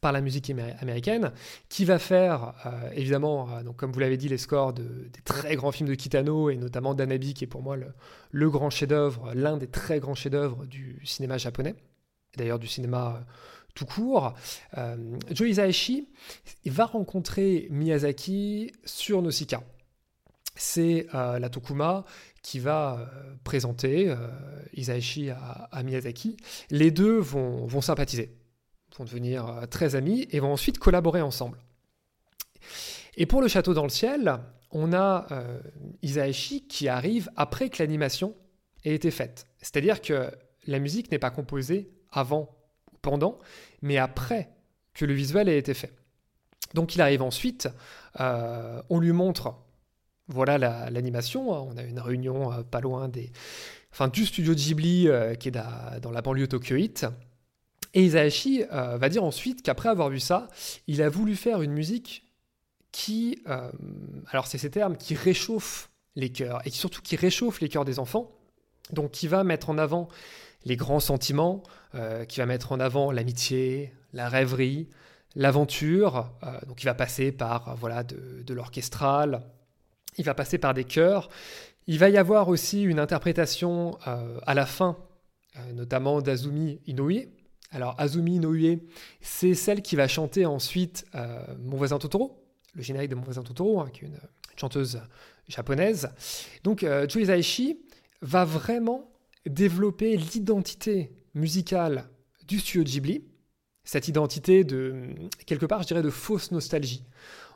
par 0.00 0.12
la 0.12 0.20
musique 0.20 0.50
américaine, 0.80 1.32
qui 1.68 1.84
va 1.84 1.98
faire 1.98 2.54
euh, 2.66 2.90
évidemment, 2.94 3.48
euh, 3.50 3.62
donc 3.62 3.76
comme 3.76 3.92
vous 3.92 4.00
l'avez 4.00 4.16
dit, 4.16 4.28
les 4.28 4.38
scores 4.38 4.72
de, 4.72 4.82
des 4.84 5.20
très 5.24 5.56
grands 5.56 5.72
films 5.72 5.88
de 5.88 5.94
Kitano 5.94 6.50
et 6.50 6.56
notamment 6.56 6.94
d'Anabi, 6.94 7.34
qui 7.34 7.44
est 7.44 7.48
pour 7.48 7.62
moi 7.62 7.76
le, 7.76 8.50
grand 8.50 8.70
chef-d'œuvre, 8.70 9.32
l'un 9.34 9.56
des 9.56 9.66
très 9.66 10.00
grands 10.00 10.14
chefs-d'œuvre 10.14 10.66
du 10.66 11.00
cinéma 11.04 11.38
japonais, 11.38 11.74
d'ailleurs 12.36 12.58
du 12.58 12.66
cinéma 12.66 13.16
euh, 13.16 13.32
tout 13.74 13.84
court. 13.84 14.32
Joe 15.30 15.48
Hisaishi 15.50 16.08
va 16.64 16.86
rencontrer 16.86 17.68
Miyazaki 17.70 18.72
sur 18.86 19.20
Nausicaa. 19.20 19.62
C'est 20.54 21.08
la 21.12 21.50
Tokuma 21.50 22.06
qui 22.40 22.58
va 22.58 23.06
présenter 23.44 24.14
Hisaishi 24.72 25.28
à, 25.28 25.82
Miyazaki. 25.84 26.38
Les 26.70 26.90
deux 26.90 27.18
vont, 27.18 27.66
vont 27.66 27.82
sympathiser 27.82 28.34
devenir 29.04 29.46
euh, 29.46 29.66
très 29.66 29.94
amis 29.94 30.26
et 30.30 30.40
vont 30.40 30.52
ensuite 30.52 30.78
collaborer 30.78 31.22
ensemble. 31.22 31.58
Et 33.16 33.26
pour 33.26 33.40
le 33.40 33.48
château 33.48 33.74
dans 33.74 33.82
le 33.82 33.88
ciel, 33.88 34.38
on 34.70 34.92
a 34.92 35.26
euh, 35.30 35.60
qui 36.68 36.88
arrive 36.88 37.30
après 37.36 37.70
que 37.70 37.82
l'animation 37.82 38.34
ait 38.84 38.94
été 38.94 39.10
faite. 39.10 39.46
C'est-à-dire 39.60 40.00
que 40.00 40.30
la 40.66 40.78
musique 40.78 41.10
n'est 41.10 41.18
pas 41.18 41.30
composée 41.30 41.90
avant 42.10 42.48
ou 42.92 42.96
pendant, 43.00 43.38
mais 43.82 43.98
après 43.98 44.50
que 44.94 45.04
le 45.04 45.14
visuel 45.14 45.48
ait 45.48 45.58
été 45.58 45.74
fait. 45.74 45.92
Donc 46.74 46.94
il 46.94 47.00
arrive 47.00 47.22
ensuite, 47.22 47.68
euh, 48.20 48.82
on 48.90 48.98
lui 48.98 49.12
montre, 49.12 49.54
voilà 50.28 50.58
l'animation, 50.90 51.54
hein. 51.54 51.66
on 51.70 51.76
a 51.76 51.82
une 51.82 52.00
réunion 52.00 52.64
pas 52.64 52.80
loin 52.80 53.08
des, 53.08 53.30
enfin, 53.92 54.08
du 54.08 54.26
studio 54.26 54.54
Ghibli 54.54 55.08
qui 55.38 55.48
est 55.48 55.58
dans 56.02 56.10
la 56.10 56.22
banlieue 56.22 56.48
tokyoïte, 56.48 57.06
Et 57.96 58.04
Isaashi 58.04 58.62
euh, 58.72 58.98
va 58.98 59.08
dire 59.08 59.24
ensuite 59.24 59.62
qu'après 59.62 59.88
avoir 59.88 60.10
vu 60.10 60.20
ça, 60.20 60.48
il 60.86 61.00
a 61.00 61.08
voulu 61.08 61.34
faire 61.34 61.62
une 61.62 61.72
musique 61.72 62.24
qui, 62.92 63.38
euh, 63.48 63.72
alors 64.30 64.46
c'est 64.46 64.58
ces 64.58 64.70
termes, 64.70 64.98
qui 64.98 65.14
réchauffe 65.14 65.88
les 66.14 66.30
cœurs, 66.30 66.60
et 66.66 66.70
surtout 66.70 67.00
qui 67.00 67.16
réchauffe 67.16 67.58
les 67.62 67.70
cœurs 67.70 67.86
des 67.86 67.98
enfants, 67.98 68.30
donc 68.92 69.12
qui 69.12 69.28
va 69.28 69.44
mettre 69.44 69.70
en 69.70 69.78
avant 69.78 70.08
les 70.66 70.76
grands 70.76 71.00
sentiments, 71.00 71.62
euh, 71.94 72.26
qui 72.26 72.38
va 72.38 72.44
mettre 72.44 72.72
en 72.72 72.80
avant 72.80 73.10
l'amitié, 73.10 73.94
la 74.12 74.28
rêverie, 74.28 74.90
l'aventure, 75.34 76.30
donc 76.66 76.82
il 76.82 76.86
va 76.86 76.94
passer 76.94 77.32
par 77.32 77.76
voilà 77.76 78.02
de, 78.02 78.42
de 78.42 78.54
l'orchestral, 78.54 79.42
il 80.18 80.24
va 80.24 80.34
passer 80.34 80.58
par 80.58 80.74
des 80.74 80.84
chœurs, 80.84 81.30
il 81.86 81.98
va 81.98 82.10
y 82.10 82.18
avoir 82.18 82.48
aussi 82.48 82.82
une 82.82 82.98
interprétation 82.98 83.98
à 84.04 84.54
la 84.54 84.64
fin, 84.64 84.96
notamment 85.74 86.22
d'Azumi 86.22 86.80
Inoue, 86.86 87.26
alors 87.72 87.94
Azumi 87.98 88.36
Inoue, 88.36 88.80
c'est 89.20 89.54
celle 89.54 89.82
qui 89.82 89.96
va 89.96 90.08
chanter 90.08 90.46
ensuite 90.46 91.04
euh, 91.14 91.42
Mon 91.58 91.76
voisin 91.76 91.98
Totoro, 91.98 92.42
le 92.74 92.82
générique 92.82 93.10
de 93.10 93.14
Mon 93.14 93.22
voisin 93.22 93.42
Totoro, 93.42 93.80
hein, 93.80 93.90
qui 93.92 94.04
est 94.04 94.08
une, 94.08 94.18
chanteuse 94.56 95.02
japonaise. 95.48 96.08
Donc 96.64 96.82
euh, 96.82 97.06
Isaishi 97.14 97.78
va 98.22 98.44
vraiment 98.44 99.10
développer 99.44 100.16
l'identité 100.16 101.12
musicale 101.34 102.08
du 102.48 102.58
studio 102.58 102.82
Ghibli, 102.82 103.24
cette 103.84 104.08
identité 104.08 104.64
de, 104.64 105.10
quelque 105.44 105.66
part, 105.66 105.82
je 105.82 105.88
dirais, 105.88 106.02
de 106.02 106.10
fausse 106.10 106.50
nostalgie. 106.50 107.04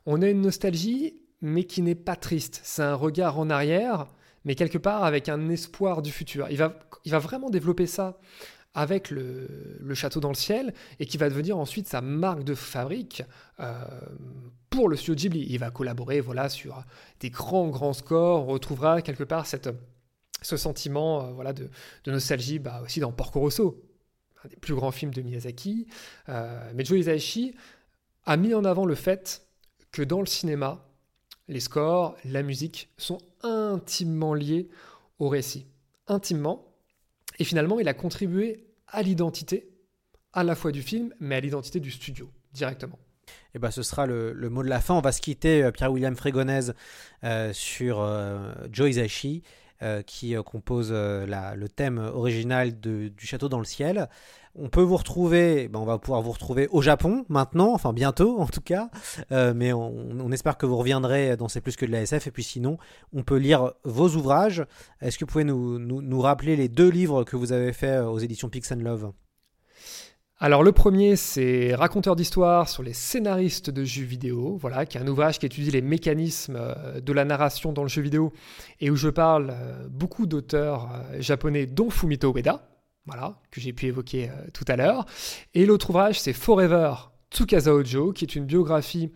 On 0.06 0.22
a 0.22 0.28
une 0.28 0.42
nostalgie, 0.42 1.16
mais 1.40 1.64
qui 1.64 1.82
n'est 1.82 1.94
pas 1.94 2.16
triste. 2.16 2.60
C'est 2.64 2.82
un 2.82 2.94
regard 2.94 3.38
en 3.38 3.50
arrière, 3.50 4.06
mais 4.44 4.54
quelque 4.54 4.78
part 4.78 5.04
avec 5.04 5.28
un 5.28 5.48
espoir 5.48 6.02
du 6.02 6.12
futur. 6.12 6.48
Il 6.50 6.58
va, 6.58 6.78
il 7.04 7.12
va 7.12 7.18
vraiment 7.18 7.50
développer 7.50 7.86
ça 7.86 8.18
avec 8.74 9.10
le, 9.10 9.48
château 9.94 10.20
dans 10.20 10.28
le 10.28 10.34
ciel 10.34 10.72
et 10.98 11.06
qui 11.06 11.18
va 11.18 11.28
devenir 11.28 11.58
ensuite 11.58 11.88
sa 11.88 12.00
marque 12.00 12.44
de 12.44 12.54
fabrique 12.54 13.22
euh, 13.58 13.84
pour 14.70 14.88
le 14.88 14.96
studio 14.96 15.14
Ghibli. 15.14 15.46
Il 15.48 15.58
va 15.58 15.70
collaborer 15.70 16.20
voilà, 16.20 16.48
sur 16.48 16.84
des 17.18 17.30
grands, 17.30 17.68
grands 17.68 17.92
scores. 17.92 18.44
On 18.44 18.52
retrouvera 18.52 19.02
quelque 19.02 19.24
part 19.24 19.46
ce 19.46 20.56
sentiment 20.56 21.22
euh, 21.24 21.32
voilà, 21.32 21.52
de, 21.52 21.68
nostalgie 22.06 22.58
bah, 22.58 22.80
aussi 22.84 23.00
dans 23.00 23.12
Porco 23.12 23.40
Rosso, 23.40 23.82
un 24.44 24.48
des 24.48 24.56
plus 24.56 24.74
grands 24.74 24.92
films 24.92 25.12
de 25.12 25.22
Miyazaki. 25.22 25.88
Euh, 26.28 26.70
mais 26.74 26.84
Joe 26.84 26.98
Hisaishi 26.98 27.54
a 28.24 28.36
mis 28.36 28.54
en 28.54 28.64
avant 28.64 28.86
le 28.86 28.94
fait 28.94 29.46
que 29.90 30.02
dans 30.02 30.20
le 30.20 30.26
cinéma, 30.26 30.86
les 31.48 31.60
scores, 31.60 32.16
la 32.24 32.44
musique 32.44 32.90
sont 32.96 33.18
intimement 33.42 34.34
liés 34.34 34.68
au 35.18 35.28
récit. 35.28 35.66
Intimement, 36.06 36.69
et 37.40 37.44
finalement, 37.44 37.80
il 37.80 37.88
a 37.88 37.94
contribué 37.94 38.66
à 38.86 39.02
l'identité, 39.02 39.70
à 40.34 40.44
la 40.44 40.54
fois 40.54 40.72
du 40.72 40.82
film, 40.82 41.12
mais 41.20 41.36
à 41.36 41.40
l'identité 41.40 41.80
du 41.80 41.90
studio, 41.90 42.30
directement. 42.52 42.98
Et 43.26 43.32
eh 43.54 43.58
ben, 43.58 43.70
ce 43.70 43.82
sera 43.82 44.06
le, 44.06 44.34
mot 44.50 44.62
de 44.62 44.68
la 44.68 44.80
fin. 44.80 44.94
On 44.94 45.00
va 45.00 45.10
se 45.10 45.22
quitter, 45.22 45.62
euh, 45.62 45.70
Pierre-William 45.70 46.14
Frégonèse, 46.14 46.74
euh, 47.24 47.52
sur 47.54 48.00
euh, 48.00 48.52
Joe 48.70 48.90
Hisaishi, 48.90 49.42
qui 50.04 50.34
compose 50.44 50.92
le 50.92 51.66
thème 51.68 51.96
original 51.96 52.78
du 52.78 53.14
Château 53.20 53.48
dans 53.48 53.58
le 53.58 53.64
ciel. 53.64 54.10
On 54.56 54.68
peut 54.68 54.82
vous 54.82 54.96
retrouver, 54.96 55.68
ben 55.68 55.78
on 55.78 55.84
va 55.84 55.98
pouvoir 55.98 56.22
vous 56.22 56.32
retrouver 56.32 56.66
au 56.72 56.82
Japon 56.82 57.24
maintenant, 57.28 57.72
enfin 57.72 57.92
bientôt 57.92 58.40
en 58.40 58.46
tout 58.46 58.60
cas, 58.60 58.90
euh, 59.30 59.52
mais 59.54 59.72
on, 59.72 60.32
espère 60.32 60.58
que 60.58 60.66
vous 60.66 60.76
reviendrez 60.76 61.36
dans 61.36 61.48
C'est 61.48 61.60
plus 61.60 61.76
que 61.76 61.86
de 61.86 61.92
la 61.92 62.02
SF. 62.02 62.26
Et 62.26 62.30
puis 62.32 62.42
sinon, 62.42 62.76
on 63.12 63.22
peut 63.22 63.36
lire 63.36 63.72
vos 63.84 64.08
ouvrages. 64.08 64.64
Est-ce 65.00 65.18
que 65.18 65.24
vous 65.24 65.30
pouvez 65.30 65.44
nous, 65.44 65.78
nous, 65.78 66.20
rappeler 66.20 66.56
les 66.56 66.68
deux 66.68 66.88
livres 66.88 67.22
que 67.22 67.36
vous 67.36 67.52
avez 67.52 67.72
faits 67.72 68.02
aux 68.02 68.18
éditions 68.18 68.48
Pix 68.48 68.72
and 68.72 68.80
Love? 68.80 69.12
Alors 70.38 70.62
le 70.62 70.72
premier, 70.72 71.16
c'est 71.16 71.74
Raconteur 71.74 72.16
d'histoire 72.16 72.68
sur 72.68 72.82
les 72.82 72.94
scénaristes 72.94 73.70
de 73.70 73.84
jeux 73.84 74.04
vidéo, 74.04 74.56
voilà, 74.60 74.84
qui 74.84 74.98
est 74.98 75.00
un 75.00 75.06
ouvrage 75.06 75.38
qui 75.38 75.46
étudie 75.46 75.70
les 75.70 75.82
mécanismes 75.82 76.56
euh, 76.56 77.00
de 77.00 77.12
la 77.12 77.24
narration 77.24 77.72
dans 77.72 77.82
le 77.82 77.88
jeu 77.88 78.02
vidéo 78.02 78.32
et 78.80 78.90
où 78.90 78.96
je 78.96 79.08
parle 79.08 79.50
euh, 79.50 79.86
beaucoup 79.88 80.26
d'auteurs 80.26 80.88
japonais, 81.18 81.66
dont 81.66 81.90
Fumito 81.90 82.32
Ueda, 82.34 82.62
voilà, 83.10 83.34
que 83.50 83.60
j'ai 83.60 83.72
pu 83.72 83.86
évoquer 83.86 84.30
euh, 84.30 84.34
tout 84.54 84.64
à 84.68 84.76
l'heure. 84.76 85.04
Et 85.54 85.66
l'autre 85.66 85.90
ouvrage, 85.90 86.20
c'est 86.20 86.32
Forever 86.32 86.94
Tsukasa 87.32 87.74
Ojo, 87.74 88.12
qui 88.12 88.24
est 88.24 88.36
une 88.36 88.44
biographie 88.44 89.10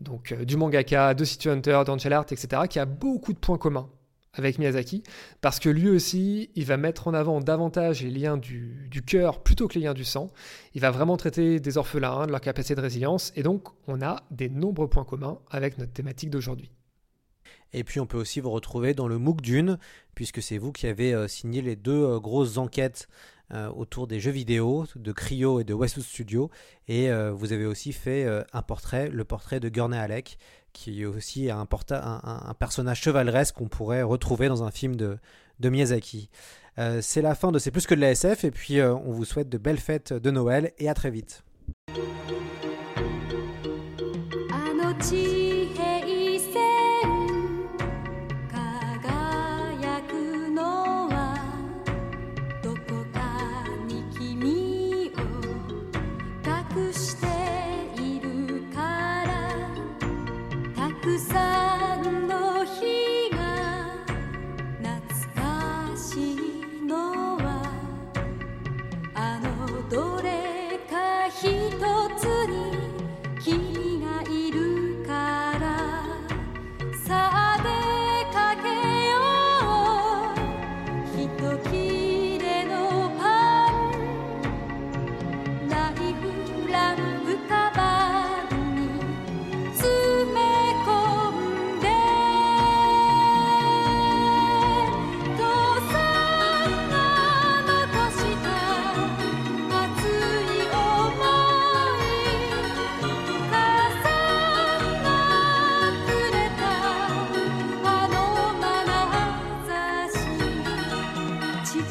donc, 0.00 0.32
euh, 0.32 0.44
du 0.44 0.56
mangaka, 0.56 1.14
de 1.14 1.24
City 1.24 1.48
Hunter, 1.48 1.82
d'Angel 1.86 2.12
Art, 2.12 2.26
etc., 2.30 2.62
qui 2.68 2.80
a 2.80 2.84
beaucoup 2.84 3.32
de 3.32 3.38
points 3.38 3.58
communs 3.58 3.88
avec 4.32 4.58
Miyazaki, 4.58 5.04
parce 5.40 5.60
que 5.60 5.68
lui 5.68 5.88
aussi, 5.88 6.50
il 6.56 6.64
va 6.64 6.76
mettre 6.76 7.06
en 7.06 7.14
avant 7.14 7.40
davantage 7.40 8.02
les 8.02 8.10
liens 8.10 8.36
du, 8.36 8.88
du 8.90 9.02
cœur 9.02 9.40
plutôt 9.42 9.68
que 9.68 9.74
les 9.74 9.82
liens 9.82 9.94
du 9.94 10.04
sang. 10.04 10.30
Il 10.74 10.80
va 10.80 10.90
vraiment 10.90 11.16
traiter 11.16 11.60
des 11.60 11.78
orphelins, 11.78 12.26
de 12.26 12.32
leur 12.32 12.40
capacité 12.40 12.74
de 12.74 12.80
résilience, 12.80 13.32
et 13.36 13.44
donc 13.44 13.68
on 13.86 14.02
a 14.02 14.16
des 14.32 14.48
nombreux 14.48 14.88
points 14.88 15.04
communs 15.04 15.38
avec 15.50 15.78
notre 15.78 15.92
thématique 15.92 16.30
d'aujourd'hui. 16.30 16.70
Et 17.72 17.84
puis 17.84 18.00
on 18.00 18.06
peut 18.06 18.18
aussi 18.18 18.40
vous 18.40 18.50
retrouver 18.50 18.94
dans 18.94 19.08
le 19.08 19.18
MOOC 19.18 19.40
Dune, 19.40 19.78
puisque 20.14 20.42
c'est 20.42 20.58
vous 20.58 20.72
qui 20.72 20.86
avez 20.86 21.14
euh, 21.14 21.28
signé 21.28 21.60
les 21.62 21.76
deux 21.76 22.04
euh, 22.04 22.18
grosses 22.18 22.56
enquêtes 22.56 23.08
euh, 23.52 23.68
autour 23.70 24.06
des 24.06 24.20
jeux 24.20 24.30
vidéo 24.30 24.86
de 24.96 25.12
Cryo 25.12 25.60
et 25.60 25.64
de 25.64 25.74
Westwood 25.74 26.04
Studio. 26.04 26.50
Et 26.86 27.10
vous 27.32 27.52
avez 27.52 27.66
aussi 27.66 27.92
fait 27.92 28.26
un 28.52 28.62
portrait, 28.62 29.08
le 29.08 29.24
portrait 29.24 29.60
de 29.60 29.68
Gurney 29.68 29.96
Alec, 29.96 30.38
qui 30.72 31.02
est 31.02 31.06
aussi 31.06 31.50
un, 31.50 31.66
un, 31.70 32.54
personnage 32.58 33.00
chevaleresque 33.00 33.54
qu'on 33.54 33.68
pourrait 33.68 34.02
retrouver 34.02 34.48
dans 34.48 34.64
un 34.64 34.70
film 34.70 34.96
de, 34.96 35.18
de 35.60 35.68
Miyazaki. 35.68 36.28
c'est 37.00 37.22
la 37.22 37.34
fin 37.34 37.52
de 37.52 37.58
C'est 37.58 37.70
plus 37.70 37.86
que 37.86 37.94
de 37.94 38.00
la 38.00 38.10
SF, 38.10 38.44
et 38.44 38.50
puis 38.50 38.82
on 38.82 39.12
vous 39.12 39.24
souhaite 39.24 39.48
de 39.48 39.58
belles 39.58 39.78
fêtes 39.78 40.12
de 40.12 40.30
Noël, 40.30 40.72
et 40.78 40.88
à 40.88 40.94
très 40.94 41.10
vite. 41.10 41.42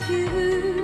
you 0.09 0.76